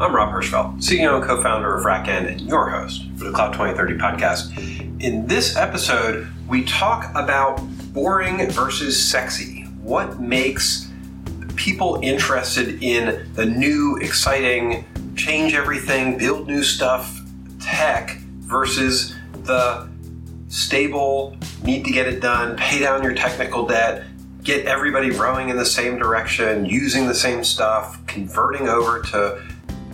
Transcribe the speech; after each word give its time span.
I'm 0.00 0.16
Rob 0.16 0.30
Hirschfeld, 0.30 0.78
CEO 0.78 1.16
and 1.16 1.22
co 1.22 1.42
founder 1.42 1.74
of 1.74 1.84
RackN 1.84 2.26
and 2.26 2.40
your 2.40 2.70
host 2.70 3.04
for 3.18 3.24
the 3.24 3.32
Cloud 3.32 3.52
2030 3.52 3.98
podcast. 3.98 5.02
In 5.02 5.26
this 5.26 5.56
episode, 5.56 6.26
we 6.48 6.64
talk 6.64 7.10
about 7.10 7.56
boring 7.92 8.50
versus 8.50 8.98
sexy. 8.98 9.64
What 9.82 10.18
makes 10.18 10.90
people 11.54 12.00
interested 12.02 12.82
in 12.82 13.30
the 13.34 13.44
new, 13.44 13.98
exciting, 14.00 14.86
change 15.16 15.52
everything, 15.52 16.16
build 16.16 16.46
new 16.46 16.62
stuff 16.62 17.20
tech 17.60 18.16
versus 18.38 19.14
the 19.42 19.86
stable, 20.48 21.36
need 21.62 21.84
to 21.84 21.92
get 21.92 22.08
it 22.08 22.20
done, 22.20 22.56
pay 22.56 22.78
down 22.78 23.02
your 23.02 23.12
technical 23.12 23.66
debt, 23.66 24.06
get 24.42 24.64
everybody 24.64 25.10
rowing 25.10 25.50
in 25.50 25.58
the 25.58 25.66
same 25.66 25.98
direction, 25.98 26.64
using 26.64 27.06
the 27.06 27.14
same 27.14 27.44
stuff, 27.44 27.98
converting 28.06 28.66
over 28.66 29.02
to 29.02 29.42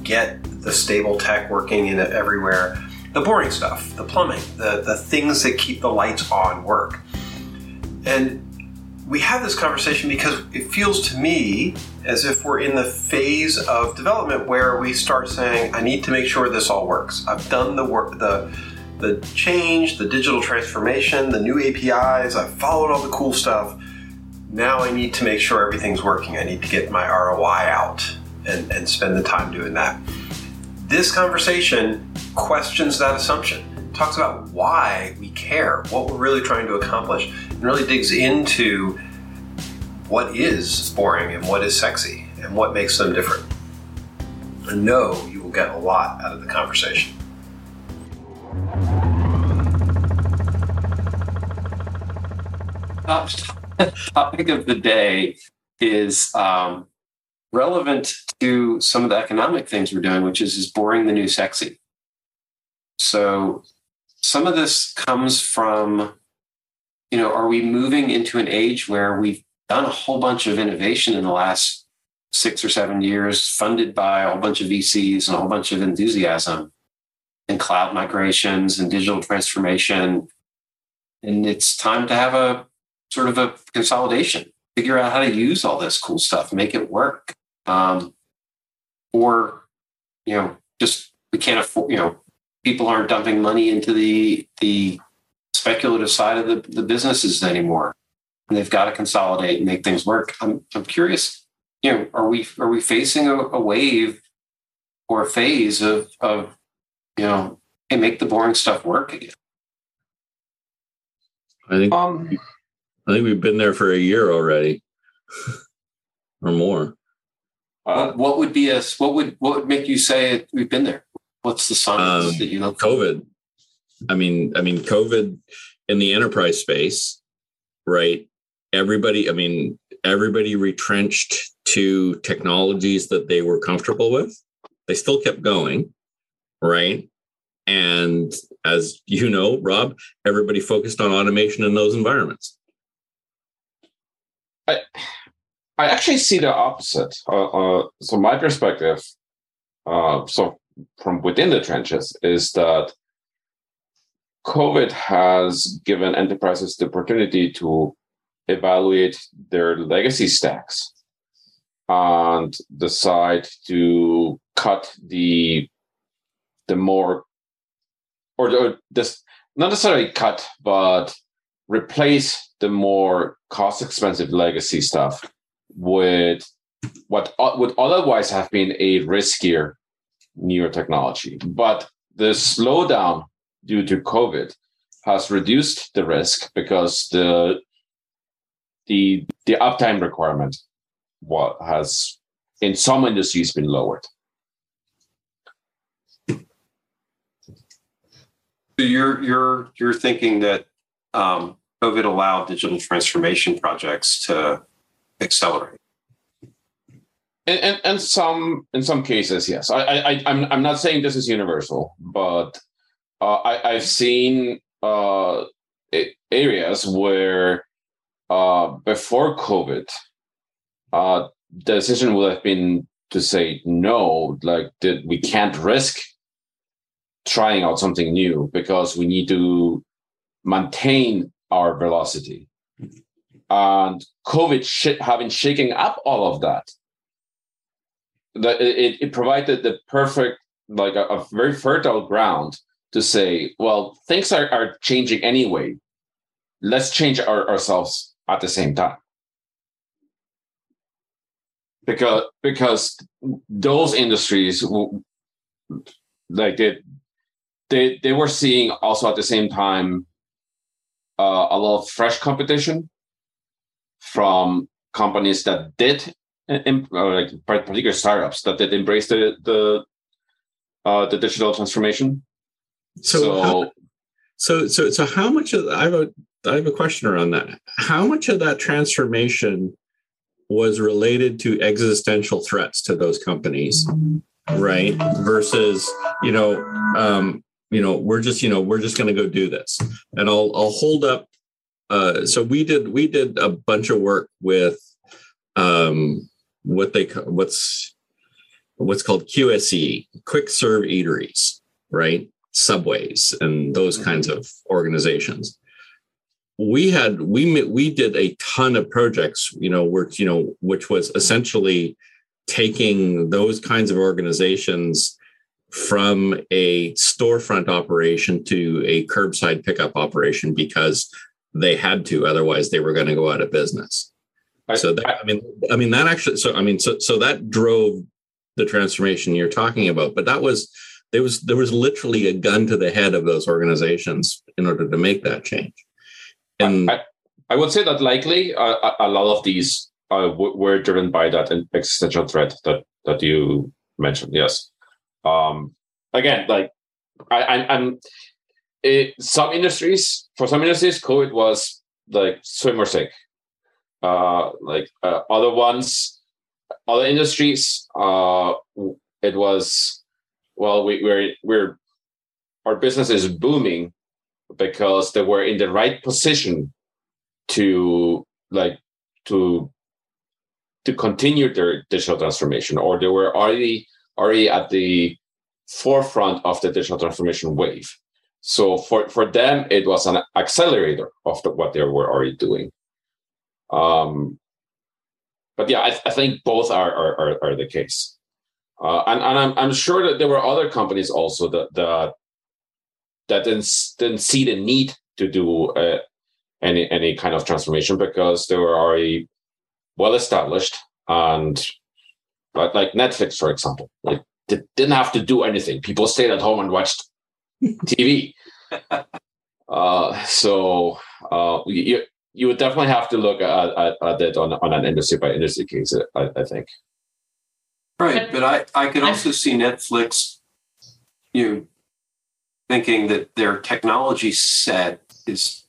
get 0.06 0.42
the 0.62 0.72
stable 0.72 1.18
tech 1.18 1.50
working 1.50 1.88
in 1.88 1.98
everywhere. 1.98 2.82
The 3.12 3.20
boring 3.20 3.50
stuff, 3.50 3.94
the 3.96 4.04
plumbing, 4.04 4.40
the, 4.56 4.82
the 4.82 4.96
things 4.96 5.42
that 5.42 5.58
keep 5.58 5.80
the 5.80 5.90
lights 5.90 6.30
on 6.30 6.64
work. 6.64 7.00
And 8.04 8.42
we 9.08 9.20
have 9.20 9.42
this 9.42 9.58
conversation 9.58 10.08
because 10.08 10.42
it 10.52 10.70
feels 10.70 11.08
to 11.10 11.18
me 11.18 11.74
as 12.04 12.24
if 12.24 12.44
we're 12.44 12.60
in 12.60 12.74
the 12.74 12.84
phase 12.84 13.58
of 13.58 13.96
development 13.96 14.46
where 14.46 14.78
we 14.78 14.92
start 14.92 15.28
saying, 15.28 15.74
I 15.74 15.80
need 15.80 16.04
to 16.04 16.10
make 16.10 16.26
sure 16.26 16.48
this 16.48 16.70
all 16.70 16.86
works. 16.86 17.26
I've 17.26 17.48
done 17.48 17.76
the 17.76 17.84
work, 17.84 18.18
the 18.18 18.56
the 18.98 19.20
change, 19.34 19.98
the 19.98 20.08
digital 20.08 20.40
transformation, 20.40 21.28
the 21.28 21.40
new 21.40 21.60
APIs, 21.60 22.34
I've 22.34 22.54
followed 22.54 22.90
all 22.90 23.02
the 23.02 23.10
cool 23.10 23.34
stuff. 23.34 23.78
Now 24.50 24.78
I 24.78 24.90
need 24.90 25.12
to 25.14 25.24
make 25.24 25.38
sure 25.38 25.66
everything's 25.66 26.02
working. 26.02 26.38
I 26.38 26.44
need 26.44 26.62
to 26.62 26.68
get 26.68 26.90
my 26.90 27.06
ROI 27.06 27.68
out 27.68 28.15
and, 28.46 28.70
and 28.72 28.88
spend 28.88 29.16
the 29.16 29.22
time 29.22 29.52
doing 29.52 29.74
that. 29.74 30.00
This 30.88 31.12
conversation 31.12 32.12
questions 32.34 32.98
that 32.98 33.16
assumption, 33.16 33.64
talks 33.92 34.16
about 34.16 34.48
why 34.50 35.16
we 35.18 35.30
care, 35.30 35.82
what 35.88 36.06
we're 36.06 36.18
really 36.18 36.42
trying 36.42 36.66
to 36.66 36.74
accomplish, 36.74 37.32
and 37.50 37.62
really 37.62 37.86
digs 37.86 38.12
into 38.12 38.98
what 40.08 40.36
is 40.36 40.90
boring 40.90 41.34
and 41.34 41.48
what 41.48 41.64
is 41.64 41.78
sexy 41.78 42.26
and 42.40 42.54
what 42.54 42.72
makes 42.72 42.98
them 42.98 43.12
different. 43.12 43.44
I 44.68 44.74
know 44.74 45.26
you 45.26 45.42
will 45.42 45.50
get 45.50 45.70
a 45.70 45.78
lot 45.78 46.20
out 46.22 46.32
of 46.32 46.40
the 46.40 46.46
conversation. 46.46 47.12
topic 54.14 54.48
of 54.48 54.66
the 54.66 54.74
day 54.74 55.36
is 55.80 56.34
um, 56.34 56.86
relevant 57.56 58.14
to 58.40 58.80
some 58.80 59.04
of 59.04 59.10
the 59.10 59.16
economic 59.16 59.68
things 59.68 59.92
we're 59.92 60.00
doing, 60.00 60.22
which 60.22 60.40
is 60.40 60.56
is 60.56 60.70
boring 60.70 61.06
the 61.06 61.12
new 61.12 61.28
sexy. 61.28 61.78
So 62.98 63.62
some 64.20 64.46
of 64.46 64.56
this 64.56 64.92
comes 64.92 65.40
from, 65.40 66.14
you 67.10 67.18
know, 67.18 67.32
are 67.32 67.48
we 67.48 67.62
moving 67.62 68.10
into 68.10 68.38
an 68.38 68.48
age 68.48 68.88
where 68.88 69.20
we've 69.20 69.42
done 69.68 69.84
a 69.84 69.90
whole 69.90 70.20
bunch 70.20 70.46
of 70.46 70.58
innovation 70.58 71.14
in 71.14 71.24
the 71.24 71.32
last 71.32 71.86
six 72.32 72.64
or 72.64 72.68
seven 72.68 73.00
years, 73.00 73.48
funded 73.48 73.94
by 73.94 74.22
a 74.22 74.30
whole 74.30 74.40
bunch 74.40 74.60
of 74.60 74.68
VCs 74.68 75.28
and 75.28 75.36
a 75.36 75.40
whole 75.40 75.48
bunch 75.48 75.72
of 75.72 75.82
enthusiasm 75.82 76.72
and 77.48 77.60
cloud 77.60 77.94
migrations 77.94 78.78
and 78.78 78.90
digital 78.90 79.22
transformation. 79.22 80.28
And 81.22 81.46
it's 81.46 81.76
time 81.76 82.06
to 82.08 82.14
have 82.14 82.34
a 82.34 82.66
sort 83.12 83.28
of 83.28 83.38
a 83.38 83.54
consolidation, 83.72 84.52
figure 84.76 84.98
out 84.98 85.12
how 85.12 85.20
to 85.20 85.34
use 85.34 85.64
all 85.64 85.78
this 85.78 85.98
cool 85.98 86.18
stuff, 86.18 86.52
make 86.52 86.74
it 86.74 86.90
work. 86.90 87.32
Um, 87.66 88.14
or, 89.12 89.64
you 90.24 90.34
know, 90.34 90.56
just 90.80 91.12
we 91.32 91.38
can't 91.38 91.60
afford, 91.60 91.90
you 91.90 91.96
know, 91.96 92.16
people 92.64 92.86
aren't 92.86 93.08
dumping 93.08 93.40
money 93.40 93.70
into 93.70 93.92
the 93.92 94.48
the 94.60 95.00
speculative 95.54 96.10
side 96.10 96.38
of 96.38 96.46
the, 96.46 96.70
the 96.70 96.82
businesses 96.82 97.42
anymore. 97.42 97.94
And 98.48 98.56
they've 98.56 98.70
got 98.70 98.84
to 98.84 98.92
consolidate 98.92 99.58
and 99.58 99.66
make 99.66 99.84
things 99.84 100.06
work. 100.06 100.34
I'm 100.40 100.64
I'm 100.74 100.84
curious, 100.84 101.46
you 101.82 101.92
know, 101.92 102.06
are 102.14 102.28
we 102.28 102.46
are 102.58 102.68
we 102.68 102.80
facing 102.80 103.28
a, 103.28 103.34
a 103.34 103.60
wave 103.60 104.20
or 105.08 105.22
a 105.22 105.26
phase 105.26 105.82
of 105.82 106.10
of 106.20 106.56
you 107.16 107.24
know, 107.24 107.60
hey, 107.88 107.96
make 107.96 108.18
the 108.18 108.26
boring 108.26 108.54
stuff 108.54 108.84
work 108.84 109.12
again? 109.12 109.32
I 111.68 111.78
think 111.78 111.92
um, 111.92 112.30
I 113.06 113.12
think 113.12 113.24
we've 113.24 113.40
been 113.40 113.58
there 113.58 113.74
for 113.74 113.92
a 113.92 113.98
year 113.98 114.32
already, 114.32 114.82
or 116.42 116.52
more. 116.52 116.95
Uh, 117.86 118.12
what 118.12 118.36
would 118.38 118.52
be 118.52 118.70
a 118.70 118.82
what 118.98 119.14
would 119.14 119.36
what 119.38 119.56
would 119.56 119.68
make 119.68 119.86
you 119.86 119.96
say 119.96 120.44
we've 120.52 120.68
been 120.68 120.84
there? 120.84 121.04
What's 121.42 121.68
the 121.68 121.76
science 121.76 122.32
um, 122.32 122.38
that 122.38 122.46
you 122.46 122.58
know? 122.58 122.72
COVID. 122.72 123.24
I 124.08 124.14
mean, 124.14 124.52
I 124.56 124.60
mean, 124.60 124.78
COVID 124.78 125.38
in 125.88 125.98
the 126.00 126.12
enterprise 126.12 126.60
space, 126.60 127.22
right? 127.86 128.28
Everybody, 128.72 129.30
I 129.30 129.32
mean, 129.32 129.78
everybody 130.04 130.56
retrenched 130.56 131.52
to 131.66 132.16
technologies 132.16 133.08
that 133.08 133.28
they 133.28 133.42
were 133.42 133.60
comfortable 133.60 134.10
with. 134.10 134.36
They 134.88 134.94
still 134.94 135.20
kept 135.20 135.40
going, 135.40 135.94
right? 136.60 137.08
And 137.68 138.34
as 138.64 139.00
you 139.06 139.30
know, 139.30 139.58
Rob, 139.60 139.96
everybody 140.26 140.60
focused 140.60 141.00
on 141.00 141.12
automation 141.12 141.64
in 141.64 141.74
those 141.74 141.94
environments. 141.94 142.58
I 144.68 144.80
I 145.78 145.86
actually 145.86 146.18
see 146.18 146.38
the 146.38 146.54
opposite. 146.54 147.14
Uh, 147.30 147.46
uh, 147.46 147.88
so 148.00 148.18
my 148.18 148.38
perspective, 148.38 149.02
uh, 149.84 150.26
so 150.26 150.58
from 151.02 151.22
within 151.22 151.50
the 151.50 151.60
trenches, 151.60 152.16
is 152.22 152.52
that 152.52 152.92
COVID 154.46 154.90
has 154.92 155.80
given 155.84 156.14
enterprises 156.14 156.76
the 156.76 156.86
opportunity 156.86 157.50
to 157.52 157.94
evaluate 158.48 159.18
their 159.50 159.76
legacy 159.76 160.28
stacks 160.28 160.92
and 161.88 162.56
decide 162.76 163.48
to 163.66 164.40
cut 164.54 164.94
the 165.04 165.68
the 166.68 166.76
more 166.76 167.24
or, 168.38 168.50
not 169.58 169.70
necessarily 169.70 170.10
cut, 170.12 170.46
but 170.62 171.14
replace 171.68 172.50
the 172.60 172.68
more 172.68 173.36
cost 173.50 173.82
expensive 173.82 174.30
legacy 174.30 174.80
stuff 174.80 175.22
with 175.76 176.44
what 177.08 177.34
would 177.38 177.74
otherwise 177.78 178.30
have 178.30 178.50
been 178.50 178.74
a 178.78 179.00
riskier 179.00 179.74
newer 180.34 180.68
technology. 180.68 181.38
But 181.38 181.88
the 182.14 182.30
slowdown 182.30 183.24
due 183.64 183.84
to 183.86 184.00
COVID 184.00 184.54
has 185.04 185.30
reduced 185.30 185.92
the 185.94 186.04
risk 186.04 186.50
because 186.54 187.08
the 187.12 187.60
the 188.86 189.26
the 189.46 189.54
uptime 189.54 190.00
requirement 190.00 190.56
what 191.20 191.56
has 191.60 192.18
in 192.60 192.74
some 192.74 193.04
industries 193.04 193.52
been 193.52 193.64
lowered. 193.64 194.04
So 198.78 198.84
you're 198.84 199.22
you're 199.22 199.70
you're 199.78 199.94
thinking 199.94 200.40
that 200.40 200.66
um, 201.14 201.56
COVID 201.82 202.04
allowed 202.04 202.46
digital 202.46 202.78
transformation 202.78 203.58
projects 203.58 204.26
to 204.26 204.62
accelerate. 205.20 205.80
And, 207.48 207.80
and, 207.84 208.00
some 208.00 208.66
in 208.72 208.82
some 208.82 209.04
cases, 209.04 209.48
yes. 209.48 209.70
I, 209.70 209.82
I 209.82 210.22
I'm 210.26 210.46
I'm 210.46 210.62
not 210.62 210.80
saying 210.80 211.02
this 211.02 211.14
is 211.14 211.28
universal, 211.28 211.94
but 212.00 212.58
uh, 213.20 213.36
I 213.36 213.70
I've 213.70 213.84
seen 213.84 214.58
uh, 214.82 215.44
areas 216.32 216.84
where 216.86 217.64
uh, 218.30 218.68
before 218.84 219.36
COVID, 219.36 219.88
uh, 220.92 221.28
the 221.52 221.74
decision 221.74 222.14
would 222.14 222.32
have 222.32 222.42
been 222.42 222.86
to 223.10 223.20
say 223.20 223.62
no, 223.64 224.38
like 224.42 224.72
that 224.80 225.04
we 225.06 225.20
can't 225.20 225.56
risk 225.58 226.00
trying 227.26 227.62
out 227.62 227.78
something 227.78 228.12
new 228.12 228.50
because 228.52 228.96
we 228.96 229.06
need 229.06 229.28
to 229.28 229.84
maintain 230.44 231.32
our 231.50 231.76
velocity. 231.78 232.48
And 233.48 234.04
COVID 234.26 234.64
sh- 234.64 235.00
having 235.00 235.28
shaken 235.28 235.72
up 235.72 236.00
all 236.04 236.34
of 236.34 236.40
that, 236.40 236.70
that 238.34 238.60
it, 238.60 239.00
it 239.00 239.12
provided 239.12 239.62
the 239.62 239.78
perfect, 239.88 240.38
like 240.68 240.94
a, 240.94 241.04
a 241.04 241.24
very 241.32 241.52
fertile 241.52 242.06
ground 242.06 242.58
to 242.92 243.02
say, 243.02 243.54
well, 243.58 243.96
things 244.08 244.32
are, 244.32 244.50
are 244.50 244.76
changing 244.80 245.22
anyway. 245.22 245.76
Let's 246.60 246.90
change 246.90 247.20
our, 247.20 247.48
ourselves 247.48 248.14
at 248.28 248.40
the 248.40 248.48
same 248.48 248.74
time. 248.74 248.96
Because 251.84 252.24
because 252.42 252.96
those 253.48 253.94
industries 253.94 254.64
like 256.28 256.56
they 256.56 256.78
they 257.70 258.00
they 258.02 258.12
were 258.12 258.26
seeing 258.26 258.72
also 258.82 259.08
at 259.08 259.14
the 259.14 259.22
same 259.22 259.48
time 259.48 260.04
uh, 261.20 261.46
a 261.50 261.56
lot 261.56 261.82
of 261.82 261.88
fresh 261.88 262.18
competition 262.18 262.90
from 264.12 264.68
companies 264.92 265.44
that 265.44 265.76
did, 265.76 266.14
like 266.48 267.32
particular 267.46 267.92
startups 267.92 268.42
that 268.42 268.58
did 268.58 268.72
embrace 268.72 269.08
the, 269.08 269.36
the 269.42 269.84
uh, 270.84 271.06
the 271.06 271.18
digital 271.18 271.52
transformation. 271.52 272.22
So, 273.02 273.18
so, 273.18 273.42
how, 273.42 273.72
so, 274.36 274.68
so, 274.68 274.90
so, 274.90 275.04
how 275.04 275.30
much 275.30 275.52
of 275.52 275.66
I 275.68 275.84
have 275.84 275.94
a 275.94 276.08
I 276.46 276.54
have 276.54 276.66
a 276.66 276.72
question 276.72 277.08
around 277.08 277.32
that. 277.32 277.48
How 277.76 278.06
much 278.06 278.28
of 278.28 278.38
that 278.38 278.58
transformation 278.58 279.76
was 280.48 280.78
related 280.78 281.40
to 281.40 281.60
existential 281.60 282.40
threats 282.40 282.80
to 282.82 282.94
those 282.94 283.22
companies, 283.22 283.84
right? 284.52 284.94
Versus, 285.18 285.90
you 286.22 286.30
know, 286.30 286.62
um, 286.96 287.42
you 287.70 287.82
know, 287.82 287.96
we're 287.96 288.20
just, 288.20 288.42
you 288.42 288.48
know, 288.48 288.60
we're 288.60 288.78
just 288.80 288.96
going 288.96 289.08
to 289.12 289.22
go 289.22 289.28
do 289.28 289.50
this, 289.50 289.78
and 290.12 290.28
I'll 290.28 290.52
I'll 290.54 290.70
hold 290.70 291.04
up. 291.04 291.28
Uh, 291.88 292.26
so 292.26 292.42
we 292.42 292.64
did 292.64 292.88
we 292.88 293.06
did 293.06 293.38
a 293.38 293.48
bunch 293.48 293.90
of 293.90 294.00
work 294.00 294.28
with 294.40 294.78
um, 295.54 296.28
what 296.64 296.92
they 296.92 297.04
what's 297.04 297.94
what's 298.76 299.02
called 299.02 299.26
QSE, 299.26 300.06
quick 300.24 300.48
serve 300.48 300.84
eateries, 300.84 301.60
right? 301.90 302.28
Subways 302.52 303.34
and 303.40 303.74
those 303.74 303.96
mm-hmm. 303.96 304.04
kinds 304.04 304.28
of 304.28 304.48
organizations. 304.70 305.58
We 306.58 306.90
had 306.90 307.20
we 307.20 307.62
we 307.64 307.94
did 307.94 308.16
a 308.16 308.34
ton 308.36 308.76
of 308.76 308.90
projects, 308.90 309.52
you 309.58 309.70
know, 309.70 309.84
which 309.84 310.18
you 310.18 310.26
know, 310.26 310.54
which 310.60 310.88
was 310.88 311.10
essentially 311.14 311.96
taking 312.46 313.30
those 313.30 313.60
kinds 313.60 313.90
of 313.90 313.98
organizations 313.98 315.18
from 315.70 316.40
a 316.50 316.92
storefront 316.94 317.68
operation 317.68 318.42
to 318.44 318.82
a 318.86 319.06
curbside 319.08 319.64
pickup 319.64 319.92
operation 319.96 320.54
because 320.54 321.10
they 321.60 321.76
had 321.76 322.06
to, 322.06 322.26
otherwise 322.26 322.70
they 322.70 322.80
were 322.80 322.92
going 322.92 323.06
to 323.06 323.14
go 323.14 323.30
out 323.30 323.40
of 323.40 323.50
business. 323.50 324.12
So 324.74 324.92
that, 324.94 325.06
I 325.06 325.24
mean, 325.24 325.40
I 325.70 325.76
mean 325.76 325.90
that 325.90 326.08
actually. 326.08 326.38
So 326.38 326.52
I 326.54 326.60
mean, 326.60 326.80
so 326.80 326.98
so 326.98 327.18
that 327.20 327.50
drove 327.50 328.02
the 328.56 328.64
transformation 328.64 329.36
you're 329.36 329.48
talking 329.48 329.88
about. 329.88 330.16
But 330.16 330.24
that 330.24 330.42
was 330.42 330.68
there 331.12 331.22
was 331.22 331.40
there 331.42 331.56
was 331.56 331.72
literally 331.72 332.26
a 332.26 332.32
gun 332.32 332.66
to 332.66 332.76
the 332.76 332.90
head 332.90 333.14
of 333.14 333.24
those 333.24 333.46
organizations 333.46 334.42
in 334.58 334.66
order 334.66 334.88
to 334.88 334.98
make 334.98 335.22
that 335.22 335.44
change. 335.44 335.72
And 336.58 336.90
I, 336.90 337.02
I 337.48 337.54
would 337.54 337.70
say 337.70 337.84
that 337.84 338.00
likely 338.00 338.54
uh, 338.56 338.90
a 338.98 339.06
lot 339.08 339.38
of 339.38 339.44
these 339.44 339.88
uh, 340.10 340.32
were 340.36 340.82
driven 340.82 341.10
by 341.12 341.30
that 341.30 341.52
existential 341.72 342.26
threat 342.26 342.54
that 342.64 342.82
that 343.04 343.22
you 343.22 343.72
mentioned. 343.98 344.32
Yes. 344.34 344.70
Um, 345.24 345.74
again, 346.12 346.46
like 346.48 346.72
I, 347.30 347.42
I, 347.42 347.74
I'm 347.74 348.00
it, 348.86 349.14
some 349.20 349.52
industries 349.52 350.28
for 350.36 350.46
some 350.46 350.62
industries, 350.62 351.00
COVID 351.00 351.32
was 351.32 351.82
like 352.08 352.38
swim 352.42 352.78
or. 352.78 353.10
Uh, 354.02 354.50
like 354.60 354.88
uh, 355.02 355.20
other 355.28 355.50
ones, 355.50 356.20
other 356.86 357.06
industries, 357.06 357.88
uh, 357.98 358.52
it 359.22 359.34
was 359.34 360.04
well, 360.56 360.84
we, 360.84 361.02
we're 361.02 361.34
we're 361.42 361.78
our 362.64 362.76
business 362.76 363.10
is 363.10 363.28
booming 363.28 363.92
because 364.56 365.12
they 365.12 365.22
were 365.22 365.42
in 365.42 365.58
the 365.58 365.70
right 365.70 366.02
position 366.02 366.72
to 367.48 368.24
like 368.50 368.78
to 369.26 369.70
to 370.84 370.94
continue 370.94 371.52
their 371.52 371.84
digital 371.90 372.18
transformation, 372.18 372.78
or 372.78 373.00
they 373.00 373.08
were 373.08 373.36
already 373.36 373.88
already 374.16 374.48
at 374.48 374.70
the 374.70 375.16
forefront 375.68 376.44
of 376.44 376.60
the 376.60 376.70
digital 376.70 376.98
transformation 376.98 377.56
wave. 377.56 377.90
So 378.48 378.78
for, 378.78 379.08
for 379.08 379.26
them, 379.26 379.66
it 379.72 379.88
was 379.88 380.06
an 380.06 380.18
accelerator 380.36 381.10
of 381.24 381.42
the, 381.42 381.50
what 381.50 381.72
they 381.72 381.82
were 381.82 382.08
already 382.08 382.36
doing. 382.36 382.70
Um, 383.70 384.38
but 385.56 385.68
yeah, 385.68 385.80
I, 385.80 385.98
I 386.06 386.10
think 386.12 386.44
both 386.44 386.70
are, 386.70 386.94
are, 386.94 387.42
are 387.42 387.56
the 387.56 387.66
case. 387.66 388.16
Uh, 388.80 389.02
and, 389.08 389.20
and 389.20 389.36
I'm, 389.36 389.58
I'm 389.58 389.72
sure 389.72 390.08
that 390.08 390.18
there 390.18 390.28
were 390.28 390.40
other 390.40 390.70
companies 390.70 391.10
also 391.10 391.48
that 391.48 391.74
that, 391.74 392.12
that 393.26 393.42
didn't, 393.42 393.68
didn't 393.98 394.18
see 394.18 394.44
the 394.44 394.54
need 394.54 394.94
to 395.16 395.26
do 395.26 395.70
uh, 395.70 395.98
any 396.62 396.88
any 396.88 397.16
kind 397.16 397.34
of 397.34 397.44
transformation 397.44 397.98
because 397.98 398.46
they 398.46 398.56
were 398.56 398.76
already 398.76 399.28
well 399.96 400.14
established 400.14 400.76
and 401.08 401.66
like, 402.54 402.74
like 402.74 402.92
Netflix, 402.92 403.38
for 403.38 403.50
example, 403.50 403.90
like 404.04 404.22
they 404.46 404.60
didn't 404.76 404.94
have 404.94 405.10
to 405.12 405.20
do 405.20 405.42
anything. 405.42 405.80
People 405.80 406.06
stayed 406.06 406.30
at 406.30 406.40
home 406.40 406.60
and 406.60 406.70
watched 406.70 407.10
TV. 407.62 408.34
uh, 409.68 410.24
so 410.24 410.98
uh, 411.30 411.60
you, 411.66 412.02
you 412.32 412.46
would 412.46 412.58
definitely 412.58 412.88
have 412.88 413.08
to 413.10 413.18
look 413.18 413.40
at, 413.40 413.68
at, 413.76 413.96
at 414.02 414.20
it 414.20 414.36
on, 414.36 414.52
on 414.52 414.72
an 414.72 414.84
industry 414.84 415.18
by 415.18 415.32
industry 415.32 415.64
case, 415.64 415.94
I, 416.14 416.30
I 416.36 416.44
think. 416.44 416.68
Right, 417.98 418.30
but 418.30 418.44
I, 418.44 418.66
I 418.74 418.88
could 418.88 419.02
also 419.02 419.30
see 419.30 419.54
Netflix, 419.54 420.38
you 421.32 421.48
know, 421.48 421.66
thinking 422.68 423.06
that 423.06 423.34
their 423.36 423.58
technology 423.58 424.32
set 424.32 425.00
is 425.26 425.64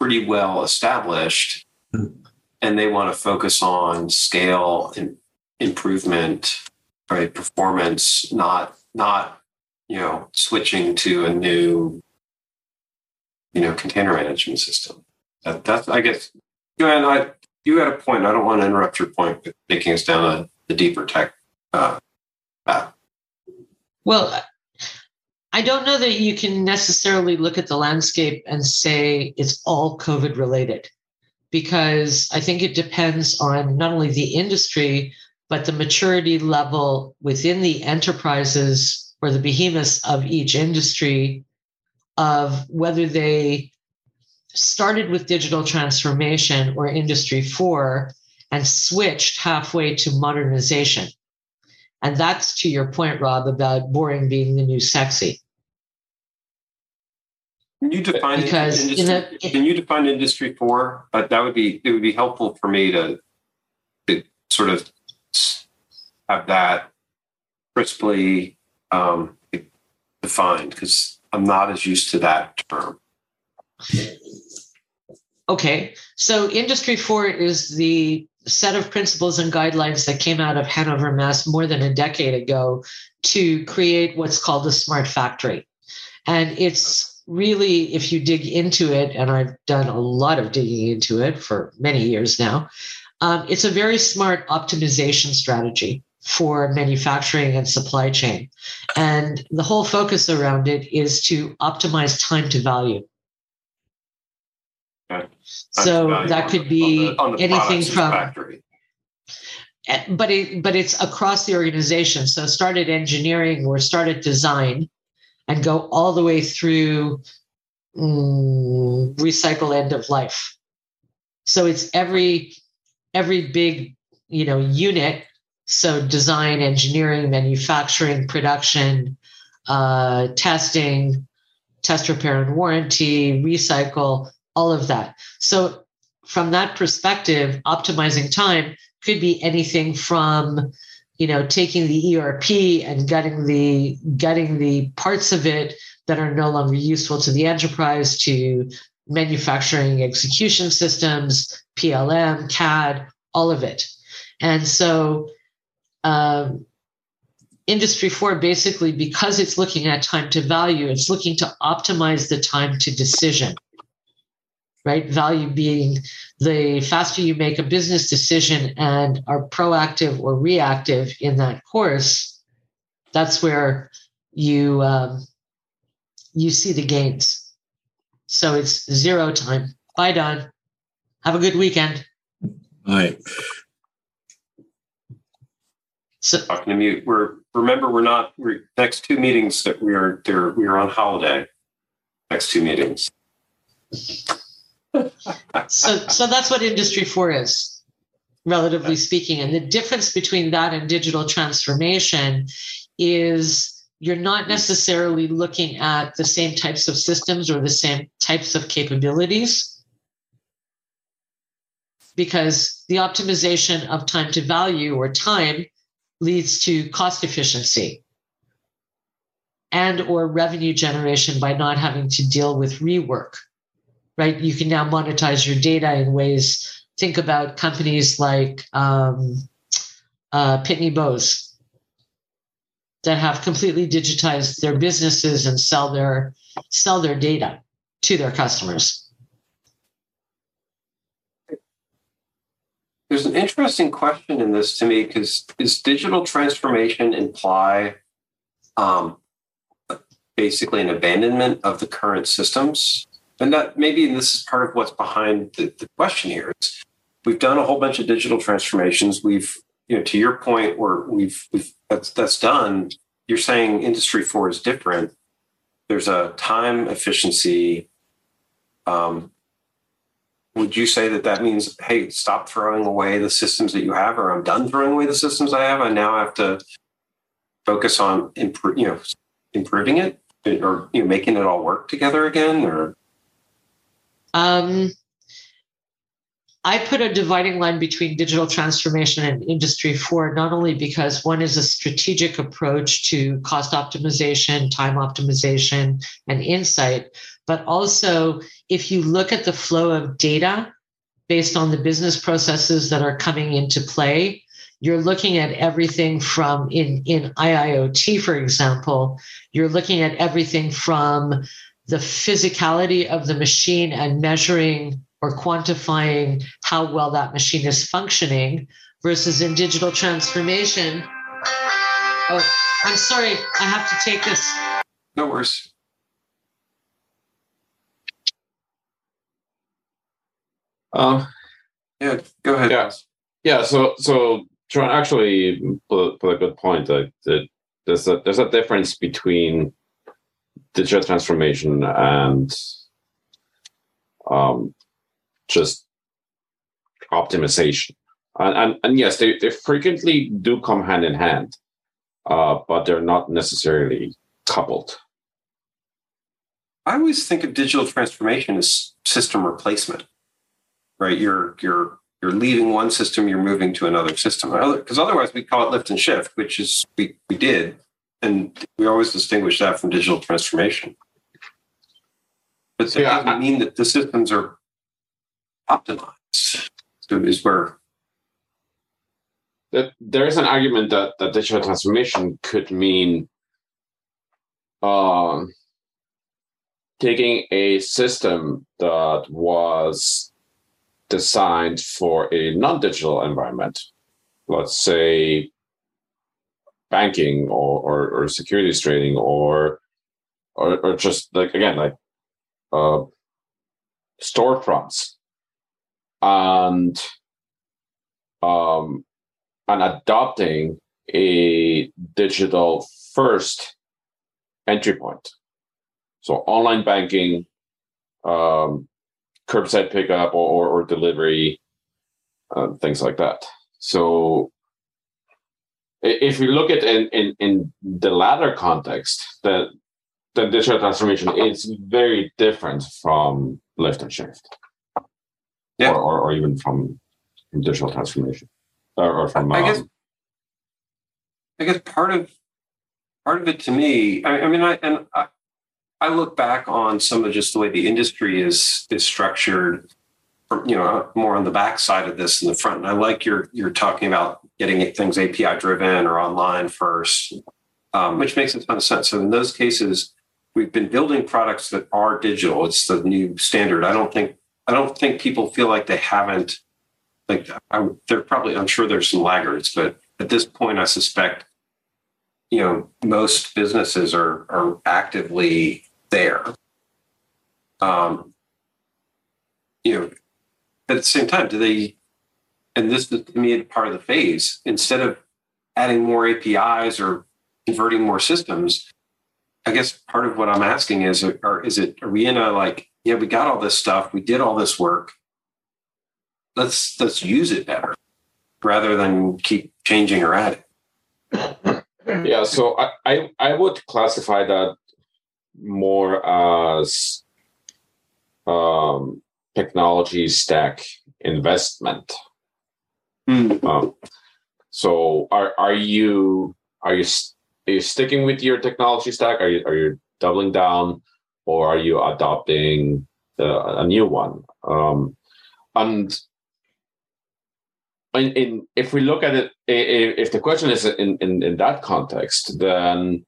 pretty 0.00 0.24
well 0.24 0.64
established, 0.64 1.66
and 1.92 2.78
they 2.78 2.88
want 2.88 3.12
to 3.12 3.18
focus 3.18 3.62
on 3.62 4.10
scale 4.10 4.92
and 4.96 5.18
improvement, 5.60 6.58
right, 7.10 7.32
performance, 7.32 8.32
not 8.32 8.76
not 8.94 9.41
you 9.88 9.98
know 9.98 10.28
switching 10.32 10.94
to 10.96 11.26
a 11.26 11.34
new 11.34 12.02
you 13.52 13.60
know 13.60 13.74
container 13.74 14.14
management 14.14 14.58
system. 14.58 15.04
That, 15.44 15.64
that's, 15.64 15.88
I 15.88 16.00
guess, 16.00 16.30
Joanne, 16.78 17.04
I, 17.04 17.30
you 17.64 17.78
had 17.78 17.88
a 17.88 17.96
point. 17.96 18.24
I 18.24 18.32
don't 18.32 18.46
want 18.46 18.60
to 18.60 18.66
interrupt 18.66 18.98
your 18.98 19.08
point, 19.08 19.42
but 19.42 19.54
taking 19.68 19.92
us 19.92 20.04
down 20.04 20.24
a, 20.24 20.72
a 20.72 20.76
deeper 20.76 21.04
tech 21.04 21.34
uh, 21.72 21.98
path. 22.64 22.92
Well, 24.04 24.40
I 25.52 25.62
don't 25.62 25.84
know 25.84 25.98
that 25.98 26.20
you 26.20 26.36
can 26.36 26.64
necessarily 26.64 27.36
look 27.36 27.58
at 27.58 27.66
the 27.66 27.76
landscape 27.76 28.44
and 28.46 28.64
say 28.64 29.34
it's 29.36 29.60
all 29.66 29.98
COVID 29.98 30.36
related, 30.36 30.88
because 31.50 32.28
I 32.32 32.40
think 32.40 32.62
it 32.62 32.74
depends 32.74 33.40
on 33.40 33.76
not 33.76 33.92
only 33.92 34.10
the 34.10 34.34
industry, 34.34 35.12
but 35.48 35.64
the 35.64 35.72
maturity 35.72 36.38
level 36.38 37.14
within 37.20 37.60
the 37.60 37.82
enterprises 37.82 39.11
or 39.22 39.30
the 39.30 39.38
behemoths 39.38 40.04
of 40.06 40.26
each 40.26 40.54
industry 40.56 41.44
of 42.18 42.68
whether 42.68 43.06
they 43.06 43.70
started 44.48 45.10
with 45.10 45.26
digital 45.26 45.64
transformation 45.64 46.74
or 46.76 46.86
industry 46.88 47.40
4 47.40 48.12
and 48.50 48.66
switched 48.66 49.40
halfway 49.40 49.94
to 49.94 50.10
modernization. 50.10 51.08
And 52.02 52.16
that's 52.16 52.60
to 52.62 52.68
your 52.68 52.92
point 52.92 53.20
rob 53.20 53.46
about 53.46 53.92
boring 53.92 54.28
being 54.28 54.56
the 54.56 54.64
new 54.64 54.80
sexy. 54.80 55.40
Can 57.80 57.92
you 57.92 58.02
define 58.02 58.42
because 58.42 58.86
industry, 58.86 59.38
a, 59.42 59.50
can 59.50 59.64
you 59.64 59.74
define 59.74 60.06
industry 60.06 60.54
4 60.54 61.08
but 61.10 61.30
that 61.30 61.40
would 61.40 61.54
be 61.54 61.80
it 61.82 61.90
would 61.90 62.02
be 62.02 62.12
helpful 62.12 62.54
for 62.60 62.68
me 62.68 62.92
to, 62.92 63.18
to 64.06 64.22
sort 64.50 64.68
of 64.68 64.92
have 66.28 66.46
that 66.46 66.92
crisply 67.74 68.56
um, 68.92 69.36
defined 70.22 70.70
because 70.70 71.18
i'm 71.32 71.44
not 71.44 71.70
as 71.70 71.84
used 71.84 72.10
to 72.10 72.18
that 72.18 72.56
term 72.68 72.98
Okay, 75.48 75.94
so 76.16 76.48
Industry 76.50 76.96
4 76.96 77.26
is 77.26 77.76
the 77.76 78.26
set 78.46 78.74
of 78.74 78.90
principles 78.90 79.38
and 79.38 79.52
guidelines 79.52 80.06
that 80.06 80.20
came 80.20 80.40
out 80.40 80.56
of 80.56 80.66
Hannover 80.66 81.12
Messe 81.12 81.46
more 81.46 81.66
than 81.66 81.82
a 81.82 81.92
decade 81.92 82.34
ago 82.34 82.84
to 83.24 83.64
create 83.66 84.16
what's 84.16 84.42
called 84.42 84.66
a 84.66 84.72
smart 84.72 85.06
factory. 85.06 85.66
And 86.26 86.56
it's 86.58 87.22
really, 87.26 87.94
if 87.94 88.12
you 88.12 88.20
dig 88.20 88.46
into 88.46 88.92
it, 88.92 89.14
and 89.14 89.30
I've 89.30 89.54
done 89.66 89.88
a 89.88 90.00
lot 90.00 90.38
of 90.38 90.52
digging 90.52 90.88
into 90.88 91.20
it 91.20 91.38
for 91.38 91.72
many 91.78 92.02
years 92.02 92.38
now, 92.38 92.68
um, 93.20 93.44
it's 93.48 93.64
a 93.64 93.70
very 93.70 93.98
smart 93.98 94.48
optimization 94.48 95.34
strategy 95.34 96.02
for 96.22 96.72
manufacturing 96.72 97.56
and 97.56 97.68
supply 97.68 98.10
chain. 98.10 98.48
And 98.96 99.46
the 99.50 99.62
whole 99.62 99.84
focus 99.84 100.28
around 100.28 100.68
it 100.68 100.92
is 100.92 101.20
to 101.26 101.50
optimize 101.56 102.20
time 102.20 102.48
to 102.50 102.60
value. 102.60 103.02
So 105.70 106.26
that 106.26 106.48
could 106.48 106.68
be 106.68 107.08
on 107.08 107.14
the, 107.14 107.22
on 107.22 107.36
the 107.36 107.42
anything 107.42 107.82
from 107.82 108.10
factory. 108.10 108.62
Eh, 109.88 110.04
but 110.10 110.30
it 110.30 110.62
but 110.62 110.76
it's 110.76 111.00
across 111.02 111.46
the 111.46 111.56
organization. 111.56 112.26
So 112.26 112.46
start 112.46 112.76
at 112.76 112.88
engineering 112.88 113.66
or 113.66 113.78
start 113.78 114.08
at 114.08 114.22
design 114.22 114.88
and 115.48 115.64
go 115.64 115.88
all 115.90 116.12
the 116.12 116.22
way 116.22 116.40
through 116.40 117.20
mm, 117.96 119.14
recycle 119.16 119.74
end 119.76 119.92
of 119.92 120.08
life. 120.08 120.56
So 121.44 121.66
it's 121.66 121.90
every 121.94 122.54
every 123.12 123.48
big 123.48 123.96
you 124.28 124.44
know 124.44 124.58
unit. 124.60 125.24
So 125.72 126.06
design, 126.06 126.60
engineering, 126.60 127.30
manufacturing, 127.30 128.28
production, 128.28 129.16
uh, 129.66 130.28
testing, 130.36 131.26
test 131.80 132.08
repair 132.08 132.42
and 132.42 132.54
warranty, 132.54 133.42
recycle, 133.42 134.30
all 134.54 134.72
of 134.72 134.88
that. 134.88 135.16
So, 135.38 135.84
from 136.26 136.50
that 136.52 136.76
perspective, 136.76 137.60
optimizing 137.66 138.30
time 138.30 138.76
could 139.02 139.20
be 139.20 139.42
anything 139.42 139.94
from 139.94 140.72
you 141.16 141.26
know 141.26 141.46
taking 141.46 141.88
the 141.88 142.16
erp 142.16 142.50
and 142.50 143.08
getting 143.08 143.46
the 143.46 143.98
getting 144.16 144.58
the 144.58 144.90
parts 144.96 145.32
of 145.32 145.46
it 145.46 145.74
that 146.06 146.18
are 146.18 146.34
no 146.34 146.50
longer 146.50 146.74
useful 146.74 147.20
to 147.20 147.32
the 147.32 147.46
enterprise 147.46 148.18
to 148.18 148.70
manufacturing 149.08 150.02
execution 150.02 150.70
systems 150.70 151.62
plm 151.76 152.48
cad 152.48 153.06
all 153.34 153.50
of 153.50 153.62
it 153.62 153.88
and 154.40 154.66
so 154.66 155.28
um, 156.04 156.66
industry 157.66 158.08
4 158.08 158.36
basically 158.36 158.92
because 158.92 159.38
it's 159.38 159.56
looking 159.56 159.86
at 159.86 160.02
time 160.02 160.28
to 160.30 160.40
value 160.40 160.88
it's 160.88 161.08
looking 161.08 161.36
to 161.36 161.52
optimize 161.62 162.28
the 162.28 162.40
time 162.40 162.78
to 162.78 162.90
decision 162.94 163.54
right? 164.84 165.08
Value 165.08 165.48
being 165.48 165.98
the 166.40 166.80
faster 166.80 167.22
you 167.22 167.36
make 167.36 167.58
a 167.58 167.62
business 167.62 168.10
decision 168.10 168.74
and 168.76 169.20
are 169.28 169.48
proactive 169.48 170.18
or 170.18 170.36
reactive 170.36 171.12
in 171.20 171.36
that 171.36 171.62
course 171.64 172.32
that's 173.12 173.42
where 173.42 173.90
you 174.32 174.82
um, 174.82 175.24
you 176.32 176.50
see 176.50 176.72
the 176.72 176.84
gains. 176.84 177.54
So 178.26 178.54
it's 178.54 178.90
zero 178.90 179.32
time. 179.32 179.74
Bye 179.96 180.12
don. 180.12 180.50
Have 181.24 181.34
a 181.34 181.38
good 181.38 181.56
weekend. 181.56 182.04
All 182.42 182.94
right 182.94 183.18
so 186.22 186.40
talking 186.46 186.70
to 186.70 186.76
mute. 186.76 187.04
We're 187.04 187.34
remember 187.52 187.90
we're 187.90 188.02
not 188.02 188.32
we're 188.38 188.60
next 188.78 189.04
two 189.04 189.18
meetings 189.18 189.64
that 189.64 189.82
we 189.82 189.94
are 189.94 190.22
there 190.24 190.50
we 190.50 190.66
are 190.66 190.78
on 190.78 190.88
holiday. 190.88 191.46
Next 192.30 192.50
two 192.50 192.62
meetings. 192.62 193.10
so 193.92 195.10
so 195.68 196.26
that's 196.26 196.50
what 196.50 196.62
industry 196.62 197.04
4 197.04 197.30
is 197.32 197.82
relatively 198.44 198.96
speaking 198.96 199.40
and 199.40 199.54
the 199.54 199.60
difference 199.60 200.12
between 200.12 200.50
that 200.50 200.74
and 200.74 200.88
digital 200.88 201.26
transformation 201.26 202.46
is 202.98 203.84
you're 204.00 204.16
not 204.16 204.48
necessarily 204.48 205.28
looking 205.28 205.76
at 205.76 206.16
the 206.16 206.24
same 206.24 206.54
types 206.56 206.88
of 206.88 206.96
systems 206.96 207.50
or 207.50 207.60
the 207.60 207.68
same 207.68 208.10
types 208.20 208.54
of 208.54 208.68
capabilities 208.68 209.82
because 212.16 212.84
the 212.88 212.96
optimization 212.96 213.86
of 213.88 214.04
time 214.06 214.30
to 214.32 214.42
value 214.42 214.96
or 214.96 215.08
time 215.10 215.64
leads 216.22 216.60
to 216.60 216.88
cost 216.90 217.24
efficiency 217.24 218.02
and 219.70 220.00
or 220.00 220.26
revenue 220.26 220.72
generation 220.72 221.38
by 221.40 221.52
not 221.52 221.76
having 221.76 222.08
to 222.08 222.26
deal 222.28 222.58
with 222.58 222.78
rework 222.78 223.34
right? 224.18 224.38
You 224.38 224.54
can 224.54 224.68
now 224.68 224.88
monetize 224.88 225.46
your 225.46 225.60
data 225.60 225.94
in 225.94 226.12
ways 226.12 226.84
think 226.98 227.18
about 227.18 227.56
companies 227.56 228.20
like 228.20 228.64
um, 228.72 229.36
uh, 230.30 230.62
pitney 230.62 230.94
bowes 230.94 231.56
that 233.04 233.18
have 233.18 233.42
completely 233.42 233.88
digitized 233.88 234.60
their 234.60 234.78
businesses 234.78 235.46
and 235.46 235.58
sell 235.58 235.92
their 235.92 236.34
sell 236.68 237.00
their 237.00 237.18
data 237.18 237.60
to 238.02 238.16
their 238.16 238.30
customers 238.30 239.08
There's 243.12 243.26
an 243.26 243.36
interesting 243.36 243.90
question 243.90 244.40
in 244.40 244.52
this 244.52 244.78
to 244.78 244.86
me 244.86 245.04
because 245.04 245.42
does 245.58 245.82
digital 245.82 246.24
transformation 246.24 247.12
imply 247.12 247.96
um, 248.78 249.18
basically 250.34 250.80
an 250.80 250.88
abandonment 250.88 251.60
of 251.62 251.78
the 251.78 251.86
current 251.86 252.26
systems? 252.26 253.06
And 253.38 253.52
that 253.52 253.76
maybe 253.76 254.06
this 254.06 254.34
is 254.34 254.42
part 254.44 254.66
of 254.66 254.74
what's 254.74 254.92
behind 254.92 255.52
the, 255.58 255.74
the 255.78 255.90
question 255.98 256.30
here. 256.30 256.54
Is 256.62 256.82
we've 257.26 257.38
done 257.38 257.58
a 257.58 257.64
whole 257.64 257.78
bunch 257.78 257.98
of 257.98 258.06
digital 258.06 258.38
transformations. 258.38 259.22
We've, 259.22 259.58
you 259.88 259.98
know, 259.98 260.04
to 260.04 260.16
your 260.16 260.38
point, 260.38 260.78
where 260.78 261.02
we've, 261.02 261.46
we've 261.52 261.70
that's 261.90 262.08
that's 262.08 262.40
done. 262.40 262.92
You're 263.28 263.36
saying 263.36 263.82
industry 263.82 264.22
four 264.22 264.48
is 264.48 264.62
different. 264.62 265.14
There's 265.90 266.08
a 266.08 266.32
time 266.38 266.88
efficiency 266.88 267.90
um, 268.86 269.32
would 270.54 270.76
you 270.76 270.86
say 270.86 271.08
that 271.08 271.24
that 271.24 271.42
means 271.42 271.76
hey 271.82 272.10
stop 272.10 272.48
throwing 272.48 272.84
away 272.84 273.18
the 273.18 273.30
systems 273.30 273.72
that 273.72 273.82
you 273.82 273.92
have 273.92 274.18
or 274.18 274.30
i'm 274.30 274.42
done 274.42 274.68
throwing 274.68 274.92
away 274.92 275.06
the 275.06 275.14
systems 275.14 275.52
i 275.52 275.62
have 275.62 275.80
i 275.80 275.88
now 275.88 276.18
have 276.18 276.34
to 276.34 276.60
focus 277.64 278.00
on 278.00 278.30
improve 278.36 278.78
you 278.78 278.86
know 278.86 279.00
improving 279.54 279.98
it 279.98 280.22
or 280.46 280.88
you 280.92 281.02
know 281.02 281.08
making 281.08 281.36
it 281.36 281.42
all 281.44 281.64
work 281.64 281.88
together 281.88 282.26
again 282.26 282.64
or? 282.64 282.96
Um 284.34 284.90
I 286.64 286.78
put 286.78 287.00
a 287.00 287.12
dividing 287.12 287.58
line 287.58 287.80
between 287.80 288.16
digital 288.16 288.46
transformation 288.46 289.24
and 289.24 289.42
industry 289.50 289.94
four, 289.94 290.32
not 290.32 290.52
only 290.52 290.74
because 290.74 291.24
one 291.24 291.42
is 291.42 291.56
a 291.56 291.62
strategic 291.62 292.38
approach 292.38 293.02
to 293.10 293.40
cost 293.40 293.72
optimization, 293.72 294.70
time 294.70 294.94
optimization, 294.94 296.04
and 296.28 296.40
insight, 296.40 297.16
but 297.46 297.64
also 297.64 298.40
if 298.68 298.90
you 298.90 299.02
look 299.02 299.32
at 299.32 299.44
the 299.44 299.52
flow 299.52 299.90
of 299.90 300.18
data 300.18 300.72
based 301.28 301.56
on 301.56 301.70
the 301.70 301.76
business 301.76 302.18
processes 302.18 302.90
that 302.90 303.02
are 303.02 303.16
coming 303.16 303.52
into 303.52 303.80
play, 303.80 304.42
you're 304.80 305.00
looking 305.00 305.38
at 305.38 305.52
everything 305.52 306.20
from 306.20 306.68
in, 306.70 307.02
in 307.06 307.32
IIoT, 307.34 308.20
for 308.20 308.34
example, 308.34 309.18
you're 309.52 309.68
looking 309.68 310.02
at 310.02 310.16
everything 310.16 310.70
from 310.70 311.42
the 311.86 311.96
physicality 311.96 313.06
of 313.06 313.26
the 313.26 313.34
machine 313.34 313.92
and 313.92 314.20
measuring 314.20 315.04
or 315.20 315.36
quantifying 315.36 316.44
how 316.64 316.92
well 316.92 317.10
that 317.12 317.32
machine 317.32 317.66
is 317.66 317.88
functioning 317.88 318.66
versus 319.02 319.40
in 319.40 319.54
digital 319.54 319.92
transformation. 319.92 321.02
Oh, 322.28 322.54
I'm 322.84 322.96
sorry, 322.96 323.34
I 323.60 323.64
have 323.64 323.88
to 323.88 323.96
take 324.04 324.24
this. 324.24 324.44
No 325.16 325.26
worries. 325.26 325.71
Uh, 330.92 331.26
yeah, 332.00 332.20
go 332.42 332.54
ahead. 332.54 332.70
Yeah, 332.70 332.90
yeah. 333.44 333.62
So, 333.62 333.94
so 333.98 334.44
John 334.68 334.90
actually 334.90 335.60
put, 335.88 336.20
put 336.20 336.34
a 336.34 336.38
good 336.38 336.56
point. 336.56 336.86
That, 336.86 337.12
that 337.24 337.46
there's 337.86 338.08
a 338.08 338.20
there's 338.24 338.38
a 338.38 338.50
difference 338.50 338.96
between 338.96 339.72
digital 340.74 341.02
transformation 341.02 341.82
and 341.84 342.54
um, 344.30 344.74
just 345.48 345.86
optimization. 347.12 347.94
And, 348.38 348.56
and, 348.56 348.76
and 348.82 348.98
yes, 348.98 349.18
they, 349.18 349.38
they 349.38 349.50
frequently 349.50 350.30
do 350.40 350.60
come 350.60 350.82
hand 350.82 351.04
in 351.04 351.14
hand, 351.14 351.56
uh, 352.26 352.60
but 352.66 352.84
they're 352.84 353.00
not 353.00 353.30
necessarily 353.30 354.14
coupled. 354.46 354.98
I 356.86 356.94
always 356.94 357.28
think 357.28 357.44
of 357.44 357.54
digital 357.54 357.86
transformation 357.86 358.56
as 358.56 358.94
system 359.06 359.46
replacement 359.46 360.04
right? 361.02 361.18
You're 361.18 361.56
you're 361.60 361.98
you're 362.22 362.32
leaving 362.32 362.72
one 362.72 362.90
system, 362.90 363.28
you're 363.28 363.42
moving 363.42 363.74
to 363.74 363.86
another 363.86 364.16
system. 364.16 364.50
Because 364.50 364.98
otherwise, 364.98 365.34
we 365.34 365.42
call 365.42 365.66
it 365.66 365.70
lift 365.72 365.90
and 365.90 365.98
shift, 365.98 366.30
which 366.36 366.60
is 366.60 366.84
we 366.96 367.16
we 367.28 367.36
did, 367.36 367.76
and 368.22 368.56
we 368.78 368.86
always 368.86 369.12
distinguish 369.12 369.58
that 369.58 369.80
from 369.80 369.90
digital 369.90 370.20
transformation. 370.20 370.96
But 372.78 372.92
that 372.92 373.00
yeah, 373.00 373.22
doesn't 373.22 373.40
mean 373.40 373.58
that 373.58 373.76
the 373.76 373.84
systems 373.84 374.30
are 374.32 374.56
optimized. 375.68 376.70
So 377.00 377.18
is 377.24 377.44
where 377.44 377.78
that 379.72 379.92
there 380.00 380.26
is 380.26 380.36
an 380.36 380.44
argument 380.44 380.90
that, 380.90 381.14
that 381.18 381.32
digital 381.32 381.62
transformation 381.62 382.38
could 382.42 382.70
mean 382.70 383.28
um, 384.82 385.52
taking 387.00 387.46
a 387.50 387.80
system 387.80 388.66
that 388.78 389.26
was 389.28 390.31
designed 391.12 391.78
for 391.78 392.32
a 392.32 392.54
non-digital 392.56 393.22
environment, 393.22 393.78
let's 394.48 394.76
say 394.80 395.50
banking 396.90 397.48
or, 397.50 397.80
or, 397.88 397.98
or 398.22 398.28
securities 398.28 398.80
trading 398.80 399.16
or, 399.16 399.78
or, 400.54 400.78
or 400.84 400.96
just 400.96 401.28
like 401.34 401.54
again 401.54 401.76
like 401.76 401.94
uh, 402.72 403.04
storefronts 404.22 405.16
and 406.22 406.96
um, 408.42 409.04
and 409.68 409.82
adopting 409.82 410.78
a 411.14 411.90
digital 412.14 412.86
first 413.14 413.76
entry 414.66 414.96
point. 414.96 415.28
So 416.20 416.36
online 416.46 416.84
banking, 416.84 417.46
um, 418.24 418.88
curbside 419.48 419.90
pickup 419.90 420.34
or, 420.34 420.68
or, 420.68 420.84
delivery, 420.84 421.60
uh, 422.54 422.72
things 422.80 423.02
like 423.02 423.16
that. 423.18 423.44
So 423.78 424.50
if 426.02 426.40
you 426.40 426.48
look 426.48 426.70
at 426.70 426.84
in, 426.84 427.08
in, 427.08 427.36
in 427.38 427.72
the 427.82 428.10
latter 428.10 428.54
context, 428.54 429.22
that 429.42 429.68
the 430.34 430.46
digital 430.46 430.78
transformation 430.78 431.36
is 431.38 431.70
very 431.80 432.32
different 432.38 432.84
from 433.02 433.60
lift 433.76 434.02
and 434.02 434.12
shift. 434.12 434.48
Yeah. 435.78 435.90
Or, 435.90 436.00
or, 436.00 436.20
or 436.20 436.32
even 436.32 436.56
from, 436.56 437.00
from 437.50 437.60
digital 437.62 437.90
transformation. 437.90 438.48
Or, 438.96 439.12
or 439.12 439.28
from 439.28 439.50
I 439.52 439.62
guess 439.62 439.78
um, 439.78 439.90
I 441.58 441.64
guess 441.64 441.80
part 441.84 442.10
of 442.10 442.30
part 443.24 443.40
of 443.40 443.48
it 443.48 443.60
to 443.60 443.70
me, 443.70 444.22
I, 444.24 444.42
I 444.42 444.48
mean, 444.48 444.60
I 444.60 444.78
and 444.82 445.06
I, 445.14 445.28
I 446.02 446.08
look 446.08 446.36
back 446.36 446.66
on 446.66 446.98
some 446.98 447.24
of 447.24 447.32
just 447.32 447.52
the 447.52 447.60
way 447.60 447.68
the 447.68 447.86
industry 447.86 448.42
is 448.42 448.88
is 448.90 449.06
structured, 449.06 449.88
you 450.66 450.74
know, 450.74 451.08
more 451.14 451.36
on 451.36 451.44
the 451.44 451.52
back 451.52 451.78
side 451.78 452.08
of 452.08 452.16
this 452.16 452.40
than 452.40 452.48
the 452.48 452.56
front. 452.56 452.78
And 452.78 452.88
I 452.88 452.92
like 452.92 453.24
your 453.24 453.48
you're 453.52 453.70
talking 453.70 454.08
about 454.08 454.40
getting 454.58 454.92
things 454.94 455.16
API 455.16 455.60
driven 455.60 456.08
or 456.08 456.18
online 456.18 456.68
first, 456.70 457.34
um, 457.92 458.18
which 458.18 458.34
makes 458.34 458.52
a 458.56 458.60
ton 458.60 458.78
of 458.78 458.82
sense. 458.82 459.10
So 459.10 459.20
in 459.20 459.30
those 459.30 459.56
cases, 459.56 460.12
we've 460.56 460.72
been 460.72 460.88
building 460.88 461.24
products 461.24 461.70
that 461.70 461.86
are 461.92 462.18
digital. 462.18 462.66
It's 462.66 462.88
the 462.88 463.00
new 463.04 463.38
standard. 463.38 463.84
I 463.84 463.92
don't 463.92 464.12
think 464.12 464.34
I 464.66 464.72
don't 464.72 464.98
think 464.98 465.20
people 465.20 465.50
feel 465.50 465.68
like 465.68 465.86
they 465.86 465.98
haven't. 465.98 466.56
Like 467.28 467.48
I, 467.70 467.88
they're 468.08 468.22
probably. 468.22 468.56
I'm 468.56 468.66
sure 468.66 468.88
there's 468.88 469.08
some 469.08 469.22
laggards, 469.22 469.72
but 469.72 470.00
at 470.18 470.30
this 470.30 470.46
point, 470.46 470.80
I 470.80 470.84
suspect, 470.84 471.44
you 472.50 472.58
know, 472.58 472.90
most 473.04 473.54
businesses 473.54 474.12
are 474.14 474.46
are 474.50 474.80
actively 474.84 475.84
there. 476.12 476.44
Um, 477.80 478.32
you 479.82 479.98
know, 479.98 480.10
at 480.88 480.96
the 480.98 481.02
same 481.02 481.26
time, 481.26 481.48
do 481.48 481.58
they? 481.58 481.96
And 482.76 482.90
this 482.90 483.10
is 483.10 483.24
to 483.24 483.38
me 483.38 483.60
part 483.62 483.88
of 483.88 483.92
the 483.92 483.98
phase. 483.98 484.60
Instead 484.64 485.00
of 485.00 485.18
adding 485.74 486.04
more 486.04 486.28
APIs 486.28 487.00
or 487.00 487.26
converting 487.66 488.02
more 488.02 488.20
systems, 488.20 488.88
I 489.66 489.72
guess 489.72 489.92
part 489.92 490.26
of 490.26 490.38
what 490.38 490.48
I'm 490.48 490.62
asking 490.62 491.02
is, 491.02 491.24
are, 491.24 491.64
is 491.64 491.78
it, 491.78 491.98
are 492.02 492.08
we 492.08 492.26
in 492.26 492.36
a 492.36 492.52
like, 492.52 492.88
yeah, 493.04 493.14
we 493.14 493.26
got 493.26 493.48
all 493.48 493.58
this 493.58 493.76
stuff, 493.76 494.12
we 494.12 494.20
did 494.20 494.40
all 494.40 494.54
this 494.54 494.78
work. 494.78 495.12
Let's 496.54 497.00
let's 497.00 497.24
use 497.24 497.50
it 497.50 497.66
better 497.66 497.94
rather 498.62 498.94
than 498.94 499.38
keep 499.38 499.72
changing 499.84 500.22
or 500.22 500.34
adding. 500.34 500.62
Yeah, 502.06 502.44
so 502.44 502.76
I, 502.78 502.90
I, 503.06 503.30
I 503.38 503.54
would 503.54 503.84
classify 503.86 504.44
that 504.44 504.76
more 505.60 506.24
as 506.24 507.22
um, 508.46 509.22
technology 509.54 510.28
stack 510.28 510.84
investment. 511.20 512.12
Mm. 513.28 513.62
Um, 513.64 513.94
so 514.70 515.28
are 515.30 515.52
are 515.58 515.74
you 515.74 516.56
are 516.82 516.94
you 516.94 517.04
are 517.68 517.72
you 517.72 517.80
sticking 517.80 518.24
with 518.24 518.42
your 518.42 518.58
technology 518.58 519.12
stack? 519.12 519.40
Are 519.40 519.48
you 519.48 519.62
are 519.66 519.76
you 519.76 520.00
doubling 520.18 520.52
down, 520.52 521.02
or 521.46 521.68
are 521.68 521.78
you 521.78 522.02
adopting 522.02 523.06
the, 523.36 523.78
a 523.78 523.86
new 523.86 524.06
one? 524.06 524.42
Um, 524.64 525.16
and 525.74 526.18
in, 528.14 528.32
in, 528.32 528.68
if 528.76 528.92
we 528.92 529.00
look 529.00 529.22
at 529.22 529.34
it, 529.34 529.52
if 529.66 530.32
the 530.32 530.40
question 530.40 530.70
is 530.70 530.84
in, 530.84 531.16
in 531.18 531.42
in 531.42 531.56
that 531.56 531.82
context, 531.82 532.58
then 532.58 533.24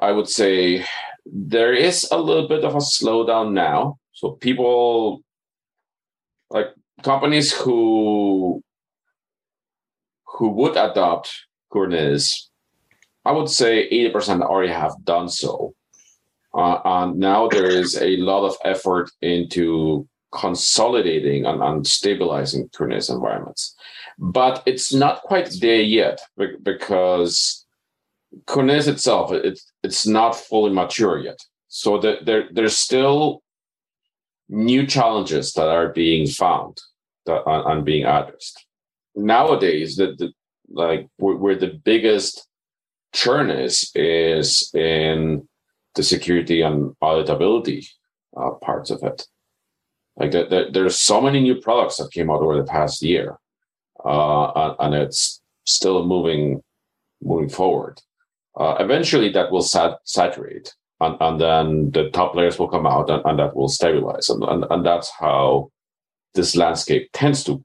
I 0.00 0.12
would 0.12 0.28
say 0.28 0.84
there 1.26 1.72
is 1.72 2.08
a 2.10 2.18
little 2.18 2.48
bit 2.48 2.64
of 2.64 2.74
a 2.74 2.78
slowdown 2.78 3.52
now. 3.52 3.98
So 4.12 4.32
people 4.32 5.22
like 6.50 6.68
companies 7.02 7.52
who 7.52 8.62
who 10.24 10.48
would 10.50 10.76
adopt 10.76 11.30
Kubernetes 11.72 12.48
I 13.28 13.32
would 13.32 13.50
say 13.50 13.86
80% 13.90 14.40
already 14.40 14.72
have 14.72 15.04
done 15.04 15.28
so. 15.28 15.74
Uh, 16.54 16.80
and 16.82 17.18
now 17.18 17.46
there 17.46 17.66
is 17.66 18.00
a 18.00 18.16
lot 18.16 18.46
of 18.46 18.56
effort 18.64 19.10
into 19.20 20.08
consolidating 20.32 21.44
and, 21.44 21.62
and 21.62 21.86
stabilizing 21.86 22.70
Kubernetes 22.70 23.10
environments. 23.10 23.76
But 24.18 24.62
it's 24.64 24.94
not 24.94 25.20
quite 25.22 25.50
there 25.60 25.82
yet 25.82 26.20
because 26.62 27.66
Kubernetes 28.46 28.88
itself, 28.88 29.30
it, 29.30 29.60
it's 29.82 30.06
not 30.06 30.36
fully 30.36 30.72
mature 30.72 31.18
yet. 31.18 31.38
So 31.68 31.98
that 31.98 32.24
there, 32.24 32.48
there's 32.50 32.78
still 32.78 33.42
new 34.48 34.86
challenges 34.86 35.52
that 35.52 35.68
are 35.68 35.88
being 35.88 36.26
found 36.26 36.80
that 37.26 37.42
are, 37.44 37.62
are 37.64 37.82
being 37.82 38.04
addressed. 38.04 38.64
Nowadays, 39.14 39.96
the, 39.96 40.14
the 40.18 40.32
like 40.70 41.08
we're, 41.18 41.36
we're 41.36 41.54
the 41.54 41.80
biggest 41.84 42.46
churn 43.14 43.50
is 43.50 43.90
is 43.94 44.70
in 44.74 45.48
the 45.94 46.02
security 46.02 46.62
and 46.62 46.94
auditability 47.02 47.86
uh, 48.36 48.50
parts 48.62 48.90
of 48.90 49.02
it. 49.02 49.26
Like 50.16 50.32
that, 50.32 50.50
that, 50.50 50.72
there's 50.72 50.98
so 50.98 51.20
many 51.20 51.40
new 51.40 51.60
products 51.60 51.96
that 51.96 52.10
came 52.12 52.30
out 52.30 52.40
over 52.40 52.56
the 52.56 52.64
past 52.64 53.02
year, 53.02 53.36
uh, 54.04 54.50
and, 54.52 54.76
and, 54.80 54.94
it's 54.94 55.40
still 55.64 56.04
moving 56.04 56.60
moving 57.22 57.48
forward. 57.48 58.00
Uh, 58.58 58.74
eventually, 58.80 59.30
that 59.30 59.52
will 59.52 59.62
sat- 59.62 60.00
saturate, 60.04 60.74
and, 61.00 61.16
and 61.20 61.40
then 61.40 61.90
the 61.92 62.10
top 62.10 62.34
layers 62.34 62.58
will 62.58 62.68
come 62.68 62.86
out, 62.86 63.08
and, 63.08 63.22
and 63.24 63.38
that 63.38 63.54
will 63.54 63.68
stabilize, 63.68 64.28
and, 64.28 64.42
and 64.42 64.64
and 64.70 64.84
that's 64.84 65.10
how 65.18 65.70
this 66.34 66.56
landscape 66.56 67.08
tends 67.12 67.44
to 67.44 67.64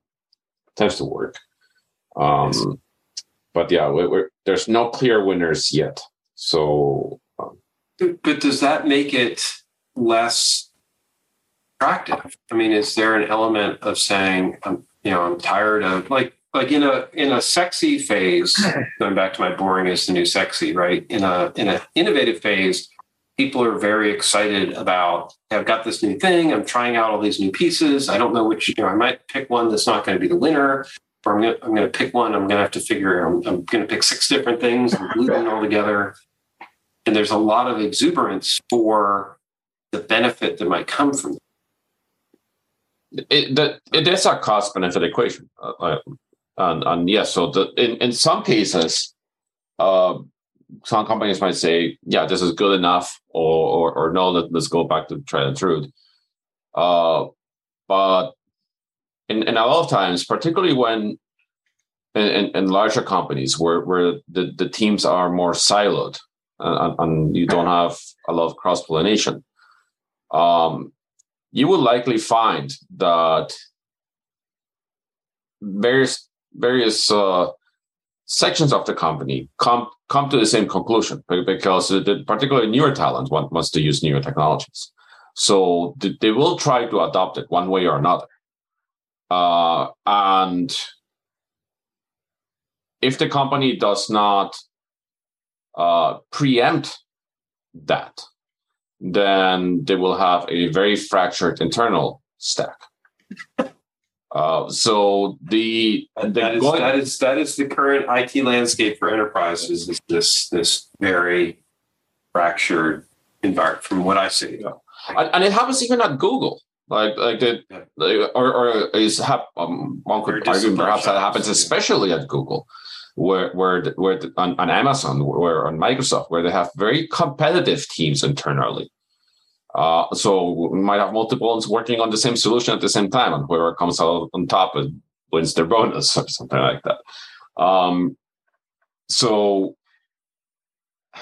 tends 0.76 0.98
to 0.98 1.06
work. 1.06 1.38
Um, 2.16 2.80
but 3.54 3.72
yeah, 3.72 3.90
we're, 3.90 4.10
we're, 4.10 4.30
there's 4.46 4.68
no 4.68 4.90
clear 4.90 5.24
winners 5.26 5.74
yet. 5.74 6.02
So, 6.36 7.20
um, 7.40 7.58
but 8.00 8.40
does 8.40 8.60
that 8.62 8.88
make 8.88 9.14
it 9.14 9.44
less 9.96 10.70
attractive? 11.80 12.36
I 12.52 12.56
mean, 12.56 12.72
is 12.72 12.96
there 12.96 13.16
an 13.16 13.30
element 13.30 13.80
of 13.82 13.98
saying, 13.98 14.58
I'm, 14.64 14.86
you 15.04 15.12
know, 15.12 15.22
I'm 15.22 15.40
tired 15.40 15.84
of 15.84 16.10
like 16.10 16.38
like 16.54 16.72
in 16.72 16.84
a 16.84 17.08
in 17.14 17.32
a 17.32 17.42
sexy 17.42 17.98
phase 17.98 18.56
going 19.00 19.16
back 19.16 19.34
to 19.34 19.42
my 19.42 19.54
boring 19.56 19.88
is 19.88 20.06
the 20.06 20.14
new 20.14 20.26
sexy 20.26 20.76
right 20.76 21.06
in 21.10 21.24
a 21.24 21.52
in 21.56 21.68
an 21.68 21.82
innovative 21.96 22.40
phase 22.40 22.90
people 23.38 23.64
are 23.64 23.78
very 23.78 24.12
excited 24.12 24.74
about 24.74 25.34
i've 25.52 25.66
got 25.66 25.84
this 25.84 26.04
new 26.04 26.18
thing 26.20 26.54
i'm 26.54 26.66
trying 26.66 26.96
out 26.96 27.12
all 27.12 27.22
these 27.22 27.40
new 27.40 27.52
pieces 27.52 28.10
i 28.10 28.18
don't 28.18 28.34
know 28.34 28.48
which 28.48 28.68
you 28.68 28.76
know 28.78 28.88
i 28.88 28.96
might 28.96 29.28
pick 29.28 29.50
one 29.50 29.70
that's 29.70 29.88
not 29.88 30.06
going 30.06 30.16
to 30.16 30.22
be 30.22 30.28
the 30.28 30.36
winner 30.36 30.86
or 31.26 31.36
I'm 31.36 31.42
gonna, 31.42 31.58
I'm 31.62 31.76
gonna 31.76 31.88
pick 31.88 32.14
one. 32.14 32.36
I'm 32.36 32.48
gonna 32.48 32.62
have 32.62 32.72
to 32.72 32.80
figure. 32.80 33.26
I'm, 33.26 33.46
I'm 33.48 33.64
gonna 33.64 33.86
pick 33.86 34.04
six 34.04 34.28
different 34.28 34.60
things 34.60 34.94
and 34.94 35.10
glue 35.12 35.28
them 35.28 35.48
all 35.48 35.62
together. 35.62 36.16
And 37.06 37.16
there's 37.16 37.32
a 37.32 37.38
lot 37.38 37.68
of 37.68 37.80
exuberance 37.80 38.60
for 38.70 39.38
the 39.92 40.00
benefit 40.00 40.58
that 40.58 40.68
might 40.68 40.88
come 40.88 41.14
from 41.14 41.34
it. 41.34 41.40
that 43.12 43.26
It, 43.30 43.56
the, 43.56 43.80
it 43.94 44.08
is 44.08 44.26
a 44.26 44.38
cost 44.40 44.74
benefit 44.74 45.04
equation, 45.04 45.50
uh, 45.62 45.74
uh, 45.80 46.00
and, 46.58 46.84
and 46.84 47.10
yes. 47.10 47.34
So 47.34 47.52
the, 47.52 47.72
in 47.78 47.98
in 47.98 48.12
some 48.12 48.44
cases, 48.44 49.14
uh, 49.80 50.18
some 50.86 51.06
companies 51.06 51.42
might 51.42 51.56
say, 51.56 51.98
"Yeah, 52.04 52.26
this 52.26 52.42
is 52.42 52.54
good 52.54 52.78
enough," 52.78 53.20
or 53.30 53.92
or, 53.92 53.94
or 53.94 54.14
no, 54.14 54.30
let, 54.32 54.56
us 54.56 54.68
go 54.68 54.84
back 54.84 55.08
to 55.10 55.22
try 55.22 55.44
and 55.48 55.58
truth. 55.58 55.90
Uh, 56.76 57.28
but 57.88 58.32
in, 59.30 59.44
and 59.44 59.58
a 59.58 59.66
lot 59.66 59.84
of 59.84 59.90
times, 59.90 60.26
particularly 60.26 60.74
when 60.74 61.18
in, 62.16 62.52
in, 62.56 62.68
larger 62.68 63.02
companies 63.02 63.60
where, 63.60 63.82
where 63.82 64.14
the, 64.28 64.52
the 64.58 64.70
teams 64.70 65.06
are 65.06 65.32
more 65.32 65.54
siloed 65.54 66.20
and, 66.60 66.96
and 67.00 67.36
you 67.36 67.48
don't 67.48 67.66
have 67.66 67.98
a 68.28 68.34
lot 68.34 68.46
of 68.46 68.56
cross 68.58 68.86
pollination, 68.86 69.44
um, 70.32 70.92
you 71.52 71.68
will 71.68 71.82
likely 71.82 72.18
find 72.18 72.74
that 72.98 73.54
various 75.62 76.30
various 76.56 77.12
uh, 77.12 77.48
sections 78.26 78.72
of 78.74 78.86
the 78.86 78.94
company 78.94 79.50
come 79.60 79.88
come 80.10 80.30
to 80.30 80.38
the 80.38 80.46
same 80.46 80.68
conclusion 80.68 81.24
because 81.28 81.90
the 81.90 82.24
particularly 82.28 82.70
newer 82.70 82.94
talent 82.94 83.32
wants 83.32 83.70
to 83.72 83.82
use 83.82 84.04
newer 84.04 84.22
technologies. 84.22 84.92
So 85.36 85.96
they 86.00 86.32
will 86.32 86.58
try 86.58 86.86
to 86.86 87.02
adopt 87.02 87.38
it 87.38 87.46
one 87.50 87.70
way 87.70 87.88
or 87.88 87.98
another. 87.98 88.28
Uh, 89.32 89.88
and 90.06 90.76
if 93.02 93.18
the 93.18 93.28
company 93.28 93.76
does 93.76 94.10
not 94.10 94.56
uh, 95.76 96.20
preempt 96.32 97.00
that, 97.74 98.22
then 99.00 99.84
they 99.84 99.96
will 99.96 100.16
have 100.16 100.46
a 100.50 100.68
very 100.68 100.96
fractured 100.96 101.60
internal 101.62 102.22
stack. 102.38 102.78
Uh, 104.34 104.68
so 104.68 105.38
the, 105.44 106.08
the 106.22 106.30
that, 106.30 106.56
is, 106.56 106.62
going, 106.62 106.82
that 106.82 106.96
is 106.96 107.18
that 107.20 107.38
is 107.38 107.56
the 107.56 107.66
current 107.66 108.06
IT 108.10 108.44
landscape 108.44 108.98
for 108.98 109.10
enterprises. 109.12 109.88
Is 109.88 110.02
this 110.10 110.50
this 110.50 110.90
very 111.00 111.60
fractured 112.32 113.06
environment 113.44 113.84
from 113.84 114.04
what 114.04 114.18
I 114.18 114.30
see? 114.30 114.62
Yeah. 114.62 114.72
And, 115.10 115.30
and, 115.34 115.44
it 115.44 115.52
happens 115.52 115.84
even 115.84 116.02
at 116.02 116.18
Google. 116.18 116.62
Like, 116.90 117.16
like 117.18 117.40
the, 117.40 117.62
yeah. 117.70 118.28
or, 118.36 118.54
or 118.54 118.90
is 118.90 119.20
hap, 119.20 119.46
um, 119.56 120.02
one 120.04 120.24
could 120.24 120.48
argue 120.48 120.76
perhaps 120.76 121.06
that 121.06 121.20
happens 121.20 121.48
especially 121.48 122.12
at 122.12 122.28
Google, 122.28 122.68
where 123.16 123.52
where 123.54 123.94
where 123.96 124.20
on, 124.38 124.60
on, 124.60 124.70
Amazon, 124.70 125.24
where 125.26 125.68
on 125.68 125.78
Microsoft, 125.78 126.30
where 126.30 126.44
they 126.44 126.52
have 126.52 126.72
very 126.76 127.08
competitive 127.08 127.88
teams 127.88 128.24
internally. 128.24 128.92
Uh, 129.76 130.14
so 130.14 130.52
we 130.72 130.80
might 130.80 131.00
have 131.00 131.14
multiple 131.14 131.50
ones 131.50 131.68
working 131.68 132.00
on 132.00 132.12
the 132.12 132.18
same 132.18 132.36
solution 132.36 132.74
at 132.74 132.82
the 132.82 132.90
same 132.90 133.10
time, 133.10 133.34
and 133.34 133.46
whoever 133.48 133.74
comes 133.74 134.00
out 134.00 134.30
on 134.34 134.48
top 134.48 134.74
wins 135.32 135.54
their 135.54 135.66
bonus 135.76 136.16
or 136.16 136.28
something 136.28 136.60
like 136.60 136.82
that. 136.84 137.62
Um, 137.62 138.18
so 139.10 139.76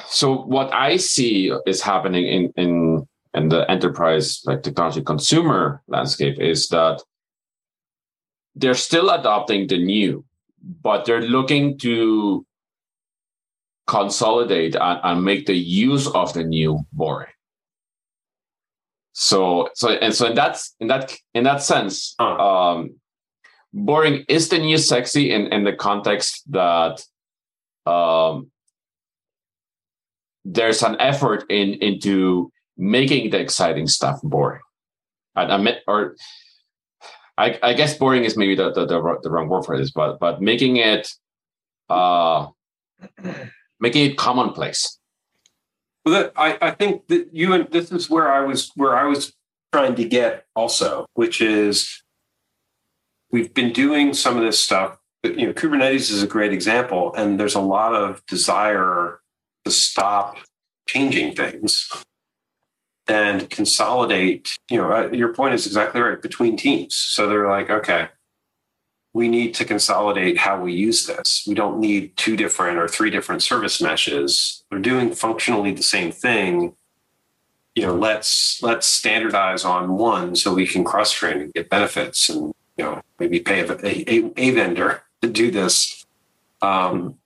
so 0.07 0.35
what 0.43 0.73
I 0.73 0.97
see 0.97 1.51
is 1.65 1.81
happening 1.81 2.25
in 2.25 2.53
in 2.57 3.07
in 3.33 3.49
the 3.49 3.69
enterprise 3.69 4.41
like 4.45 4.63
technology 4.63 5.01
consumer 5.01 5.81
landscape 5.87 6.39
is 6.39 6.67
that 6.69 7.01
they're 8.55 8.73
still 8.73 9.09
adopting 9.09 9.67
the 9.67 9.77
new, 9.77 10.25
but 10.81 11.05
they're 11.05 11.21
looking 11.21 11.77
to 11.79 12.45
consolidate 13.87 14.75
and, 14.75 14.99
and 15.03 15.23
make 15.23 15.45
the 15.45 15.55
use 15.55 16.07
of 16.07 16.33
the 16.33 16.43
new 16.43 16.79
boring. 16.91 17.30
So 19.13 19.69
so 19.75 19.89
and 19.89 20.13
so 20.13 20.27
in 20.27 20.35
that 20.35 20.61
in 20.79 20.87
that 20.87 21.13
in 21.33 21.43
that 21.43 21.61
sense, 21.61 22.15
Huh. 22.19 22.37
um, 22.37 22.95
boring 23.73 24.25
is 24.29 24.49
the 24.49 24.57
new 24.57 24.77
sexy 24.77 25.31
in 25.31 25.47
in 25.47 25.63
the 25.63 25.73
context 25.73 26.43
that 26.51 27.03
um, 27.85 28.51
there's 30.45 30.81
an 30.83 30.95
effort 30.99 31.43
in 31.49 31.73
into 31.81 32.51
making 32.77 33.31
the 33.31 33.39
exciting 33.39 33.87
stuff 33.87 34.19
boring. 34.23 34.61
And 35.35 35.51
I 35.51 35.57
mean, 35.57 35.75
or 35.87 36.15
I, 37.37 37.59
I 37.61 37.73
guess 37.73 37.97
boring 37.97 38.23
is 38.23 38.37
maybe 38.37 38.55
the, 38.55 38.71
the 38.71 38.85
the 38.85 39.17
the 39.23 39.29
wrong 39.29 39.49
word 39.49 39.65
for 39.65 39.77
this, 39.77 39.91
but 39.91 40.19
but 40.19 40.41
making 40.41 40.77
it 40.77 41.09
uh 41.89 42.47
making 43.79 44.11
it 44.11 44.17
commonplace. 44.17 44.97
Well, 46.05 46.15
that, 46.15 46.33
I, 46.35 46.57
I 46.61 46.71
think 46.71 47.07
that 47.07 47.29
you 47.31 47.53
and 47.53 47.67
this 47.71 47.91
is 47.91 48.09
where 48.09 48.31
I 48.31 48.41
was 48.41 48.71
where 48.75 48.97
I 48.97 49.05
was 49.05 49.33
trying 49.71 49.95
to 49.95 50.05
get 50.05 50.45
also, 50.55 51.05
which 51.13 51.41
is 51.41 52.03
we've 53.31 53.53
been 53.53 53.71
doing 53.71 54.13
some 54.13 54.37
of 54.37 54.43
this 54.43 54.59
stuff. 54.59 54.97
But, 55.23 55.37
you 55.37 55.45
know, 55.45 55.53
Kubernetes 55.53 56.09
is 56.09 56.23
a 56.23 56.27
great 56.27 56.51
example, 56.51 57.13
and 57.15 57.39
there's 57.39 57.53
a 57.53 57.61
lot 57.61 57.93
of 57.93 58.25
desire 58.25 59.19
to 59.65 59.71
stop 59.71 60.37
changing 60.87 61.35
things 61.35 61.87
and 63.07 63.47
consolidate. 63.49 64.49
You 64.71 64.79
know, 64.79 64.91
uh, 64.91 65.09
your 65.11 65.31
point 65.33 65.53
is 65.53 65.67
exactly 65.67 66.01
right 66.01 66.19
between 66.19 66.57
teams. 66.57 66.95
So 66.95 67.27
they're 67.27 67.47
like, 67.47 67.69
okay, 67.69 68.09
we 69.13 69.27
need 69.27 69.53
to 69.55 69.65
consolidate 69.65 70.37
how 70.37 70.61
we 70.61 70.73
use 70.73 71.05
this. 71.05 71.43
We 71.45 71.53
don't 71.53 71.79
need 71.79 72.15
two 72.15 72.37
different 72.37 72.77
or 72.77 72.87
three 72.87 73.09
different 73.09 73.43
service 73.43 73.81
meshes. 73.81 74.63
They're 74.69 74.79
doing 74.79 75.13
functionally 75.13 75.73
the 75.73 75.83
same 75.83 76.11
thing. 76.11 76.75
You 77.75 77.87
know, 77.87 77.95
let's 77.95 78.61
let's 78.61 78.87
standardize 78.87 79.65
on 79.65 79.97
one 79.97 80.35
so 80.35 80.53
we 80.53 80.67
can 80.67 80.83
cross 80.83 81.11
train 81.11 81.41
and 81.41 81.53
get 81.53 81.69
benefits, 81.69 82.29
and 82.29 82.53
you 82.77 82.83
know 82.83 83.01
maybe 83.19 83.39
pay 83.39 83.61
a, 83.61 83.71
a, 83.85 84.31
a 84.37 84.51
vendor 84.51 85.03
to 85.21 85.29
do 85.29 85.51
this. 85.51 86.05
Um, 86.61 87.17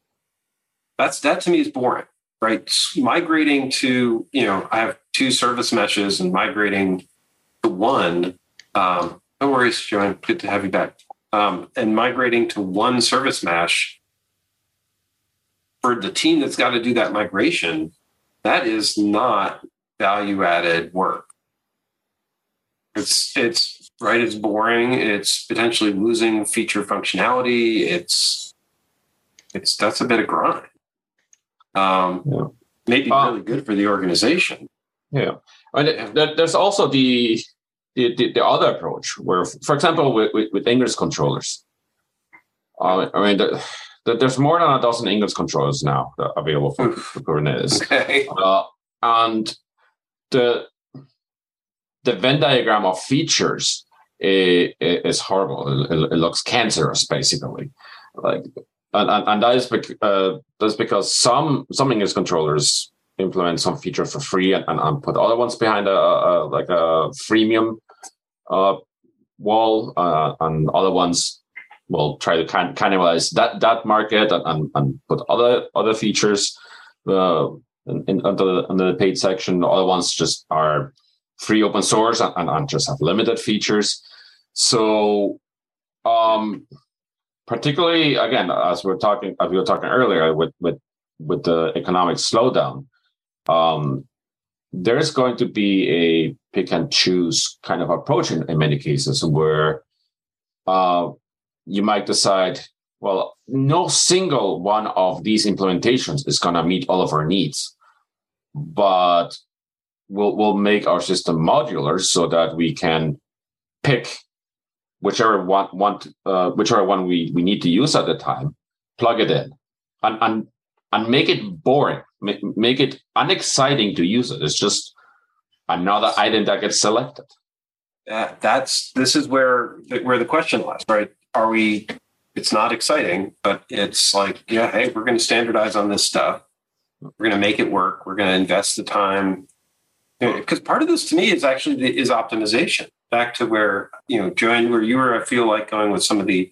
that's 0.98 1.20
that 1.22 1.42
to 1.42 1.50
me 1.50 1.62
is 1.62 1.70
boring, 1.70 2.06
right? 2.42 2.72
Migrating 2.96 3.72
to 3.72 4.28
you 4.32 4.46
know 4.46 4.68
I 4.72 4.80
have 4.82 5.00
two 5.14 5.32
service 5.32 5.74
meshes 5.74 6.20
and 6.20 6.32
migrating 6.32 7.08
to 7.64 7.70
one. 7.70 8.38
Um, 8.76 9.22
no 9.42 9.52
worries, 9.52 9.82
Joanne. 9.82 10.20
Good 10.22 10.40
to 10.42 10.48
have 10.48 10.64
you 10.64 10.70
back 10.70 10.98
um, 11.36 11.70
and 11.76 11.94
migrating 11.96 12.48
to 12.50 12.62
one 12.62 13.02
service 13.02 13.44
mesh 13.44 14.00
for 15.82 15.96
the 15.96 16.12
team 16.12 16.40
that's 16.40 16.56
got 16.56 16.70
to 16.72 16.82
do 16.82 16.94
that 16.94 17.12
migration, 17.12 17.92
that 18.44 18.66
is 18.66 18.98
not 18.98 19.66
value 20.00 20.44
added 20.44 20.94
work. 20.94 21.26
It's 22.96 23.36
it's 23.36 23.92
right. 24.00 24.22
It's 24.22 24.36
boring. 24.36 24.94
It's 24.94 25.46
potentially 25.46 25.92
losing 25.92 26.46
feature 26.46 26.84
functionality. 26.84 27.82
It's 27.82 28.54
it's 29.54 29.76
that's 29.76 30.00
a 30.00 30.06
bit 30.06 30.22
of 30.22 30.28
grind. 30.28 30.66
Um, 31.76 32.24
Yeah. 32.26 32.48
Maybe 32.88 33.12
Uh, 33.12 33.32
really 33.32 33.44
good 33.44 33.66
for 33.66 33.74
the 33.76 33.88
organization. 33.88 34.70
Yeah, 35.12 35.36
and 35.74 35.88
there- 36.16 36.36
there's 36.36 36.56
also 36.56 36.88
the 36.88 37.44
the, 37.96 38.16
the, 38.16 38.34
the 38.34 38.46
other 38.46 38.72
approach 38.76 39.18
where, 39.18 39.46
for 39.46 39.76
example, 39.76 40.14
with, 40.14 40.32
with, 40.34 40.50
with 40.54 40.68
Ingress 40.68 40.96
controllers. 40.96 41.64
Uh, 42.80 43.10
I 43.14 43.24
mean, 43.26 43.38
the, 43.38 43.64
the, 44.06 44.16
there's 44.18 44.38
more 44.38 44.60
than 44.60 44.70
a 44.70 44.82
dozen 44.82 45.08
Ingress 45.08 45.34
controllers 45.34 45.82
now 45.84 46.14
available 46.36 46.72
for, 46.74 46.92
for 46.92 47.20
Kubernetes. 47.22 47.82
Okay. 47.92 48.28
Uh, 48.28 48.64
and 49.02 49.56
the 50.32 50.66
the 52.04 52.14
Venn 52.14 52.40
diagram 52.40 52.86
of 52.86 53.00
features 53.00 53.86
i- 54.22 54.74
i- 54.82 55.02
is 55.06 55.20
horrible. 55.20 55.84
It, 55.92 56.12
it 56.14 56.16
looks 56.18 56.42
cancerous, 56.42 57.06
basically. 57.06 57.72
Like, 58.14 58.44
and, 58.94 59.10
and, 59.10 59.28
and 59.28 59.44
that 59.44 59.56
is 59.56 59.66
bec- 59.68 59.98
uh, 60.02 60.38
that's 60.60 60.76
because 60.76 61.14
some 61.16 61.66
some 61.72 61.92
Ingress 61.92 62.14
controllers 62.14 62.92
implement 63.18 63.60
some 63.62 63.78
feature 63.78 64.06
for 64.06 64.20
free 64.20 64.54
and, 64.54 64.66
and, 64.68 64.80
and 64.80 65.02
put 65.02 65.16
other 65.18 65.36
ones 65.38 65.56
behind 65.56 65.88
a, 65.88 65.92
a 65.92 66.46
like 66.46 66.70
a 66.70 67.10
freemium 67.30 67.78
uh, 68.50 68.76
wall, 69.38 69.94
uh, 69.98 70.34
and 70.40 70.70
other 70.70 70.92
ones 70.92 71.42
will 71.90 72.18
try 72.18 72.38
to 72.38 72.46
can- 72.46 72.74
cannibalize 72.74 73.32
that 73.34 73.60
that 73.60 73.86
market 73.86 74.32
and, 74.32 74.70
and, 74.74 75.00
put 75.08 75.22
other 75.30 75.68
other 75.76 75.94
features. 75.94 76.58
Uh, 77.08 77.50
in, 77.88 78.04
in 78.08 78.26
under, 78.26 78.46
the, 78.46 78.70
under 78.70 78.92
the 78.92 78.98
paid 78.98 79.18
section. 79.18 79.60
The 79.60 79.68
other 79.68 79.86
ones 79.86 80.14
just 80.14 80.46
are 80.50 80.94
free 81.38 81.64
open 81.64 81.82
source 81.82 82.20
and, 82.20 82.34
and, 82.36 82.50
and 82.50 82.70
just 82.70 82.88
have 82.88 82.98
limited 83.00 83.40
features. 83.40 84.02
So, 84.54 85.40
um, 86.06 86.68
particularly 87.48 88.16
again, 88.16 88.50
as 88.52 88.84
we 88.84 88.92
are 88.92 88.98
talking, 88.98 89.36
as 89.42 89.50
we 89.50 89.58
were 89.58 89.66
talking 89.66 89.90
earlier 89.90 90.34
with 90.34 90.54
with 90.60 90.80
with 91.20 91.44
the 91.44 91.72
economic 91.76 92.18
slowdown, 92.18 92.86
um, 93.48 94.06
there 94.72 94.98
is 94.98 95.12
going 95.12 95.38
to 95.38 95.46
be 95.46 95.90
a 95.90 96.36
pick 96.56 96.72
and 96.72 96.92
choose 96.92 97.60
kind 97.64 97.82
of 97.82 97.90
approach 97.90 98.32
in, 98.32 98.50
in 98.50 98.58
many 98.58 98.80
cases 98.80 99.24
where 99.24 99.84
uh, 100.66 101.10
you 101.66 101.84
might 101.84 102.06
decide 102.06 102.60
well, 103.02 103.38
no 103.48 103.88
single 103.88 104.64
one 104.64 104.88
of 104.88 105.24
these 105.24 105.46
implementations 105.46 106.28
is 106.28 106.40
going 106.40 106.56
to 106.56 106.64
meet 106.64 106.86
all 106.90 107.02
of 107.02 107.14
our 107.14 107.26
needs, 107.26 107.76
but 108.56 109.38
we'll 110.10 110.36
we'll 110.36 110.58
make 110.58 110.88
our 110.88 111.02
system 111.02 111.38
modular 111.38 112.02
so 112.02 112.26
that 112.28 112.56
we 112.56 112.74
can 112.74 113.20
pick 113.84 114.18
whichever 115.02 115.46
one 115.46 116.00
uh, 116.26 116.50
whichever 116.52 116.84
one 116.84 117.06
we 117.06 117.32
we 117.36 117.44
need 117.44 117.62
to 117.62 117.70
use 117.70 117.96
at 117.96 118.08
the 118.08 118.18
time, 118.18 118.56
plug 118.98 119.20
it 119.20 119.30
in, 119.30 119.52
and 120.02 120.18
and 120.22 120.48
and 120.92 121.08
make 121.08 121.30
it 121.30 121.64
boring, 121.64 122.02
make, 122.22 122.42
make 122.58 122.80
it 122.80 123.00
unexciting 123.16 123.94
to 123.96 124.04
use 124.04 124.32
it. 124.32 124.42
It's 124.42 124.58
just 124.58 124.95
another 125.68 126.12
item 126.18 126.46
that 126.46 126.62
gets 126.62 126.80
selected. 126.80 127.26
that 128.08 128.42
that's 128.42 128.92
this 128.94 129.16
is 129.16 129.28
where 129.28 129.78
where 130.04 130.20
the 130.20 130.26
question 130.26 130.62
lies 130.62 130.84
right? 130.88 131.12
Are 131.34 131.50
we 131.50 131.88
it's 132.36 132.54
not 132.54 132.72
exciting 132.72 133.34
but 133.44 133.64
it's 133.70 134.14
like 134.14 134.44
yeah 134.50 134.72
hey 134.72 134.90
we're 134.90 135.04
going 135.04 135.18
to 135.18 135.24
standardize 135.24 135.76
on 135.76 135.90
this 135.90 136.06
stuff. 136.06 136.44
We're 137.02 137.12
going 137.30 137.32
to 137.32 137.38
make 137.38 137.60
it 137.60 137.72
work. 137.72 138.06
We're 138.06 138.16
going 138.16 138.30
to 138.30 138.36
invest 138.36 138.78
the 138.78 138.84
time. 138.84 139.48
Because 140.20 140.60
part 140.62 140.82
of 140.82 140.88
this 140.88 141.10
to 141.10 141.16
me 141.16 141.30
is 141.32 141.44
actually 141.44 141.76
the, 141.76 141.98
is 141.98 142.10
optimization. 142.10 142.88
Back 143.12 143.36
to 143.36 143.46
where 143.46 143.92
you 144.08 144.20
know 144.20 144.30
Joanne 144.30 144.70
where 144.72 144.82
you 144.82 144.98
were 144.98 145.20
i 145.20 145.24
feel 145.24 145.48
like 145.48 145.70
going 145.70 145.92
with 145.92 146.04
some 146.04 146.20
of 146.20 146.28
the 146.28 146.52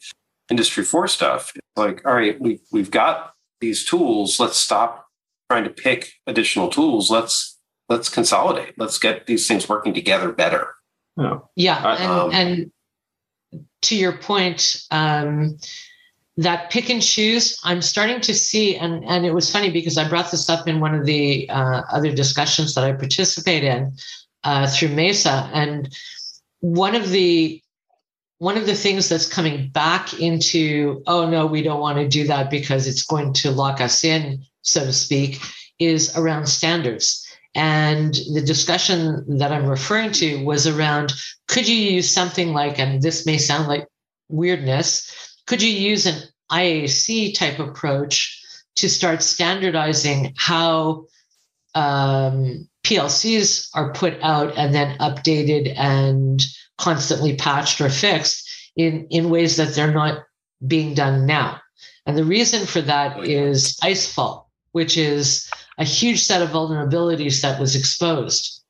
industry 0.49 0.83
4 0.83 1.07
stuff. 1.07 1.51
It's 1.55 1.77
like 1.77 2.05
all 2.05 2.13
right 2.13 2.39
we, 2.39 2.59
we've 2.71 2.91
got 2.91 3.33
these 3.61 3.85
tools. 3.85 4.39
Let's 4.39 4.57
stop 4.57 5.07
trying 5.49 5.63
to 5.63 5.69
pick 5.69 6.13
additional 6.27 6.69
tools. 6.69 7.09
Let's 7.09 7.52
let's 7.89 8.09
consolidate. 8.09 8.73
Let's 8.77 8.97
get 8.97 9.27
these 9.27 9.47
things 9.47 9.67
working 9.67 9.93
together 9.93 10.31
better. 10.31 10.75
Yeah. 11.17 11.39
Yeah, 11.55 11.81
I- 11.83 11.95
and, 11.95 12.11
um, 12.11 12.31
and 12.31 12.71
to 13.83 13.95
your 13.95 14.17
point, 14.17 14.83
um, 14.91 15.57
that 16.37 16.71
pick 16.71 16.89
and 16.89 17.01
choose, 17.01 17.59
I'm 17.63 17.81
starting 17.81 18.19
to 18.21 18.33
see, 18.33 18.75
and 18.75 19.03
and 19.05 19.25
it 19.25 19.33
was 19.33 19.51
funny 19.51 19.69
because 19.69 19.97
I 19.99 20.09
brought 20.09 20.31
this 20.31 20.49
up 20.49 20.67
in 20.67 20.79
one 20.79 20.95
of 20.95 21.05
the 21.05 21.47
uh, 21.49 21.83
other 21.91 22.11
discussions 22.11 22.73
that 22.73 22.83
I 22.83 22.93
participate 22.93 23.63
in 23.63 23.95
uh, 24.43 24.67
through 24.67 24.89
Mesa, 24.89 25.47
and 25.53 25.93
one 26.61 26.95
of 26.95 27.09
the 27.09 27.61
one 28.39 28.57
of 28.57 28.65
the 28.65 28.73
things 28.75 29.09
that's 29.09 29.27
coming 29.27 29.69
back 29.69 30.19
into 30.19 31.03
oh 31.07 31.29
no 31.29 31.45
we 31.45 31.61
don't 31.61 31.79
want 31.79 31.97
to 31.97 32.07
do 32.07 32.25
that 32.27 32.49
because 32.49 32.87
it's 32.87 33.03
going 33.03 33.31
to 33.31 33.51
lock 33.51 33.79
us 33.79 34.03
in 34.03 34.43
so 34.63 34.83
to 34.83 34.91
speak 34.91 35.39
is 35.79 36.17
around 36.17 36.45
standards 36.47 37.22
and 37.55 38.15
the 38.33 38.41
discussion 38.41 39.37
that 39.37 39.51
I'm 39.51 39.67
referring 39.67 40.11
to 40.13 40.43
was 40.43 40.65
around 40.65 41.13
could 41.47 41.67
you 41.67 41.75
use 41.75 42.09
something 42.09 42.53
like, 42.53 42.79
and 42.79 43.01
this 43.01 43.25
may 43.25 43.37
sound 43.37 43.67
like 43.67 43.87
weirdness, 44.29 45.39
could 45.45 45.61
you 45.61 45.69
use 45.69 46.05
an 46.05 46.21
IAC 46.51 47.35
type 47.35 47.59
approach 47.59 48.39
to 48.77 48.89
start 48.89 49.21
standardizing 49.21 50.33
how 50.35 51.05
um, 51.75 52.67
PLCs 52.83 53.69
are 53.75 53.93
put 53.93 54.15
out 54.21 54.57
and 54.57 54.73
then 54.73 54.97
updated 54.97 55.77
and 55.77 56.43
constantly 56.77 57.35
patched 57.35 57.79
or 57.81 57.89
fixed 57.89 58.49
in, 58.75 59.05
in 59.09 59.29
ways 59.29 59.57
that 59.57 59.75
they're 59.75 59.93
not 59.93 60.23
being 60.65 60.95
done 60.95 61.27
now? 61.27 61.59
And 62.05 62.17
the 62.17 62.25
reason 62.25 62.65
for 62.65 62.81
that 62.81 63.27
is 63.27 63.77
Icefall, 63.83 64.45
which 64.71 64.97
is 64.97 65.49
a 65.77 65.83
huge 65.83 66.23
set 66.23 66.41
of 66.41 66.49
vulnerabilities 66.49 67.41
that 67.41 67.59
was 67.59 67.75
exposed. 67.75 68.61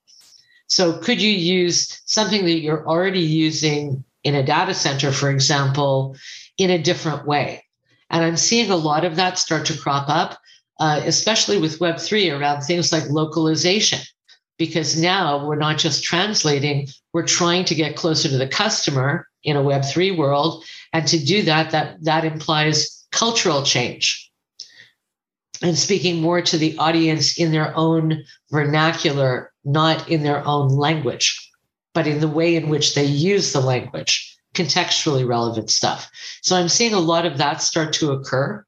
So, 0.68 0.98
could 0.98 1.22
you 1.22 1.32
use 1.32 2.02
something 2.06 2.46
that 2.46 2.60
you're 2.60 2.88
already 2.88 3.20
using 3.20 4.04
in 4.24 4.36
a 4.36 4.46
data 4.46 4.74
center, 4.74 5.12
for 5.12 5.30
example, 5.30 6.16
in 6.58 6.70
a 6.70 6.82
different 6.82 7.28
way? 7.28 7.64
And 8.10 8.24
I'm 8.24 8.38
seeing 8.38 8.72
a 8.72 8.76
lot 8.76 9.06
of 9.06 9.16
that 9.18 9.38
start 9.38 9.66
to 9.68 9.78
crop 9.78 10.08
up, 10.08 10.40
uh, 10.80 11.02
especially 11.04 11.58
with 11.58 11.80
Web3 11.80 12.40
around 12.40 12.62
things 12.62 12.92
like 12.92 13.10
localization. 13.10 14.00
Because 14.58 15.00
now 15.00 15.46
we're 15.46 15.56
not 15.56 15.80
just 15.80 16.04
translating, 16.04 16.88
we're 17.12 17.26
trying 17.26 17.66
to 17.66 17.76
get 17.76 17.96
closer 17.96 18.30
to 18.30 18.38
the 18.38 18.48
customer 18.48 19.28
in 19.44 19.58
a 19.58 19.64
Web3 19.64 20.16
world. 20.16 20.64
And 20.94 21.08
to 21.08 21.18
do 21.18 21.42
that, 21.44 21.72
that, 21.72 22.04
that 22.04 22.24
implies 22.24 23.06
cultural 23.12 23.64
change 23.64 24.32
and 25.64 25.78
speaking 25.78 26.22
more 26.22 26.42
to 26.42 26.58
the 26.58 26.78
audience 26.78 27.40
in 27.40 27.52
their 27.52 27.76
own 27.76 28.24
vernacular, 28.52 29.52
not 29.64 30.08
in 30.10 30.22
their 30.22 30.46
own 30.46 30.68
language, 30.68 31.50
but 31.94 32.06
in 32.06 32.20
the 32.20 32.28
way 32.28 32.56
in 32.56 32.70
which 32.70 32.96
they 32.96 33.06
use 33.06 33.54
the 33.54 33.62
language, 33.62 34.38
contextually 34.54 35.26
relevant 35.26 35.70
stuff. 35.70 36.12
So 36.42 36.58
I'm 36.58 36.70
seeing 36.70 36.94
a 36.94 37.00
lot 37.00 37.26
of 37.26 37.38
that 37.38 37.62
start 37.62 37.94
to 37.94 38.12
occur. 38.12 38.64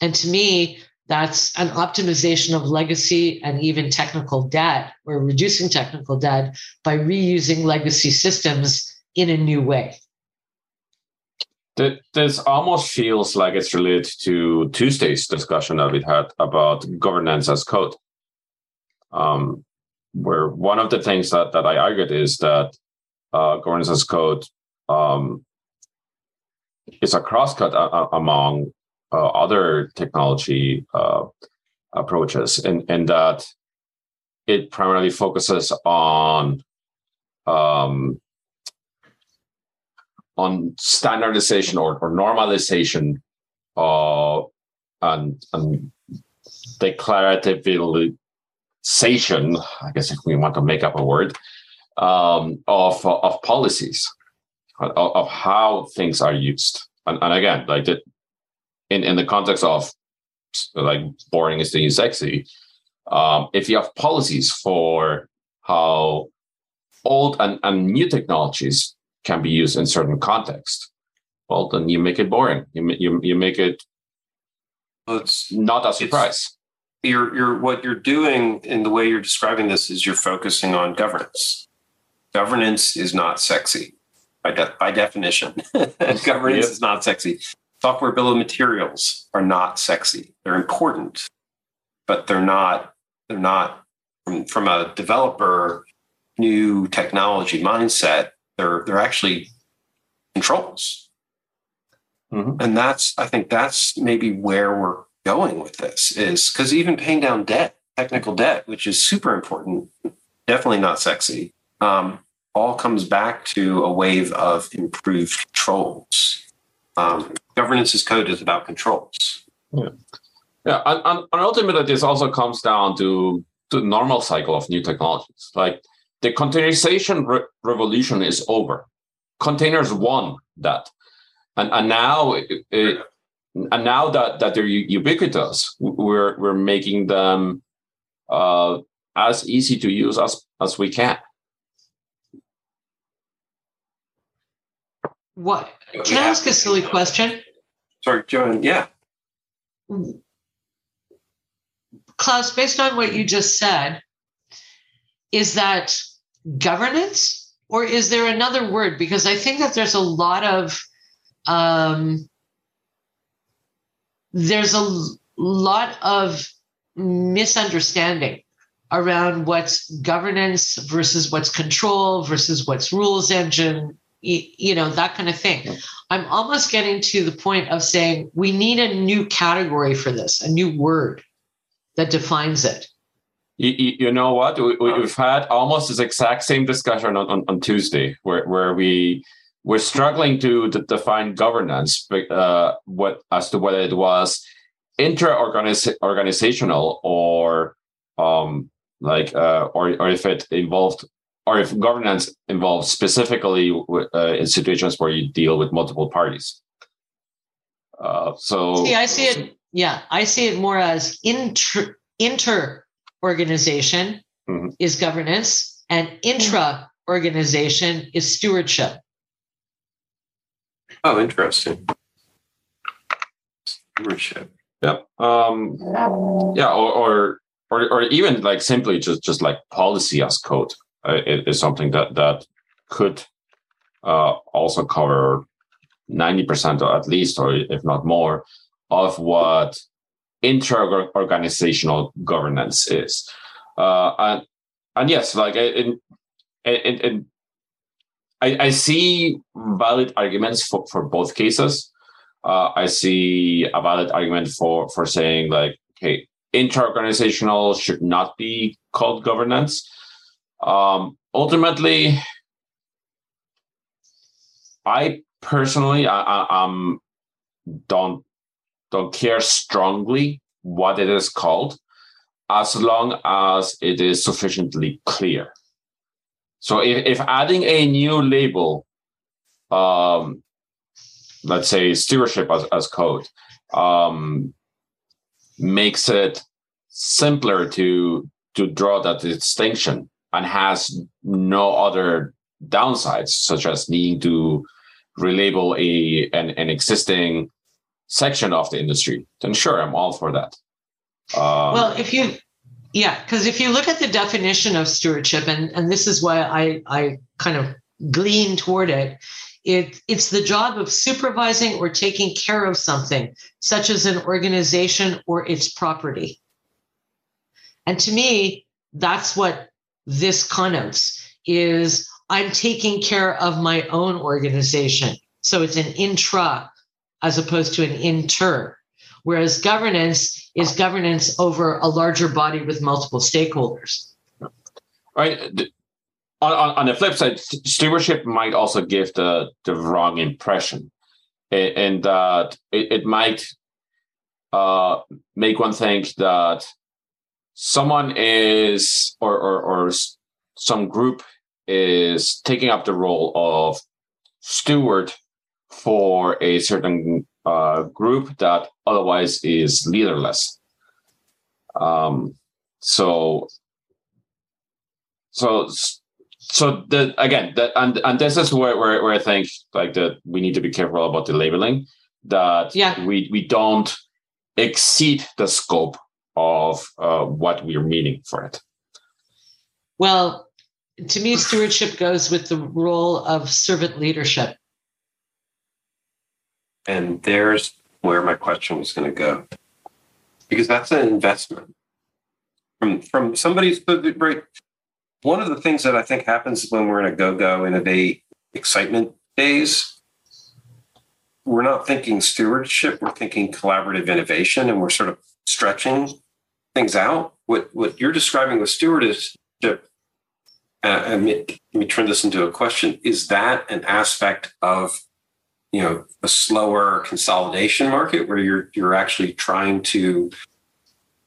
And 0.00 0.14
to 0.16 0.28
me, 0.28 0.78
that's 1.06 1.56
an 1.58 1.68
optimization 1.68 2.56
of 2.56 2.62
legacy 2.62 3.42
and 3.42 3.60
even 3.60 3.90
technical 3.90 4.48
debt 4.48 4.92
or 5.04 5.22
reducing 5.22 5.68
technical 5.68 6.16
debt 6.16 6.56
by 6.82 6.96
reusing 6.96 7.64
legacy 7.64 8.10
systems 8.10 8.88
in 9.14 9.28
a 9.28 9.36
new 9.36 9.60
way. 9.60 9.96
This 11.76 12.38
almost 12.40 12.92
feels 12.92 13.34
like 13.34 13.54
it's 13.54 13.72
related 13.74 14.10
to 14.20 14.68
Tuesday's 14.70 15.26
discussion 15.26 15.78
that 15.78 15.90
we 15.90 16.02
had 16.02 16.26
about 16.38 16.84
governance 16.98 17.48
as 17.48 17.64
code. 17.64 17.94
Um, 19.10 19.64
where 20.14 20.48
one 20.48 20.78
of 20.78 20.90
the 20.90 21.00
things 21.02 21.30
that, 21.30 21.52
that 21.52 21.66
I 21.66 21.78
argued 21.78 22.12
is 22.12 22.36
that 22.38 22.76
uh, 23.32 23.56
governance 23.56 23.88
as 23.88 24.04
code 24.04 24.44
um, 24.88 25.44
is 27.00 27.14
a 27.14 27.20
crosscut 27.20 27.72
a- 27.72 27.96
a- 27.96 28.08
among 28.12 28.72
uh, 29.12 29.28
other 29.28 29.90
technology 29.94 30.84
uh, 30.94 31.24
approaches, 31.92 32.58
and 32.58 32.84
and 32.88 33.08
that 33.08 33.46
it 34.46 34.70
primarily 34.70 35.10
focuses 35.10 35.72
on 35.84 36.62
um, 37.46 38.20
on 40.42 40.74
standardization 40.78 41.78
or, 41.78 41.98
or 41.98 42.10
normalization 42.10 43.20
uh, 43.76 44.42
and, 45.00 45.44
and 45.52 45.92
declarativization, 46.80 49.64
I 49.82 49.92
guess 49.94 50.10
if 50.10 50.18
we 50.26 50.34
want 50.36 50.54
to 50.54 50.62
make 50.62 50.82
up 50.82 50.98
a 50.98 51.04
word, 51.04 51.36
um, 51.96 52.62
of, 52.66 53.04
of 53.06 53.40
policies, 53.42 54.06
of, 54.80 54.90
of, 54.96 55.28
how 55.28 55.86
things 55.94 56.20
are 56.20 56.32
used. 56.32 56.80
And, 57.06 57.18
and 57.22 57.32
again, 57.32 57.66
like 57.66 57.84
the, 57.84 58.00
in, 58.90 59.04
in 59.04 59.16
the 59.16 59.24
context 59.24 59.64
of 59.64 59.90
like 60.74 61.00
boring 61.30 61.60
is 61.60 61.72
the 61.72 61.80
new 61.80 61.90
sexy, 61.90 62.46
um, 63.10 63.48
if 63.52 63.68
you 63.68 63.76
have 63.76 63.94
policies 63.94 64.50
for 64.50 65.28
how 65.62 66.28
old 67.04 67.36
and, 67.40 67.58
and 67.62 67.86
new 67.86 68.08
technologies 68.08 68.94
can 69.24 69.42
be 69.42 69.50
used 69.50 69.76
in 69.76 69.86
certain 69.86 70.18
context. 70.18 70.90
Well, 71.48 71.68
then 71.68 71.88
you 71.88 71.98
make 71.98 72.18
it 72.18 72.30
boring. 72.30 72.66
You 72.72 72.90
you, 72.98 73.20
you 73.22 73.34
make 73.34 73.58
it 73.58 73.82
it's 75.08 75.52
not 75.52 75.86
a 75.86 75.92
surprise. 75.92 76.56
You're 77.02 77.34
you're 77.34 77.58
what 77.58 77.82
you're 77.82 77.94
doing 77.94 78.60
in 78.60 78.82
the 78.84 78.90
way 78.90 79.08
you're 79.08 79.20
describing 79.20 79.68
this 79.68 79.90
is 79.90 80.06
you're 80.06 80.14
focusing 80.14 80.74
on 80.74 80.94
governance. 80.94 81.68
Governance 82.32 82.96
is 82.96 83.12
not 83.12 83.40
sexy 83.40 83.96
by 84.42 84.52
de- 84.52 84.74
by 84.78 84.92
definition. 84.92 85.54
governance 86.24 86.66
yep. 86.66 86.72
is 86.72 86.80
not 86.80 87.02
sexy. 87.02 87.40
Software 87.80 88.12
bill 88.12 88.30
of 88.30 88.36
materials 88.36 89.28
are 89.34 89.42
not 89.42 89.78
sexy. 89.78 90.34
They're 90.44 90.54
important, 90.54 91.26
but 92.06 92.28
they're 92.28 92.40
not 92.40 92.94
they're 93.28 93.38
not 93.38 93.84
from, 94.24 94.44
from 94.44 94.68
a 94.68 94.92
developer 94.94 95.84
new 96.38 96.86
technology 96.88 97.62
mindset 97.62 98.30
they're 98.62 98.82
they're 98.84 98.98
actually 98.98 99.48
controls. 100.34 101.08
Mm-hmm. 102.32 102.60
And 102.60 102.76
that's 102.76 103.18
I 103.18 103.26
think 103.26 103.50
that's 103.50 103.98
maybe 103.98 104.32
where 104.32 104.78
we're 104.78 105.02
going 105.24 105.60
with 105.60 105.76
this 105.76 106.12
is 106.12 106.50
because 106.50 106.72
even 106.74 106.96
paying 106.96 107.20
down 107.20 107.44
debt, 107.44 107.76
technical 107.96 108.34
debt, 108.34 108.66
which 108.66 108.86
is 108.86 109.06
super 109.06 109.34
important, 109.34 109.90
definitely 110.46 110.80
not 110.80 110.98
sexy, 110.98 111.52
um, 111.80 112.18
all 112.54 112.74
comes 112.74 113.04
back 113.04 113.44
to 113.44 113.84
a 113.84 113.92
wave 113.92 114.32
of 114.32 114.68
improved 114.72 115.38
controls. 115.46 116.42
Um, 116.96 117.32
governance 117.54 117.94
as 117.94 118.02
code 118.02 118.28
is 118.28 118.42
about 118.42 118.66
controls. 118.66 119.44
Yeah, 119.72 119.88
yeah, 120.66 120.82
and, 120.84 121.24
and 121.32 121.40
ultimately 121.40 121.84
this 121.84 122.02
also 122.02 122.30
comes 122.30 122.60
down 122.60 122.96
to 122.98 123.44
the 123.70 123.80
normal 123.80 124.20
cycle 124.20 124.54
of 124.54 124.68
new 124.68 124.82
technologies. 124.82 125.50
Like 125.54 125.82
the 126.22 126.32
containerization 126.32 127.26
re- 127.26 127.44
revolution 127.62 128.22
is 128.22 128.44
over. 128.48 128.86
Containers 129.40 129.92
won 129.92 130.36
that, 130.58 130.88
and 131.56 131.70
and 131.72 131.88
now 131.88 132.34
it, 132.34 132.64
it, 132.70 133.00
and 133.54 133.84
now 133.84 134.08
that 134.08 134.38
that 134.38 134.54
they're 134.54 134.64
ubiquitous, 134.64 135.76
we're 135.80 136.38
we're 136.38 136.54
making 136.54 137.08
them 137.08 137.62
uh, 138.28 138.78
as 139.16 139.48
easy 139.48 139.78
to 139.78 139.90
use 139.90 140.16
as 140.16 140.40
as 140.60 140.78
we 140.78 140.88
can. 140.88 141.18
What 145.34 145.68
can 146.04 146.18
I 146.18 146.28
ask 146.28 146.46
a 146.46 146.52
silly 146.52 146.82
question? 146.82 147.40
Sorry, 148.04 148.22
Joan. 148.28 148.62
Yeah. 148.62 148.86
Klaus, 152.16 152.54
based 152.54 152.78
on 152.78 152.96
what 152.96 153.12
you 153.12 153.24
just 153.24 153.58
said, 153.58 154.02
is 155.32 155.54
that 155.54 156.00
governance 156.58 157.52
or 157.68 157.84
is 157.84 158.10
there 158.10 158.26
another 158.26 158.70
word? 158.70 158.98
Because 158.98 159.26
i 159.26 159.36
think 159.36 159.58
that 159.60 159.74
there's 159.74 159.94
a 159.94 160.00
lot 160.00 160.44
of 160.44 160.82
um, 161.46 162.28
there's 164.32 164.74
a 164.74 165.16
lot 165.36 165.96
of 166.02 166.48
misunderstanding 166.94 168.42
around 168.92 169.46
what's 169.46 169.90
governance 170.02 170.76
versus 170.76 171.32
what's 171.32 171.48
control 171.48 172.22
versus 172.22 172.66
what's 172.66 172.92
rules 172.92 173.30
engine 173.30 173.98
you 174.22 174.74
know 174.74 174.88
that 174.88 175.14
kind 175.16 175.28
of 175.28 175.36
thing. 175.36 175.76
I'm 176.10 176.26
almost 176.26 176.70
getting 176.70 177.00
to 177.00 177.24
the 177.24 177.32
point 177.32 177.70
of 177.70 177.82
saying 177.82 178.30
we 178.34 178.52
need 178.52 178.78
a 178.78 178.94
new 178.94 179.26
category 179.26 179.94
for 179.94 180.12
this 180.12 180.40
a 180.40 180.48
new 180.50 180.78
word 180.78 181.22
that 181.96 182.10
defines 182.10 182.64
it 182.64 182.86
you, 183.62 183.94
you 184.00 184.12
know 184.12 184.34
what? 184.34 184.58
We, 184.58 184.90
have 184.90 185.14
had 185.14 185.46
almost 185.46 185.88
this 185.88 186.00
exact 186.00 186.42
same 186.42 186.66
discussion 186.66 187.16
on, 187.16 187.30
on, 187.30 187.44
on, 187.46 187.60
Tuesday, 187.60 188.16
where, 188.24 188.44
where 188.46 188.74
we 188.74 189.22
were 189.62 189.78
struggling 189.78 190.40
to, 190.40 190.68
to 190.70 190.82
define 190.82 191.36
governance, 191.36 192.08
uh, 192.30 192.72
what 192.86 193.22
as 193.30 193.50
to 193.50 193.58
whether 193.58 193.80
it 193.80 193.96
was 193.96 194.44
inter-organizational 194.98 197.00
or 197.04 197.76
um, 198.18 198.68
like, 199.00 199.32
uh, 199.34 199.68
or 199.74 199.90
or 200.00 200.10
if 200.10 200.26
it 200.26 200.48
involved, 200.50 201.04
or 201.46 201.60
if 201.60 201.78
governance 201.78 202.34
involves 202.48 202.90
specifically 202.90 203.70
uh, 204.12 204.34
in 204.34 204.46
situations 204.46 204.98
where 204.98 205.10
you 205.10 205.32
deal 205.32 205.56
with 205.56 205.72
multiple 205.72 206.10
parties. 206.10 206.60
Uh, 208.00 208.32
so, 208.36 208.84
see, 208.84 208.96
I 208.96 209.06
see 209.06 209.26
it. 209.26 209.56
Yeah, 209.72 210.00
I 210.10 210.24
see 210.24 210.48
it 210.48 210.58
more 210.58 210.78
as 210.78 211.20
inter 211.22 211.96
inter 212.18 212.81
organization 213.22 214.20
mm-hmm. 214.48 214.68
is 214.78 214.96
governance, 214.96 215.84
and 215.88 216.10
intra 216.22 216.90
organization 217.08 218.08
is 218.14 218.34
stewardship. 218.36 218.98
Oh, 221.04 221.20
interesting. 221.20 221.88
Stewardship. 223.66 224.52
Yep. 224.82 225.06
Um, 225.18 225.76
yeah, 226.56 226.72
or, 226.72 226.92
or 226.92 227.38
or 227.70 227.88
or 227.90 228.02
even 228.02 228.42
like 228.42 228.60
simply 228.60 228.98
just 228.98 229.22
just 229.22 229.42
like 229.42 229.58
policy 229.70 230.22
as 230.22 230.38
code 230.38 230.72
uh, 231.08 231.18
is 231.26 231.58
something 231.58 231.90
that 231.92 232.14
that 232.14 232.46
could 232.88 233.24
uh, 234.04 234.32
also 234.52 234.84
cover 234.84 235.44
ninety 236.08 236.42
percent 236.44 236.82
or 236.82 236.96
at 236.96 237.08
least, 237.08 237.38
or 237.38 237.54
if 237.54 237.84
not 237.84 238.04
more, 238.04 238.44
of 238.90 239.18
what 239.18 239.80
inter-organizational 240.42 242.12
governance 242.24 242.90
is. 242.90 243.28
Uh, 243.78 244.14
and 244.18 244.42
and 244.94 245.10
yes, 245.10 245.34
like 245.34 245.56
in, 245.56 245.98
in, 246.64 247.00
in, 247.00 247.26
I, 248.42 248.56
I 248.66 248.70
see 248.70 249.38
valid 249.56 250.12
arguments 250.16 250.66
for, 250.66 250.84
for 250.90 251.02
both 251.04 251.34
cases. 251.34 251.90
Uh, 252.44 252.72
I 252.74 252.86
see 252.86 253.66
a 253.72 253.80
valid 253.80 254.10
argument 254.10 254.48
for 254.48 254.88
for 254.90 255.06
saying 255.06 255.50
like, 255.50 255.78
okay, 255.96 256.26
interorganizational 256.52 257.80
should 257.80 258.02
not 258.02 258.36
be 258.36 258.76
called 258.92 259.24
governance. 259.24 259.88
Um, 260.62 261.16
ultimately, 261.32 262.18
I 264.84 265.22
personally, 265.40 266.06
I, 266.06 266.20
I, 266.20 266.46
I'm 266.64 266.98
don't 267.88 268.24
don't 268.92 269.12
care 269.12 269.40
strongly 269.40 270.40
what 270.62 270.98
it 271.00 271.08
is 271.08 271.28
called, 271.28 271.76
as 272.48 272.76
long 272.76 273.18
as 273.24 273.76
it 273.80 274.00
is 274.00 274.22
sufficiently 274.22 275.00
clear. 275.06 275.52
So 276.60 276.80
if, 276.80 277.04
if 277.06 277.20
adding 277.20 277.64
a 277.64 277.86
new 277.86 278.22
label, 278.22 278.86
um, 279.72 280.44
let's 281.42 281.68
say 281.68 281.94
stewardship 281.94 282.48
as, 282.50 282.64
as 282.70 282.86
code, 282.86 283.26
um, 283.74 284.54
makes 285.58 286.08
it 286.08 286.42
simpler 286.88 287.68
to 287.70 288.28
to 288.54 288.66
draw 288.66 289.00
that 289.00 289.20
distinction 289.20 290.10
and 290.34 290.44
has 290.44 291.00
no 291.22 291.72
other 291.74 292.34
downsides, 292.68 293.30
such 293.30 293.64
as 293.64 293.88
needing 293.88 294.20
to 294.20 294.64
relabel 295.18 295.78
a 295.78 296.28
an, 296.38 296.50
an 296.50 296.68
existing 296.70 297.48
section 298.06 298.52
of 298.52 298.70
the 298.70 298.78
industry, 298.78 299.26
then 299.40 299.54
sure, 299.54 299.80
I'm 299.80 299.94
all 299.94 300.12
for 300.12 300.32
that. 300.32 300.56
Um, 301.36 301.74
well, 301.74 301.92
if 301.96 302.12
you, 302.12 302.32
yeah, 302.92 303.22
because 303.22 303.46
if 303.46 303.60
you 303.60 303.70
look 303.70 303.88
at 303.88 303.98
the 303.98 304.08
definition 304.08 304.76
of 304.76 304.88
stewardship, 304.88 305.48
and 305.48 305.70
and 305.70 305.90
this 305.90 306.06
is 306.06 306.22
why 306.22 306.42
I 306.42 306.82
I 306.86 307.18
kind 307.38 307.56
of 307.56 307.74
glean 308.10 308.56
toward 308.56 308.90
it, 308.90 309.18
it 309.64 310.00
it's 310.08 310.30
the 310.30 310.42
job 310.42 310.78
of 310.78 310.90
supervising 310.90 311.74
or 311.74 311.88
taking 311.88 312.34
care 312.34 312.64
of 312.64 312.76
something, 312.76 313.34
such 313.60 313.90
as 313.90 314.06
an 314.06 314.18
organization 314.22 315.20
or 315.26 315.48
its 315.48 315.72
property. 315.72 316.40
And 317.86 317.98
to 318.00 318.12
me, 318.12 318.66
that's 318.92 319.36
what 319.36 319.70
this 320.06 320.46
connotes 320.46 321.18
is 321.46 322.08
I'm 322.28 322.50
taking 322.50 323.02
care 323.02 323.40
of 323.40 323.60
my 323.60 323.82
own 323.88 324.16
organization. 324.16 325.16
So 325.42 325.62
it's 325.62 325.76
an 325.76 325.92
intra 325.94 326.71
as 327.22 327.38
opposed 327.38 327.74
to 327.74 327.84
an 327.84 327.92
inter. 327.92 328.76
Whereas 329.22 329.60
governance 329.60 330.50
is 330.54 330.72
governance 330.72 331.38
over 331.38 331.78
a 331.78 331.86
larger 331.86 332.28
body 332.28 332.62
with 332.62 332.82
multiple 332.82 333.20
stakeholders. 333.20 334.12
Right. 335.16 335.38
On, 336.40 336.52
on, 336.52 336.70
on 336.76 336.86
the 336.86 336.94
flip 336.94 337.14
side, 337.14 337.38
stewardship 337.38 338.24
might 338.24 338.52
also 338.52 338.84
give 338.84 339.14
the, 339.14 339.50
the 339.64 339.76
wrong 339.76 340.18
impression. 340.18 340.90
And 341.52 342.02
that 342.02 342.56
it, 342.72 342.92
it 342.92 343.04
might 343.04 343.46
uh, 344.52 345.00
make 345.36 345.58
one 345.58 345.72
think 345.72 346.14
that 346.14 346.66
someone 347.54 348.16
is 348.16 349.16
or, 349.20 349.38
or, 349.38 349.62
or 349.62 349.92
some 350.56 350.88
group 350.88 351.22
is 351.68 352.40
taking 352.40 352.70
up 352.70 352.84
the 352.84 352.94
role 352.94 353.32
of 353.34 353.78
steward 354.40 355.12
for 355.72 356.36
a 356.42 356.58
certain 356.60 357.26
uh, 357.44 357.84
group 357.84 358.38
that 358.38 358.68
otherwise 358.86 359.42
is 359.42 359.86
leaderless. 359.86 360.60
Um, 361.74 362.34
so, 362.80 363.48
so, 365.30 365.68
so 366.38 366.84
the 366.88 367.14
again, 367.18 367.54
that 367.56 367.72
and 367.76 367.98
and 368.04 368.18
this 368.18 368.36
is 368.36 368.52
where, 368.52 368.76
where 368.76 369.02
where 369.02 369.14
I 369.14 369.18
think 369.18 369.48
like 369.72 369.94
that 369.94 370.18
we 370.24 370.40
need 370.40 370.54
to 370.54 370.60
be 370.60 370.70
careful 370.70 371.08
about 371.08 371.26
the 371.26 371.32
labeling 371.32 371.86
that 372.24 372.74
yeah. 372.74 373.04
we 373.04 373.28
we 373.32 373.46
don't 373.46 373.96
exceed 374.56 375.24
the 375.38 375.48
scope 375.48 375.96
of 376.36 376.86
uh, 376.98 377.24
what 377.24 377.64
we're 377.64 377.82
meaning 377.82 378.22
for 378.26 378.44
it. 378.44 378.60
Well, 379.98 380.48
to 381.08 381.20
me, 381.20 381.36
stewardship 381.36 381.96
goes 381.96 382.30
with 382.30 382.48
the 382.48 382.56
role 382.56 383.24
of 383.24 383.50
servant 383.50 383.98
leadership. 383.98 384.56
And 386.86 387.22
there's 387.22 387.74
where 388.00 388.22
my 388.22 388.34
question 388.34 388.78
was 388.78 388.92
going 388.92 389.08
to 389.08 389.14
go, 389.14 389.46
because 390.48 390.66
that's 390.66 390.90
an 390.90 391.06
investment 391.06 391.74
from 392.80 393.00
from 393.00 393.36
somebody's 393.36 393.80
right. 394.16 394.42
One 395.22 395.40
of 395.40 395.48
the 395.48 395.60
things 395.60 395.84
that 395.84 395.94
I 395.94 396.02
think 396.02 396.24
happens 396.24 396.68
when 396.70 396.88
we're 396.88 396.98
in 396.98 397.12
a 397.12 397.14
go-go, 397.14 397.64
innovate, 397.64 398.24
excitement 398.54 399.12
days, 399.36 400.00
we're 401.44 401.62
not 401.62 401.86
thinking 401.86 402.20
stewardship. 402.20 403.00
We're 403.00 403.12
thinking 403.12 403.52
collaborative 403.52 404.08
innovation, 404.08 404.68
and 404.68 404.80
we're 404.80 404.90
sort 404.90 405.10
of 405.10 405.18
stretching 405.46 406.08
things 406.74 406.96
out. 406.96 407.34
What 407.46 407.70
what 407.72 408.00
you're 408.00 408.10
describing 408.10 408.58
with 408.58 408.70
stewardship 408.70 409.36
uh, 410.82 411.16
me, 411.18 411.44
let 411.72 411.80
me 411.80 411.86
turn 411.86 412.06
this 412.06 412.24
into 412.24 412.44
a 412.44 412.50
question. 412.50 412.98
Is 413.04 413.28
that 413.28 413.70
an 413.70 413.84
aspect 413.84 414.54
of 414.60 415.02
you 415.72 415.80
know 415.80 416.04
a 416.22 416.28
slower 416.28 417.00
consolidation 417.00 417.90
market 417.90 418.28
where 418.28 418.38
you're 418.38 418.70
you're 418.74 418.94
actually 418.94 419.32
trying 419.32 419.82
to 419.82 420.30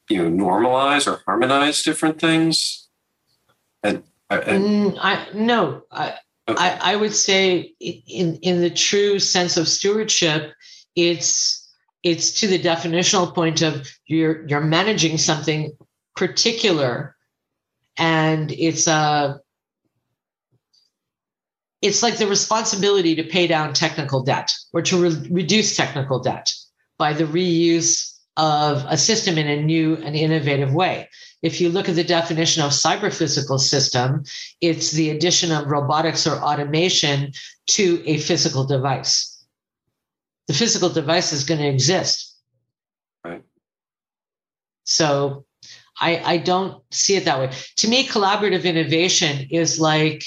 you 0.10 0.18
know 0.18 0.46
normalize 0.46 1.12
or 1.12 1.22
harmonize 1.26 1.84
different 1.84 2.20
things? 2.20 2.88
And, 3.84 4.04
and 4.30 4.64
mm, 4.64 4.98
I 5.02 5.28
no, 5.34 5.84
I, 5.92 6.16
okay. 6.48 6.64
I 6.64 6.94
I 6.94 6.96
would 6.96 7.14
say 7.14 7.74
in 7.80 8.38
in 8.38 8.62
the 8.62 8.70
true 8.70 9.20
sense 9.20 9.58
of 9.58 9.68
stewardship, 9.68 10.54
it's 10.96 11.68
it's 12.04 12.32
to 12.40 12.48
the 12.48 12.60
definitional 12.60 13.34
point 13.34 13.62
of 13.62 13.88
you're 14.06 14.48
you're 14.48 14.62
managing 14.62 15.18
something 15.18 15.76
particular 16.16 17.16
and 17.98 18.52
it's 18.52 18.88
a 18.88 19.40
it's 21.82 22.02
like 22.02 22.18
the 22.18 22.28
responsibility 22.28 23.16
to 23.16 23.24
pay 23.24 23.48
down 23.48 23.74
technical 23.74 24.24
debt 24.24 24.52
or 24.74 24.82
to 24.82 24.98
re- 24.98 25.28
reduce 25.30 25.76
technical 25.76 26.20
debt 26.20 26.54
by 26.98 27.14
the 27.14 27.26
reuse 27.26 28.16
of 28.38 28.86
a 28.88 28.98
system 28.98 29.38
in 29.38 29.48
a 29.48 29.62
new 29.62 29.96
and 29.98 30.16
innovative 30.16 30.74
way. 30.74 31.10
If 31.42 31.62
you 31.62 31.70
look 31.70 31.88
at 31.88 31.96
the 31.96 32.04
definition 32.04 32.64
of 32.64 32.72
cyber 32.72 33.14
physical 33.14 33.60
system, 33.60 34.24
it's 34.62 34.92
the 34.92 35.12
addition 35.12 35.52
of 35.52 35.68
robotics 35.68 36.26
or 36.26 36.38
automation 36.38 37.32
to 37.68 38.04
a 38.06 38.18
physical 38.18 38.66
device. 38.66 39.32
The 40.48 40.54
physical 40.54 40.90
device 40.90 41.34
is 41.34 41.44
going 41.44 41.62
to 41.62 41.68
exist. 41.68 42.36
Right. 43.24 43.44
So 44.84 45.46
I, 46.00 46.18
I 46.34 46.38
don't 46.38 46.82
see 46.92 47.16
it 47.16 47.26
that 47.26 47.40
way. 47.40 47.52
To 47.78 47.88
me, 47.88 48.08
collaborative 48.08 48.64
innovation 48.64 49.48
is 49.50 49.80
like 49.80 50.24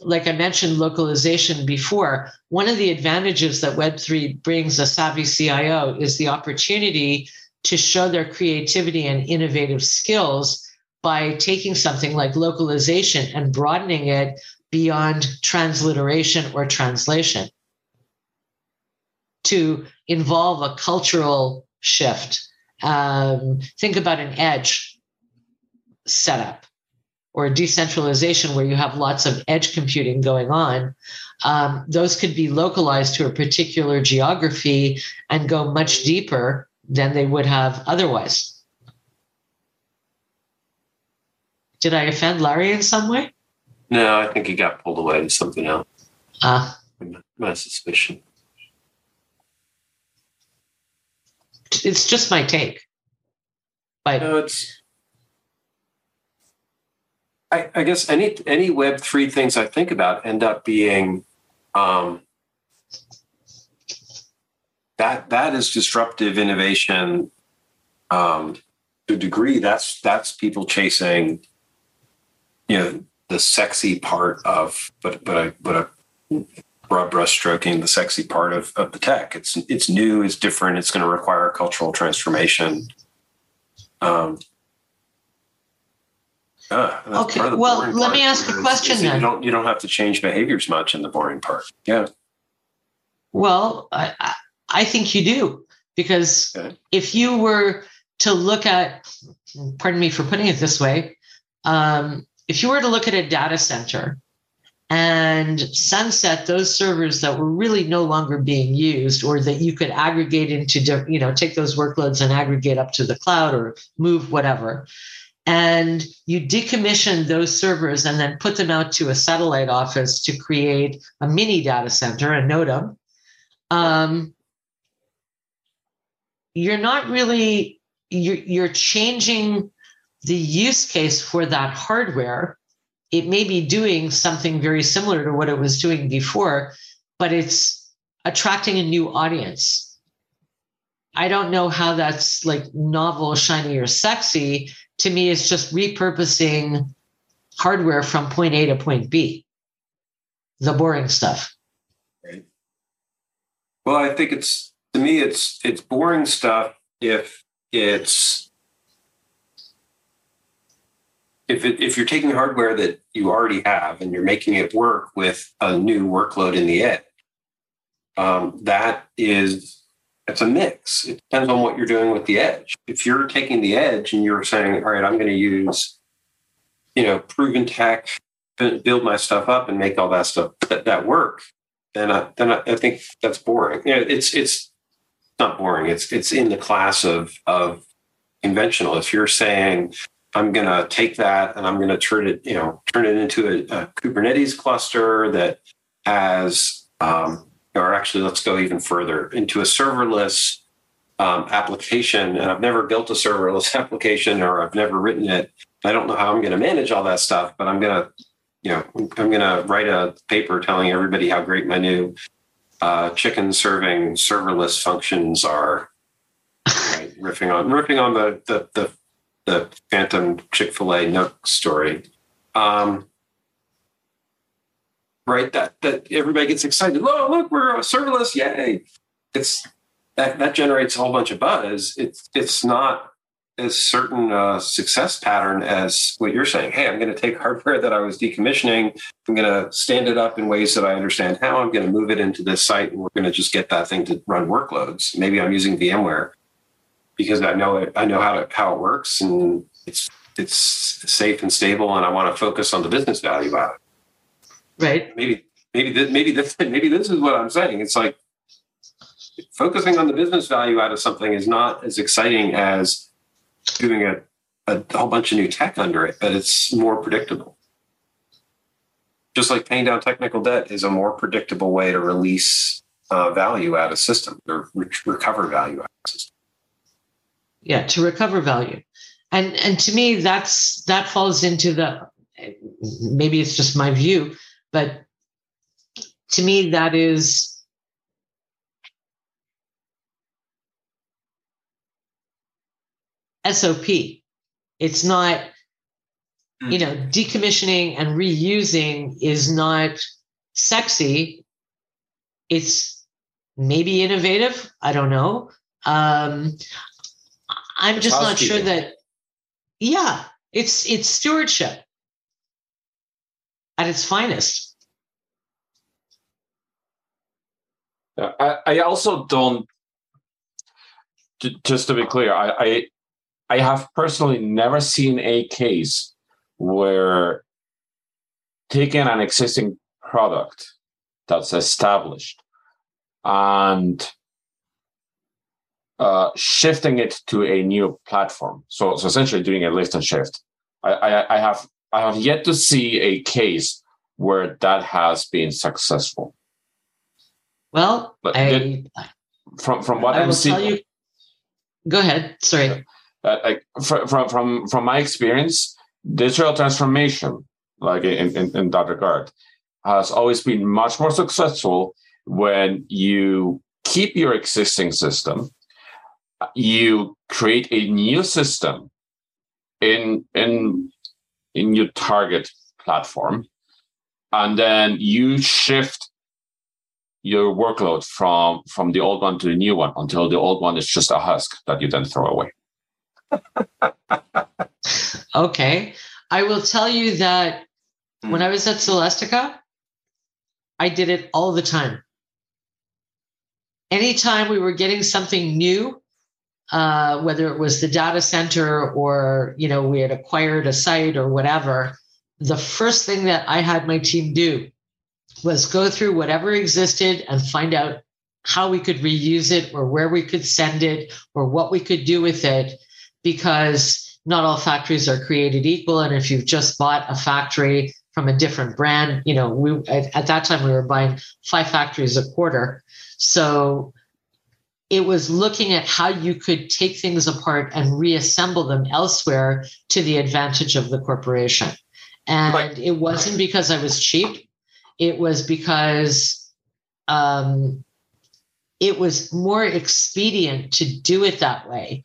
like 0.00 0.26
I 0.26 0.32
mentioned 0.32 0.78
localization 0.78 1.66
before, 1.66 2.30
one 2.50 2.68
of 2.68 2.78
the 2.78 2.90
advantages 2.90 3.60
that 3.60 3.76
Web3 3.76 4.42
brings 4.42 4.78
a 4.78 4.86
savvy 4.86 5.24
CIO 5.24 5.96
is 5.98 6.18
the 6.18 6.28
opportunity 6.28 7.28
to 7.64 7.76
show 7.76 8.08
their 8.08 8.30
creativity 8.30 9.06
and 9.06 9.28
innovative 9.28 9.82
skills 9.82 10.64
by 11.02 11.34
taking 11.34 11.74
something 11.74 12.14
like 12.14 12.36
localization 12.36 13.34
and 13.34 13.52
broadening 13.52 14.06
it 14.06 14.40
beyond 14.70 15.26
transliteration 15.42 16.52
or 16.54 16.66
translation 16.66 17.48
to 19.44 19.86
involve 20.06 20.62
a 20.62 20.76
cultural 20.76 21.66
shift. 21.80 22.46
Um, 22.82 23.60
think 23.80 23.96
about 23.96 24.20
an 24.20 24.38
edge 24.38 24.96
setup 26.06 26.66
or 27.38 27.48
decentralization 27.48 28.56
where 28.56 28.64
you 28.64 28.74
have 28.74 28.96
lots 28.96 29.24
of 29.24 29.44
edge 29.46 29.72
computing 29.72 30.20
going 30.20 30.50
on, 30.50 30.92
um, 31.44 31.84
those 31.86 32.18
could 32.18 32.34
be 32.34 32.48
localized 32.48 33.14
to 33.14 33.26
a 33.26 33.30
particular 33.30 34.02
geography 34.02 35.00
and 35.30 35.48
go 35.48 35.70
much 35.70 36.02
deeper 36.02 36.68
than 36.88 37.14
they 37.14 37.26
would 37.26 37.46
have 37.46 37.80
otherwise. 37.86 38.60
Did 41.78 41.94
I 41.94 42.02
offend 42.06 42.40
Larry 42.40 42.72
in 42.72 42.82
some 42.82 43.08
way? 43.08 43.32
No, 43.88 44.18
I 44.18 44.26
think 44.32 44.48
he 44.48 44.56
got 44.56 44.82
pulled 44.82 44.98
away 44.98 45.20
to 45.22 45.30
something 45.30 45.64
else. 45.64 45.86
Ah. 46.42 46.80
Uh, 47.00 47.20
my 47.38 47.54
suspicion. 47.54 48.20
It's 51.84 52.08
just 52.08 52.32
my 52.32 52.42
take. 52.42 52.80
But 54.04 54.22
no, 54.22 54.38
it's 54.38 54.77
I, 57.50 57.70
I, 57.74 57.82
guess 57.84 58.10
any 58.10 58.36
any 58.46 58.70
Web 58.70 59.00
three 59.00 59.30
things 59.30 59.56
I 59.56 59.66
think 59.66 59.90
about 59.90 60.26
end 60.26 60.42
up 60.42 60.64
being 60.64 61.24
um, 61.74 62.22
that 64.98 65.30
that 65.30 65.54
is 65.54 65.72
disruptive 65.72 66.36
innovation 66.36 67.30
um, 68.10 68.56
to 69.06 69.14
a 69.14 69.16
degree. 69.16 69.58
That's 69.58 70.00
that's 70.00 70.32
people 70.32 70.66
chasing, 70.66 71.46
you 72.68 72.78
know, 72.78 73.04
the 73.28 73.38
sexy 73.38 73.98
part 73.98 74.44
of 74.44 74.90
but 75.02 75.24
but 75.24 75.54
but 75.62 75.90
a 76.30 76.44
broad 76.88 77.10
brush 77.10 77.32
stroking 77.32 77.80
the 77.80 77.88
sexy 77.88 78.24
part 78.24 78.52
of, 78.52 78.72
of 78.76 78.92
the 78.92 78.98
tech. 78.98 79.34
It's 79.36 79.56
it's 79.68 79.88
new, 79.88 80.22
it's 80.22 80.36
different, 80.36 80.78
it's 80.78 80.90
going 80.90 81.04
to 81.04 81.10
require 81.10 81.50
cultural 81.50 81.92
transformation. 81.92 82.88
Um, 84.00 84.38
uh, 86.70 87.00
okay. 87.06 87.54
Well, 87.54 87.90
let 87.92 88.12
me 88.12 88.22
ask 88.22 88.48
a 88.48 88.60
question 88.60 88.94
is, 88.94 89.02
is 89.02 89.02
then. 89.02 89.16
You 89.16 89.20
don't 89.20 89.42
you 89.42 89.50
don't 89.50 89.64
have 89.64 89.78
to 89.78 89.88
change 89.88 90.20
behaviors 90.20 90.68
much 90.68 90.94
in 90.94 91.02
the 91.02 91.08
boring 91.08 91.40
part. 91.40 91.64
Yeah. 91.86 92.06
Well, 93.32 93.88
I 93.92 94.34
I 94.68 94.84
think 94.84 95.14
you 95.14 95.24
do 95.24 95.66
because 95.96 96.54
okay. 96.56 96.76
if 96.92 97.14
you 97.14 97.38
were 97.38 97.84
to 98.20 98.34
look 98.34 98.66
at, 98.66 99.08
pardon 99.78 100.00
me 100.00 100.10
for 100.10 100.24
putting 100.24 100.46
it 100.46 100.56
this 100.56 100.80
way, 100.80 101.16
um, 101.64 102.26
if 102.48 102.62
you 102.62 102.68
were 102.68 102.80
to 102.80 102.88
look 102.88 103.08
at 103.08 103.14
a 103.14 103.26
data 103.26 103.58
center 103.58 104.18
and 104.90 105.60
sunset 105.60 106.46
those 106.46 106.74
servers 106.74 107.20
that 107.20 107.38
were 107.38 107.50
really 107.50 107.84
no 107.84 108.04
longer 108.04 108.38
being 108.38 108.74
used 108.74 109.22
or 109.22 109.38
that 109.40 109.60
you 109.60 109.74
could 109.74 109.90
aggregate 109.90 110.50
into 110.50 111.04
you 111.08 111.18
know 111.18 111.32
take 111.32 111.54
those 111.54 111.76
workloads 111.76 112.22
and 112.22 112.32
aggregate 112.32 112.78
up 112.78 112.92
to 112.92 113.04
the 113.04 113.18
cloud 113.18 113.54
or 113.54 113.76
move 113.98 114.32
whatever 114.32 114.86
and 115.48 116.04
you 116.26 116.42
decommission 116.42 117.26
those 117.26 117.58
servers 117.58 118.04
and 118.04 118.20
then 118.20 118.36
put 118.38 118.56
them 118.56 118.70
out 118.70 118.92
to 118.92 119.08
a 119.08 119.14
satellite 119.14 119.70
office 119.70 120.20
to 120.20 120.36
create 120.36 121.02
a 121.22 121.26
mini 121.26 121.62
data 121.62 121.88
center, 121.88 122.34
a 122.34 122.46
NODA, 122.46 122.94
um, 123.70 124.34
you're 126.52 126.76
not 126.76 127.08
really 127.08 127.80
you're, 128.10 128.36
you're 128.36 128.68
changing 128.68 129.70
the 130.24 130.34
use 130.34 130.84
case 130.90 131.22
for 131.22 131.46
that 131.46 131.74
hardware. 131.74 132.58
It 133.10 133.26
may 133.26 133.44
be 133.44 133.66
doing 133.66 134.10
something 134.10 134.60
very 134.60 134.82
similar 134.82 135.24
to 135.24 135.32
what 135.32 135.48
it 135.48 135.58
was 135.58 135.80
doing 135.80 136.10
before, 136.10 136.74
but 137.18 137.32
it's 137.32 137.90
attracting 138.26 138.78
a 138.78 138.82
new 138.82 139.14
audience. 139.14 139.98
I 141.14 141.28
don't 141.28 141.50
know 141.50 141.70
how 141.70 141.94
that's 141.94 142.44
like 142.44 142.64
novel, 142.74 143.34
shiny, 143.34 143.78
or 143.78 143.86
sexy 143.86 144.70
to 144.98 145.10
me 145.10 145.28
is 145.28 145.48
just 145.48 145.74
repurposing 145.74 146.88
hardware 147.58 148.02
from 148.02 148.28
point 148.30 148.54
A 148.54 148.66
to 148.66 148.76
point 148.76 149.10
B. 149.10 149.44
The 150.60 150.72
boring 150.72 151.08
stuff. 151.08 151.54
Well, 153.84 153.96
I 153.96 154.14
think 154.14 154.32
it's 154.32 154.74
to 154.92 155.00
me 155.00 155.20
it's 155.20 155.60
it's 155.64 155.80
boring 155.80 156.26
stuff 156.26 156.74
if 157.00 157.44
it's 157.72 158.50
if 161.46 161.64
it, 161.64 161.80
if 161.80 161.96
you're 161.96 162.06
taking 162.06 162.30
hardware 162.30 162.76
that 162.76 163.00
you 163.14 163.30
already 163.30 163.62
have 163.64 164.00
and 164.00 164.12
you're 164.12 164.22
making 164.22 164.54
it 164.54 164.74
work 164.74 165.10
with 165.16 165.52
a 165.60 165.78
new 165.78 166.06
workload 166.06 166.54
in 166.54 166.66
the 166.66 166.82
edge. 166.82 167.02
Um, 168.16 168.58
that 168.64 169.08
is 169.16 169.77
it's 170.28 170.40
a 170.40 170.46
mix. 170.46 171.06
It 171.06 171.22
depends 171.30 171.48
on 171.48 171.60
what 171.60 171.76
you're 171.76 171.86
doing 171.86 172.10
with 172.10 172.26
the 172.26 172.38
edge. 172.38 172.74
If 172.86 173.06
you're 173.06 173.26
taking 173.26 173.60
the 173.60 173.76
edge 173.76 174.12
and 174.12 174.22
you're 174.22 174.44
saying, 174.44 174.84
all 174.84 174.92
right, 174.92 175.04
I'm 175.04 175.14
going 175.14 175.28
to 175.28 175.34
use, 175.34 175.98
you 176.94 177.02
know, 177.02 177.20
proven 177.20 177.66
tech, 177.66 178.08
build 178.56 179.02
my 179.02 179.16
stuff 179.16 179.48
up 179.48 179.68
and 179.68 179.78
make 179.78 179.98
all 179.98 180.08
that 180.10 180.26
stuff 180.26 180.52
that, 180.68 180.84
that 180.84 181.06
work, 181.06 181.42
then 181.94 182.12
I, 182.12 182.28
then 182.36 182.52
I, 182.52 182.62
I 182.66 182.76
think 182.76 183.00
that's 183.22 183.38
boring. 183.38 183.82
You 183.86 183.96
know, 183.96 184.04
it's 184.06 184.34
it's 184.34 184.70
not 185.38 185.58
boring. 185.58 185.90
It's 185.90 186.12
it's 186.12 186.32
in 186.32 186.48
the 186.50 186.56
class 186.56 187.04
of 187.04 187.32
of 187.46 187.84
conventional. 188.42 188.96
If 188.98 189.12
you're 189.12 189.26
saying 189.26 189.94
I'm 190.34 190.52
going 190.52 190.66
to 190.66 190.86
take 190.88 191.16
that 191.16 191.56
and 191.56 191.66
I'm 191.66 191.76
going 191.76 191.88
to 191.88 191.98
turn 191.98 192.26
it, 192.26 192.42
you 192.44 192.54
know, 192.54 192.82
turn 192.92 193.06
it 193.06 193.16
into 193.16 193.48
a, 193.48 193.82
a 193.82 193.86
Kubernetes 193.86 194.56
cluster 194.56 195.30
that 195.32 195.60
has 196.04 196.86
um, 197.00 197.47
or 197.78 197.94
actually 197.94 198.24
let's 198.24 198.42
go 198.42 198.58
even 198.58 198.80
further 198.80 199.28
into 199.28 199.60
a 199.60 199.64
serverless 199.64 200.58
um, 201.18 201.46
application. 201.50 202.36
And 202.36 202.50
i've 202.50 202.60
never 202.60 202.84
built 202.84 203.10
a 203.10 203.14
serverless 203.14 203.74
application 203.78 204.42
or 204.42 204.62
i've 204.62 204.74
never 204.74 205.00
written 205.00 205.28
it. 205.28 205.52
I 205.84 205.92
don't 205.92 206.06
know 206.06 206.16
how 206.16 206.34
i'm 206.34 206.40
going 206.40 206.52
to 206.52 206.58
manage 206.58 206.90
all 206.90 207.04
that 207.04 207.20
stuff 207.20 207.54
but 207.56 207.68
i'm 207.68 207.80
going 207.80 208.02
to 208.02 208.10
you 208.62 208.72
know 208.72 208.84
i'm 209.16 209.30
going 209.30 209.40
to 209.40 209.64
write 209.66 209.88
a 209.88 210.14
paper 210.28 210.60
telling 210.60 210.90
everybody 210.90 211.28
how 211.28 211.42
great 211.42 211.66
my 211.66 211.78
new 211.78 212.14
uh, 212.80 213.10
chicken 213.10 213.52
serving 213.52 214.14
serverless 214.14 214.80
functions 214.80 215.44
are. 215.44 215.90
Right? 216.66 217.12
riffing 217.20 217.52
on 217.52 217.68
riffing 217.68 218.00
on 218.00 218.14
the 218.14 218.40
the 218.46 218.68
the, 218.74 218.92
the 219.46 219.68
phantom 219.90 220.40
chick-fil-a 220.52 221.06
NUC 221.06 221.46
story. 221.46 222.04
Um, 222.54 223.08
right? 225.28 225.52
That 225.52 225.80
that 225.82 226.10
everybody 226.10 226.46
gets 226.46 226.64
excited. 226.64 227.00
Oh, 227.02 227.28
look, 227.30 227.50
we're 227.50 227.76
serverless! 227.78 228.34
Yay! 228.34 228.82
It's 229.34 229.66
that 230.16 230.38
that 230.38 230.54
generates 230.54 230.96
a 230.96 231.00
whole 231.00 231.12
bunch 231.12 231.30
of 231.30 231.38
buzz. 231.38 231.94
It's 231.96 232.28
it's 232.34 232.64
not 232.64 233.12
a 233.58 233.68
certain 233.68 234.32
a 234.32 234.60
success 234.60 235.18
pattern 235.18 235.62
as 235.62 236.14
what 236.18 236.32
you're 236.32 236.44
saying. 236.44 236.72
Hey, 236.72 236.88
I'm 236.88 236.98
going 236.98 237.12
to 237.12 237.20
take 237.20 237.38
hardware 237.38 237.80
that 237.80 237.92
I 237.92 237.98
was 237.98 238.18
decommissioning. 238.18 238.98
I'm 239.28 239.34
going 239.34 239.64
to 239.64 239.72
stand 239.72 240.08
it 240.08 240.16
up 240.16 240.38
in 240.38 240.48
ways 240.48 240.74
that 240.74 240.84
I 240.84 240.94
understand 240.94 241.38
how. 241.40 241.60
I'm 241.60 241.72
going 241.72 241.84
to 241.84 241.92
move 241.92 242.10
it 242.10 242.20
into 242.20 242.42
this 242.42 242.62
site, 242.62 242.92
and 242.92 243.00
we're 243.00 243.08
going 243.14 243.24
to 243.24 243.30
just 243.30 243.52
get 243.52 243.68
that 243.70 243.88
thing 243.88 244.04
to 244.06 244.22
run 244.26 244.46
workloads. 244.46 245.16
Maybe 245.18 245.40
I'm 245.40 245.52
using 245.52 245.78
VMware 245.78 246.30
because 247.16 247.42
I 247.42 247.54
know 247.54 247.78
it. 247.78 247.92
I 247.96 248.04
know 248.04 248.20
how 248.20 248.34
to 248.34 248.48
how 248.50 248.74
it 248.74 248.80
works, 248.80 249.20
and 249.20 249.64
it's 249.86 250.08
it's 250.38 250.54
safe 250.54 251.42
and 251.42 251.52
stable, 251.52 251.94
and 251.96 252.06
I 252.06 252.10
want 252.10 252.32
to 252.32 252.38
focus 252.38 252.72
on 252.72 252.82
the 252.82 252.88
business 252.88 253.20
value 253.20 253.56
of 253.56 253.70
it. 253.74 253.80
Right. 254.78 255.16
Maybe 255.16 255.44
maybe 255.74 255.92
this, 255.92 256.10
maybe 256.10 256.32
this 256.32 256.56
maybe 256.60 256.88
this 256.88 257.10
is 257.10 257.20
what 257.20 257.34
I'm 257.34 257.50
saying. 257.50 257.80
It's 257.80 257.96
like 257.96 258.16
focusing 259.52 259.98
on 259.98 260.06
the 260.06 260.12
business 260.12 260.48
value 260.48 260.80
out 260.80 260.92
of 260.92 260.98
something 260.98 261.32
is 261.32 261.46
not 261.46 261.84
as 261.84 261.98
exciting 261.98 262.54
as 262.54 263.08
doing 263.76 264.02
a, 264.02 264.20
a 264.66 264.82
whole 264.96 265.08
bunch 265.08 265.32
of 265.32 265.38
new 265.38 265.48
tech 265.48 265.78
under 265.78 266.06
it, 266.06 266.16
but 266.20 266.32
it's 266.32 266.72
more 266.72 266.96
predictable. 266.96 267.56
Just 269.34 269.50
like 269.50 269.68
paying 269.68 269.84
down 269.84 270.00
technical 270.00 270.40
debt 270.40 270.70
is 270.70 270.82
a 270.82 270.90
more 270.90 271.12
predictable 271.12 271.70
way 271.70 271.92
to 271.92 272.00
release 272.00 272.82
uh, 273.10 273.30
value 273.30 273.76
out 273.76 273.92
of 273.92 273.98
system 273.98 274.40
or 274.48 274.68
re- 274.74 274.88
recover 275.06 275.46
value 275.46 275.80
out 275.80 275.90
of 276.04 276.10
system. 276.10 276.34
Yeah, 277.62 277.86
to 277.88 278.02
recover 278.02 278.40
value, 278.40 278.82
and 279.30 279.54
and 279.56 279.78
to 279.80 279.94
me 279.94 280.16
that's 280.16 280.82
that 280.84 281.08
falls 281.08 281.44
into 281.44 281.72
the 281.72 282.08
maybe 283.02 283.40
it's 283.40 283.56
just 283.56 283.76
my 283.76 283.90
view 283.90 284.34
but 284.72 285.04
to 286.32 286.42
me, 286.42 286.70
that 286.70 286.94
is 286.94 287.58
SOP. 293.50 293.86
It's 294.78 295.04
not, 295.04 295.40
mm. 296.62 296.72
you 296.72 296.78
know, 296.78 296.94
decommissioning 297.08 297.98
and 297.98 298.10
reusing 298.10 299.16
is 299.22 299.50
not 299.50 299.98
sexy. 300.54 301.44
It's 302.48 303.06
maybe 303.56 304.02
innovative. 304.02 304.70
I 304.82 304.92
don't 304.92 305.10
know. 305.10 305.50
Um, 305.84 306.56
I'm 307.78 308.00
just 308.00 308.20
not 308.20 308.38
sure 308.38 308.60
that. 308.60 308.94
Yeah, 309.80 310.24
it's 310.52 310.90
it's 310.90 311.08
stewardship 311.08 311.84
at 313.78 313.86
its 313.88 314.04
finest. 314.04 314.76
I, 318.18 318.58
I 318.66 318.78
also 318.80 319.26
don't. 319.26 319.66
Just 321.64 321.86
to 321.86 321.94
be 321.94 322.04
clear, 322.04 322.34
I, 322.34 322.50
I 322.58 322.86
I 323.48 323.60
have 323.60 323.86
personally 323.94 324.38
never 324.38 324.80
seen 324.80 325.20
a 325.20 325.46
case 325.46 326.12
where 326.56 327.44
taking 328.68 329.02
an 329.02 329.20
existing 329.20 329.78
product 330.02 330.66
that's 331.28 331.52
established 331.52 332.42
and 333.24 334.10
uh, 335.98 336.30
shifting 336.36 336.98
it 336.98 337.20
to 337.26 337.44
a 337.44 337.62
new 337.62 337.98
platform. 338.06 338.64
So, 338.68 338.96
so 338.96 339.06
essentially 339.06 339.42
doing 339.42 339.64
a 339.64 339.70
lift 339.70 339.94
and 339.94 340.04
shift. 340.04 340.42
I, 340.82 340.92
I, 340.92 341.36
I 341.36 341.38
have 341.38 341.66
I 341.92 342.00
have 342.00 342.16
yet 342.16 342.44
to 342.44 342.54
see 342.54 343.00
a 343.00 343.22
case 343.22 343.82
where 344.16 344.56
that 344.60 344.82
has 344.82 345.26
been 345.26 345.50
successful. 345.50 346.34
Well, 347.72 348.16
but 348.22 348.36
I, 348.36 348.84
from 349.60 349.82
from 349.82 350.02
what 350.02 350.16
I 350.16 350.22
am 350.22 350.32
seeing, 350.32 350.78
go 351.86 352.00
ahead. 352.00 352.36
Sorry. 352.42 352.84
Uh, 353.24 353.54
from 353.82 354.28
from 354.28 354.68
from 354.68 354.84
my 354.84 354.98
experience, 354.98 355.76
digital 356.14 356.54
transformation, 356.54 357.46
like 357.80 358.04
in, 358.04 358.36
in, 358.36 358.56
in 358.56 358.70
that 358.70 358.88
regard, 358.88 359.30
has 359.84 360.10
always 360.10 360.42
been 360.42 360.66
much 360.66 360.98
more 361.00 361.10
successful 361.10 361.94
when 362.26 362.84
you 362.88 363.62
keep 363.84 364.14
your 364.14 364.34
existing 364.34 364.92
system, 364.92 365.50
you 366.54 367.16
create 367.28 367.68
a 367.70 367.90
new 367.90 368.22
system 368.22 368.90
in 369.80 370.24
in 370.34 370.90
in 371.54 371.74
your 371.74 371.88
target 371.88 372.50
platform, 372.80 373.46
and 374.32 374.58
then 374.58 374.96
you 374.98 375.38
shift 375.38 376.10
your 377.22 377.54
workload 377.54 378.04
from 378.04 378.62
from 378.68 378.92
the 378.92 379.00
old 379.00 379.22
one 379.22 379.38
to 379.38 379.48
the 379.48 379.56
new 379.56 379.74
one 379.74 379.92
until 379.96 380.28
the 380.28 380.38
old 380.38 380.62
one 380.62 380.76
is 380.76 380.86
just 380.86 381.10
a 381.10 381.18
husk 381.18 381.56
that 381.66 381.80
you 381.80 381.88
then 381.88 382.04
throw 382.04 382.26
away. 382.26 382.52
okay. 385.34 385.94
I 386.30 386.42
will 386.42 386.60
tell 386.60 386.88
you 386.88 387.16
that 387.16 387.64
Hmm. 388.22 388.30
when 388.30 388.42
I 388.42 388.48
was 388.48 388.66
at 388.66 388.78
Celestica, 388.78 389.58
I 390.78 390.88
did 390.88 391.08
it 391.08 391.30
all 391.32 391.52
the 391.52 391.62
time. 391.62 392.02
Anytime 393.90 394.48
we 394.48 394.58
were 394.58 394.72
getting 394.72 395.02
something 395.02 395.56
new, 395.56 396.02
uh, 396.70 397.20
whether 397.22 397.48
it 397.48 397.58
was 397.58 397.80
the 397.80 397.88
data 397.88 398.20
center 398.20 398.90
or 398.90 399.54
you 399.58 399.68
know 399.68 399.86
we 399.88 400.00
had 400.00 400.10
acquired 400.10 400.66
a 400.66 400.72
site 400.72 401.16
or 401.16 401.28
whatever, 401.28 401.96
the 402.40 402.56
first 402.56 403.06
thing 403.06 403.24
that 403.24 403.48
I 403.48 403.60
had 403.60 403.86
my 403.86 403.98
team 403.98 404.34
do 404.34 404.70
was 405.44 405.66
go 405.66 405.88
through 405.88 406.16
whatever 406.16 406.52
existed 406.52 407.24
and 407.28 407.40
find 407.40 407.74
out 407.74 408.00
how 408.44 408.70
we 408.70 408.80
could 408.80 408.98
reuse 408.98 409.52
it 409.52 409.72
or 409.74 409.86
where 409.86 410.08
we 410.08 410.22
could 410.22 410.44
send 410.44 410.82
it 410.82 411.12
or 411.34 411.46
what 411.46 411.70
we 411.70 411.80
could 411.80 412.04
do 412.04 412.20
with 412.20 412.44
it 412.44 412.78
because 413.22 414.18
not 414.24 414.44
all 414.44 414.56
factories 414.56 415.08
are 415.08 415.24
created 415.24 415.66
equal. 415.66 416.00
And 416.00 416.14
if 416.14 416.30
you've 416.30 416.46
just 416.46 416.78
bought 416.78 417.06
a 417.08 417.14
factory 417.14 417.94
from 418.12 418.28
a 418.28 418.36
different 418.36 418.76
brand 418.76 419.22
you 419.26 419.34
know 419.34 419.48
we 419.48 419.76
at, 419.86 420.14
at 420.16 420.26
that 420.26 420.44
time 420.44 420.64
we 420.64 420.72
were 420.72 420.82
buying 420.82 421.18
five 421.44 421.68
factories 421.68 422.16
a 422.16 422.28
quarter. 422.32 422.82
So 423.16 423.92
it 424.90 425.04
was 425.04 425.28
looking 425.28 425.72
at 425.72 425.86
how 425.86 426.08
you 426.08 426.34
could 426.34 426.70
take 426.70 426.96
things 426.96 427.26
apart 427.26 427.70
and 427.74 427.98
reassemble 427.98 428.66
them 428.66 428.86
elsewhere 428.90 429.64
to 429.90 430.02
the 430.02 430.16
advantage 430.16 430.76
of 430.76 430.88
the 430.90 431.00
corporation 431.00 431.68
and 432.26 432.54
Right. 432.54 432.78
it 432.78 432.92
wasn't 432.92 433.38
because 433.38 433.70
i 433.70 433.80
was 433.82 434.02
cheap 434.02 434.48
it 434.98 435.18
was 435.18 435.46
because 435.46 436.44
um, 437.06 437.84
it 438.80 438.98
was 438.98 439.32
more 439.32 439.64
expedient 439.64 440.72
to 440.74 441.00
do 441.00 441.24
it 441.24 441.38
that 441.40 441.68
way 441.68 442.04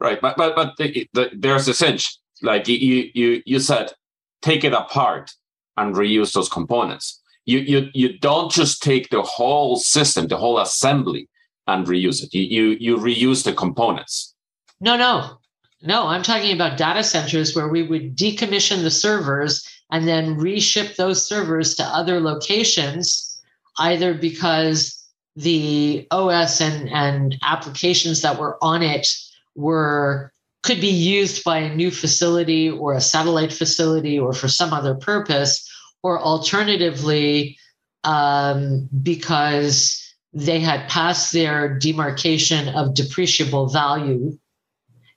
Right, 0.00 0.18
but 0.20 0.36
but 0.38 0.56
but 0.56 0.76
the, 0.78 1.06
the, 1.12 1.30
there's 1.36 1.68
a 1.68 1.74
cinch. 1.74 2.16
Like 2.42 2.66
you 2.68 2.76
you 2.76 3.10
you 3.14 3.42
you 3.44 3.60
said, 3.60 3.92
take 4.40 4.64
it 4.64 4.72
apart 4.72 5.30
and 5.76 5.94
reuse 5.94 6.32
those 6.32 6.48
components. 6.48 7.20
You 7.44 7.58
you 7.58 7.88
you 7.92 8.18
don't 8.18 8.50
just 8.50 8.82
take 8.82 9.10
the 9.10 9.20
whole 9.20 9.76
system, 9.76 10.26
the 10.28 10.38
whole 10.38 10.58
assembly, 10.58 11.28
and 11.66 11.86
reuse 11.86 12.22
it. 12.22 12.34
You 12.34 12.42
you 12.42 12.76
you 12.80 12.96
reuse 12.96 13.44
the 13.44 13.52
components. 13.52 14.34
No, 14.80 14.96
no, 14.96 15.38
no. 15.82 16.06
I'm 16.06 16.22
talking 16.22 16.54
about 16.54 16.78
data 16.78 17.04
centers 17.04 17.54
where 17.54 17.68
we 17.68 17.82
would 17.82 18.16
decommission 18.16 18.82
the 18.82 18.90
servers 18.90 19.66
and 19.90 20.06
then 20.06 20.36
reship 20.36 20.96
those 20.96 21.26
servers 21.26 21.74
to 21.74 21.84
other 21.84 22.20
locations, 22.20 23.42
either 23.78 24.14
because 24.14 24.96
the 25.36 26.06
OS 26.10 26.60
and, 26.60 26.88
and 26.90 27.36
applications 27.42 28.22
that 28.22 28.38
were 28.38 28.58
on 28.62 28.82
it 28.82 29.08
were 29.54 30.32
could 30.62 30.80
be 30.80 30.88
used 30.88 31.42
by 31.42 31.58
a 31.58 31.74
new 31.74 31.90
facility 31.90 32.70
or 32.70 32.94
a 32.94 33.00
satellite 33.00 33.52
facility 33.52 34.18
or 34.18 34.32
for 34.32 34.48
some 34.48 34.72
other 34.74 34.94
purpose, 34.94 35.66
or 36.02 36.20
alternatively, 36.20 37.56
um, 38.04 38.88
because 39.02 40.09
they 40.32 40.60
had 40.60 40.88
passed 40.88 41.32
their 41.32 41.78
demarcation 41.78 42.68
of 42.68 42.94
depreciable 42.94 43.72
value 43.72 44.38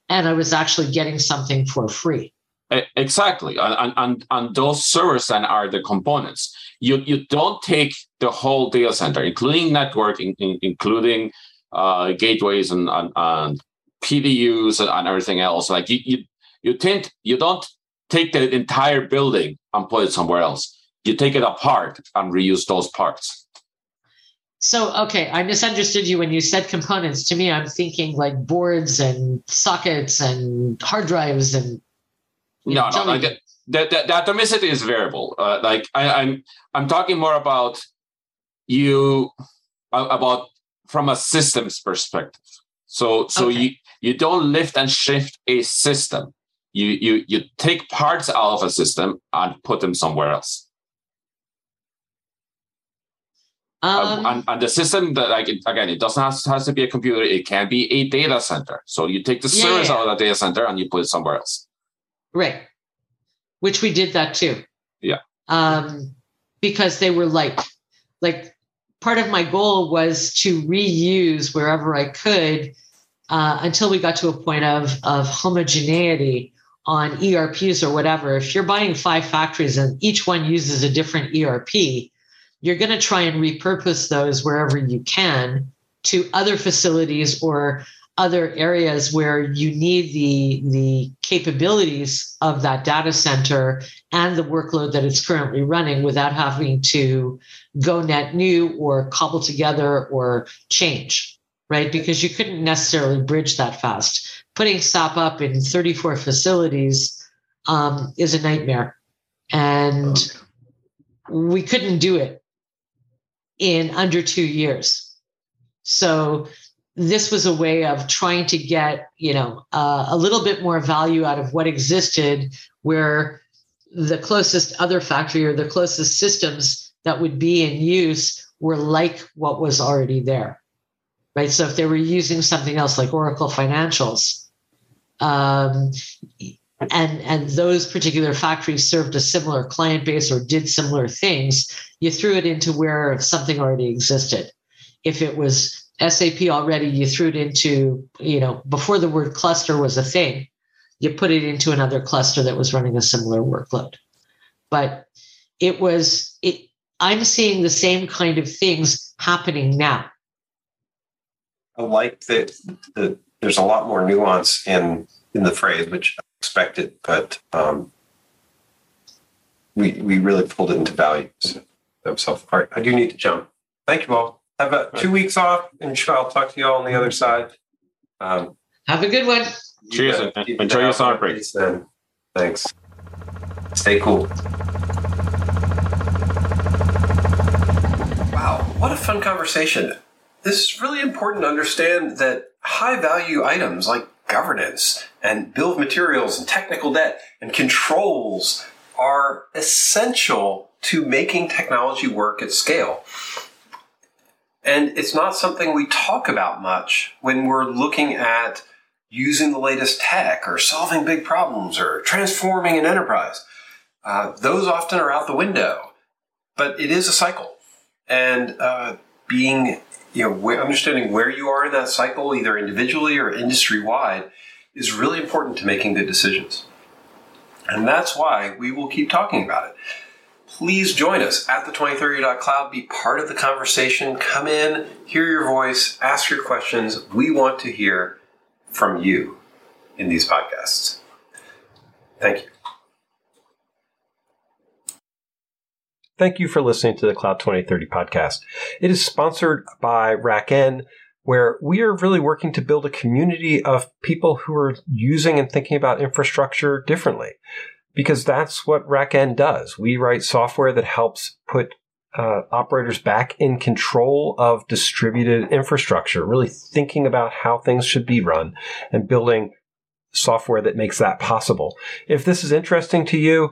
and 0.09 0.27
I 0.27 0.33
was 0.33 0.53
actually 0.53 0.91
getting 0.91 1.19
something 1.19 1.65
for 1.65 1.87
free. 1.87 2.33
Exactly, 2.95 3.57
and 3.57 3.93
and 3.97 4.25
and 4.31 4.55
those 4.55 4.83
servers 4.85 5.27
then 5.27 5.45
are 5.45 5.69
the 5.69 5.81
components. 5.81 6.55
You 6.79 6.97
you 6.97 7.25
don't 7.27 7.61
take 7.61 7.93
the 8.19 8.31
whole 8.31 8.69
data 8.69 8.93
center, 8.93 9.23
including 9.23 9.71
networking, 9.71 10.33
in, 10.39 10.57
including 10.61 11.31
uh, 11.71 12.13
gateways 12.13 12.71
and, 12.71 12.89
and 12.89 13.11
and 13.15 13.59
PDUs 14.03 14.79
and, 14.79 14.89
and 14.89 15.07
everything 15.07 15.39
else. 15.39 15.69
Like 15.69 15.89
you 15.89 15.99
you 16.03 16.17
you 16.63 16.75
tend 16.75 17.11
you 17.21 17.37
don't 17.37 17.65
take 18.09 18.31
the 18.33 18.49
entire 18.49 19.07
building 19.07 19.57
and 19.73 19.87
put 19.87 20.05
it 20.05 20.11
somewhere 20.11 20.41
else. 20.41 20.75
You 21.05 21.15
take 21.15 21.35
it 21.35 21.43
apart 21.43 21.99
and 22.15 22.33
reuse 22.33 22.65
those 22.65 22.89
parts. 22.89 23.42
So, 24.63 24.95
okay, 24.95 25.29
I 25.29 25.43
misunderstood 25.43 26.07
you 26.07 26.17
when 26.19 26.31
you 26.31 26.39
said 26.39 26.69
components. 26.69 27.25
To 27.25 27.35
me, 27.35 27.51
I'm 27.51 27.67
thinking 27.67 28.15
like 28.15 28.47
boards 28.47 29.01
and 29.01 29.43
sockets 29.45 30.21
and 30.21 30.81
hard 30.81 31.07
drives 31.07 31.53
and 31.53 31.81
you 32.65 32.75
know, 32.75 32.89
No, 32.89 33.03
no, 33.03 33.11
like 33.11 33.41
the, 33.67 34.05
atomicity 34.07 34.69
is 34.71 34.81
variable. 34.81 35.35
Uh, 35.37 35.59
like 35.61 35.85
I, 35.93 36.13
I'm, 36.13 36.45
I'm 36.73 36.87
talking 36.87 37.17
more 37.17 37.35
about 37.35 37.81
you 38.65 39.31
about 39.91 40.47
from 40.87 41.09
a 41.09 41.17
systems 41.17 41.81
perspective. 41.81 42.39
So, 42.85 43.27
so 43.27 43.47
Okay. 43.47 43.59
you 43.59 43.69
you 43.99 44.13
don't 44.13 44.49
lift 44.53 44.77
and 44.77 44.89
shift 44.89 45.39
a 45.45 45.61
system. 45.63 46.33
You 46.71 46.87
you 46.87 47.25
you 47.27 47.41
take 47.57 47.89
parts 47.89 48.29
out 48.29 48.53
of 48.53 48.63
a 48.63 48.69
system 48.69 49.19
and 49.33 49.61
put 49.63 49.81
them 49.81 49.93
somewhere 49.93 50.31
else. 50.31 50.69
Um, 53.83 54.25
and, 54.25 54.43
and 54.47 54.61
the 54.61 54.69
system 54.69 55.13
that 55.15 55.29
like 55.29 55.47
again, 55.49 55.89
it 55.89 55.99
doesn't 55.99 56.23
have, 56.23 56.33
has 56.45 56.65
to 56.65 56.73
be 56.73 56.83
a 56.83 56.87
computer. 56.89 57.21
It 57.21 57.45
can 57.45 57.67
be 57.67 57.91
a 57.91 58.07
data 58.09 58.39
center. 58.39 58.81
So 58.85 59.07
you 59.07 59.21
take 59.21 59.41
the 59.41 59.49
Yeah, 59.49 59.63
service 59.63 59.89
yeah. 59.89 59.95
out 59.95 60.07
of 60.07 60.17
the 60.17 60.23
data 60.23 60.35
center 60.35 60.65
and 60.65 60.79
you 60.79 60.87
put 60.89 61.01
it 61.01 61.07
somewhere 61.09 61.35
else. 61.35 61.67
right. 62.33 62.61
Which 63.59 63.81
we 63.81 63.93
did 63.93 64.13
that 64.13 64.33
too. 64.33 64.63
Yeah. 65.01 65.19
Um, 65.47 66.15
because 66.61 66.99
they 66.99 67.11
were 67.11 67.25
like, 67.25 67.59
like 68.21 68.55
part 68.99 69.17
of 69.17 69.29
my 69.29 69.43
goal 69.43 69.91
was 69.91 70.33
to 70.43 70.61
reuse 70.63 71.53
wherever 71.55 71.95
I 71.95 72.09
could 72.09 72.73
uh, 73.29 73.59
until 73.61 73.89
we 73.89 73.99
got 73.99 74.15
to 74.17 74.29
a 74.29 74.33
point 74.33 74.63
of 74.65 74.97
of 75.03 75.27
homogeneity 75.27 76.53
on 76.85 77.23
ERPs 77.23 77.83
or 77.83 77.93
whatever. 77.93 78.35
If 78.37 78.53
you're 78.53 78.63
buying 78.65 78.93
five 78.95 79.25
factories 79.25 79.77
and 79.77 80.01
each 80.03 80.27
one 80.27 80.43
uses 80.45 80.83
a 80.83 80.89
different 80.89 81.35
ERP, 81.35 82.11
you're 82.63 82.77
going 82.77 82.91
to 82.91 82.97
try 82.97 83.21
and 83.21 83.43
repurpose 83.43 84.07
those 84.07 84.43
wherever 84.43 84.77
you 84.77 85.01
can 85.01 85.69
to 86.03 86.29
other 86.31 86.55
facilities 86.55 87.43
or 87.43 87.85
other 88.17 88.53
areas 88.53 89.11
where 89.11 89.41
you 89.41 89.75
need 89.75 90.13
the 90.13 90.63
the 90.69 91.11
capabilities 91.23 92.37
of 92.41 92.61
that 92.61 92.85
data 92.85 93.11
center 93.11 93.81
and 94.13 94.37
the 94.37 94.43
workload 94.43 94.93
that 94.93 95.03
it's 95.03 95.25
currently 95.25 95.61
running 95.61 96.03
without 96.03 96.31
having 96.31 96.79
to 96.79 97.37
go 97.81 98.01
net 98.01 98.33
new 98.33 98.69
or 98.77 99.09
cobble 99.09 99.41
together 99.41 100.07
or 100.07 100.47
change 100.69 101.37
right? 101.69 101.91
Because 101.91 102.21
you 102.21 102.29
couldn't 102.29 102.63
necessarily 102.63 103.19
bridge 103.19 103.57
that 103.57 103.81
fast. 103.81 104.43
Putting 104.53 104.79
SAP 104.79 105.17
up 105.17 105.41
in 105.41 105.59
34 105.59 106.17
facilities 106.17 107.27
um, 107.67 108.13
is 108.15 108.35
a 108.35 108.41
nightmare. 108.43 108.95
And 109.51 110.15
we 111.31 111.63
couldn't 111.63 111.97
do 111.97 112.17
it 112.17 112.42
in 113.59 113.91
under 113.91 114.21
two 114.21 114.45
years. 114.45 115.15
So 115.83 116.47
this 116.95 117.31
was 117.31 117.45
a 117.45 117.53
way 117.53 117.85
of 117.85 118.07
trying 118.07 118.45
to 118.47 118.57
get 118.57 119.09
you 119.17 119.33
know 119.33 119.65
uh, 119.71 120.05
a 120.09 120.17
little 120.17 120.43
bit 120.43 120.61
more 120.61 120.79
value 120.79 121.25
out 121.25 121.39
of 121.39 121.53
what 121.53 121.67
existed 121.67 122.53
where 122.81 123.41
the 123.95 124.17
closest 124.17 124.79
other 124.79 125.01
factory 125.01 125.45
or 125.45 125.53
the 125.53 125.67
closest 125.67 126.17
systems 126.17 126.91
that 127.03 127.19
would 127.19 127.37
be 127.37 127.63
in 127.63 127.81
use 127.81 128.51
were 128.59 128.77
like 128.77 129.19
what 129.35 129.59
was 129.59 129.81
already 129.81 130.19
there 130.19 130.59
right? 131.35 131.49
So 131.49 131.65
if 131.65 131.75
they 131.75 131.85
were 131.85 131.95
using 131.95 132.41
something 132.41 132.77
else 132.77 132.97
like 132.97 133.13
oracle 133.13 133.49
financials 133.49 134.43
um, 135.19 135.91
and 136.91 137.21
and 137.21 137.49
those 137.51 137.85
particular 137.85 138.33
factories 138.33 138.89
served 138.89 139.15
a 139.15 139.19
similar 139.19 139.63
client 139.63 140.05
base 140.05 140.31
or 140.31 140.43
did 140.43 140.67
similar 140.67 141.07
things 141.07 141.67
you 141.99 142.11
threw 142.11 142.33
it 142.33 142.45
into 142.45 142.71
where 142.71 143.19
something 143.19 143.59
already 143.59 143.89
existed 143.89 144.51
if 145.03 145.21
it 145.21 145.37
was 145.37 145.83
SAP 145.99 146.49
already, 146.49 146.87
you 146.87 147.05
threw 147.05 147.27
it 147.27 147.35
into, 147.35 148.07
you 148.19 148.39
know, 148.39 148.61
before 148.67 148.99
the 148.99 149.09
word 149.09 149.33
cluster 149.33 149.79
was 149.79 149.97
a 149.97 150.03
thing, 150.03 150.47
you 150.99 151.11
put 151.11 151.31
it 151.31 151.43
into 151.43 151.71
another 151.71 152.01
cluster 152.01 152.43
that 152.43 152.57
was 152.57 152.73
running 152.73 152.97
a 152.97 153.01
similar 153.01 153.41
workload. 153.41 153.95
But 154.71 155.05
it 155.59 155.79
was, 155.79 156.37
it, 156.41 156.61
I'm 156.99 157.23
seeing 157.23 157.61
the 157.61 157.69
same 157.69 158.07
kind 158.07 158.37
of 158.37 158.51
things 158.51 159.13
happening 159.19 159.77
now. 159.77 160.05
I 161.77 161.83
like 161.83 162.21
that 162.21 162.53
the, 162.95 163.17
there's 163.41 163.57
a 163.57 163.63
lot 163.63 163.87
more 163.87 164.07
nuance 164.07 164.65
in 164.67 165.07
in 165.33 165.43
the 165.43 165.51
phrase, 165.51 165.89
which 165.89 166.15
I 166.19 166.23
expected, 166.39 166.95
but 167.03 167.39
um, 167.51 167.91
we 169.75 169.93
we 169.93 170.19
really 170.19 170.47
pulled 170.47 170.71
it 170.71 170.77
into 170.77 170.93
value. 170.93 171.29
So 171.39 171.61
that 172.03 172.11
was 172.11 172.23
helpful. 172.25 172.49
All 172.51 172.59
right, 172.59 172.69
I 172.75 172.81
do 172.81 172.95
need 172.95 173.09
to 173.11 173.17
jump. 173.17 173.49
Thank 173.87 174.07
you 174.07 174.15
all. 174.15 174.43
Have 174.59 174.73
a 174.73 174.89
two 174.95 175.11
weeks 175.11 175.35
off, 175.35 175.69
and 175.81 175.99
I'll 176.07 176.29
talk 176.29 176.53
to 176.53 176.59
you 176.59 176.67
all 176.67 176.77
on 176.79 176.85
the 176.85 176.93
other 176.95 177.11
side. 177.11 177.51
Um, 178.19 178.55
Have 178.87 179.03
a 179.03 179.09
good 179.09 179.25
one. 179.25 179.45
Cheers, 179.91 180.19
you 180.19 180.31
bet. 180.31 180.47
and 180.47 180.61
enjoy 180.61 180.79
your 180.81 180.93
summer 180.93 181.17
break. 181.17 181.43
Then. 181.53 181.87
Thanks. 182.35 182.73
Stay 183.73 183.99
cool. 183.99 184.27
Wow. 188.31 188.63
What 188.77 188.91
a 188.91 188.95
fun 188.95 189.21
conversation. 189.21 189.93
This 190.43 190.63
is 190.73 190.81
really 190.81 191.01
important 191.01 191.43
to 191.43 191.47
understand 191.49 192.17
that 192.19 192.51
high 192.59 192.99
value 192.99 193.43
items 193.43 193.87
like 193.87 194.07
governance 194.33 195.05
and 195.21 195.53
bill 195.53 195.73
of 195.73 195.77
materials 195.77 196.39
and 196.39 196.47
technical 196.47 196.91
debt 196.91 197.21
and 197.39 197.53
controls 197.53 198.65
are 198.97 199.43
essential 199.53 200.71
to 200.81 201.05
making 201.05 201.47
technology 201.47 202.07
work 202.07 202.41
at 202.41 202.51
scale. 202.51 203.03
And 204.63 204.97
it's 204.97 205.13
not 205.13 205.35
something 205.35 205.71
we 205.71 205.85
talk 205.85 206.27
about 206.27 206.63
much 206.63 207.13
when 207.21 207.45
we're 207.45 207.69
looking 207.69 208.15
at 208.15 208.63
using 209.11 209.51
the 209.51 209.59
latest 209.59 210.01
tech 210.01 210.47
or 210.47 210.57
solving 210.57 211.05
big 211.05 211.23
problems 211.23 211.79
or 211.79 212.01
transforming 212.01 212.79
an 212.79 212.87
enterprise. 212.87 213.45
Uh, 214.03 214.31
those 214.31 214.65
often 214.65 214.97
are 214.99 215.11
out 215.11 215.27
the 215.27 215.35
window, 215.35 215.91
but 216.57 216.79
it 216.79 216.89
is 216.89 217.07
a 217.07 217.13
cycle. 217.13 217.57
And 218.07 218.59
uh, 218.59 218.95
being, 219.27 219.81
you 220.13 220.29
know, 220.29 220.49
understanding 220.59 221.11
where 221.11 221.29
you 221.29 221.47
are 221.47 221.65
in 221.65 221.71
that 221.71 221.89
cycle, 221.89 222.35
either 222.35 222.57
individually 222.57 223.17
or 223.17 223.31
industry 223.31 223.81
wide, 223.81 224.31
is 224.75 224.93
really 224.93 225.21
important 225.21 225.57
to 225.57 225.65
making 225.65 225.93
good 225.93 226.07
decisions. 226.07 226.65
And 227.69 227.87
that's 227.87 228.17
why 228.17 228.55
we 228.57 228.71
will 228.71 228.87
keep 228.87 229.09
talking 229.09 229.43
about 229.43 229.69
it 229.69 229.75
please 230.57 230.93
join 230.93 231.21
us 231.21 231.47
at 231.49 231.65
the 231.65 231.71
2030.cloud. 231.71 232.71
Be 232.71 232.83
part 232.83 233.19
of 233.19 233.27
the 233.27 233.33
conversation. 233.33 234.15
Come 234.17 234.47
in, 234.47 234.87
hear 235.05 235.25
your 235.25 235.45
voice, 235.45 235.97
ask 236.01 236.29
your 236.29 236.43
questions. 236.43 237.05
We 237.13 237.31
want 237.31 237.59
to 237.61 237.71
hear 237.71 238.19
from 238.71 239.01
you 239.03 239.37
in 239.97 240.09
these 240.09 240.27
podcasts. 240.27 240.99
Thank 242.19 242.43
you. 242.43 242.62
Thank 246.23 246.39
you 246.39 246.47
for 246.47 246.61
listening 246.61 246.95
to 246.99 247.05
the 247.05 247.13
Cloud 247.13 247.41
2030 247.41 247.87
podcast. 247.87 248.39
It 248.79 248.89
is 248.89 249.05
sponsored 249.05 249.65
by 249.81 250.15
RackN, 250.15 250.83
where 251.23 251.57
we 251.61 251.81
are 251.81 251.97
really 251.97 252.21
working 252.21 252.53
to 252.53 252.61
build 252.61 252.85
a 252.85 252.89
community 252.89 253.61
of 253.61 253.91
people 254.01 254.37
who 254.37 254.55
are 254.55 254.77
using 254.89 255.37
and 255.37 255.51
thinking 255.51 255.75
about 255.75 255.99
infrastructure 255.99 256.81
differently 256.87 257.31
because 257.93 258.23
that's 258.23 258.65
what 258.65 258.87
RackN 258.87 259.35
does. 259.35 259.77
We 259.77 259.97
write 259.97 260.23
software 260.23 260.71
that 260.71 260.85
helps 260.85 261.35
put 261.45 261.75
uh, 262.17 262.43
operators 262.53 262.99
back 262.99 263.35
in 263.37 263.59
control 263.59 264.35
of 264.37 264.65
distributed 264.69 265.51
infrastructure, 265.51 266.25
really 266.25 266.47
thinking 266.47 267.05
about 267.05 267.33
how 267.33 267.57
things 267.57 267.85
should 267.85 268.05
be 268.05 268.21
run 268.21 268.53
and 268.93 269.09
building 269.09 269.51
software 270.13 270.61
that 270.61 270.77
makes 270.77 270.99
that 270.99 271.19
possible. 271.19 271.75
If 272.07 272.23
this 272.23 272.45
is 272.45 272.53
interesting 272.53 273.05
to 273.07 273.17
you, 273.17 273.51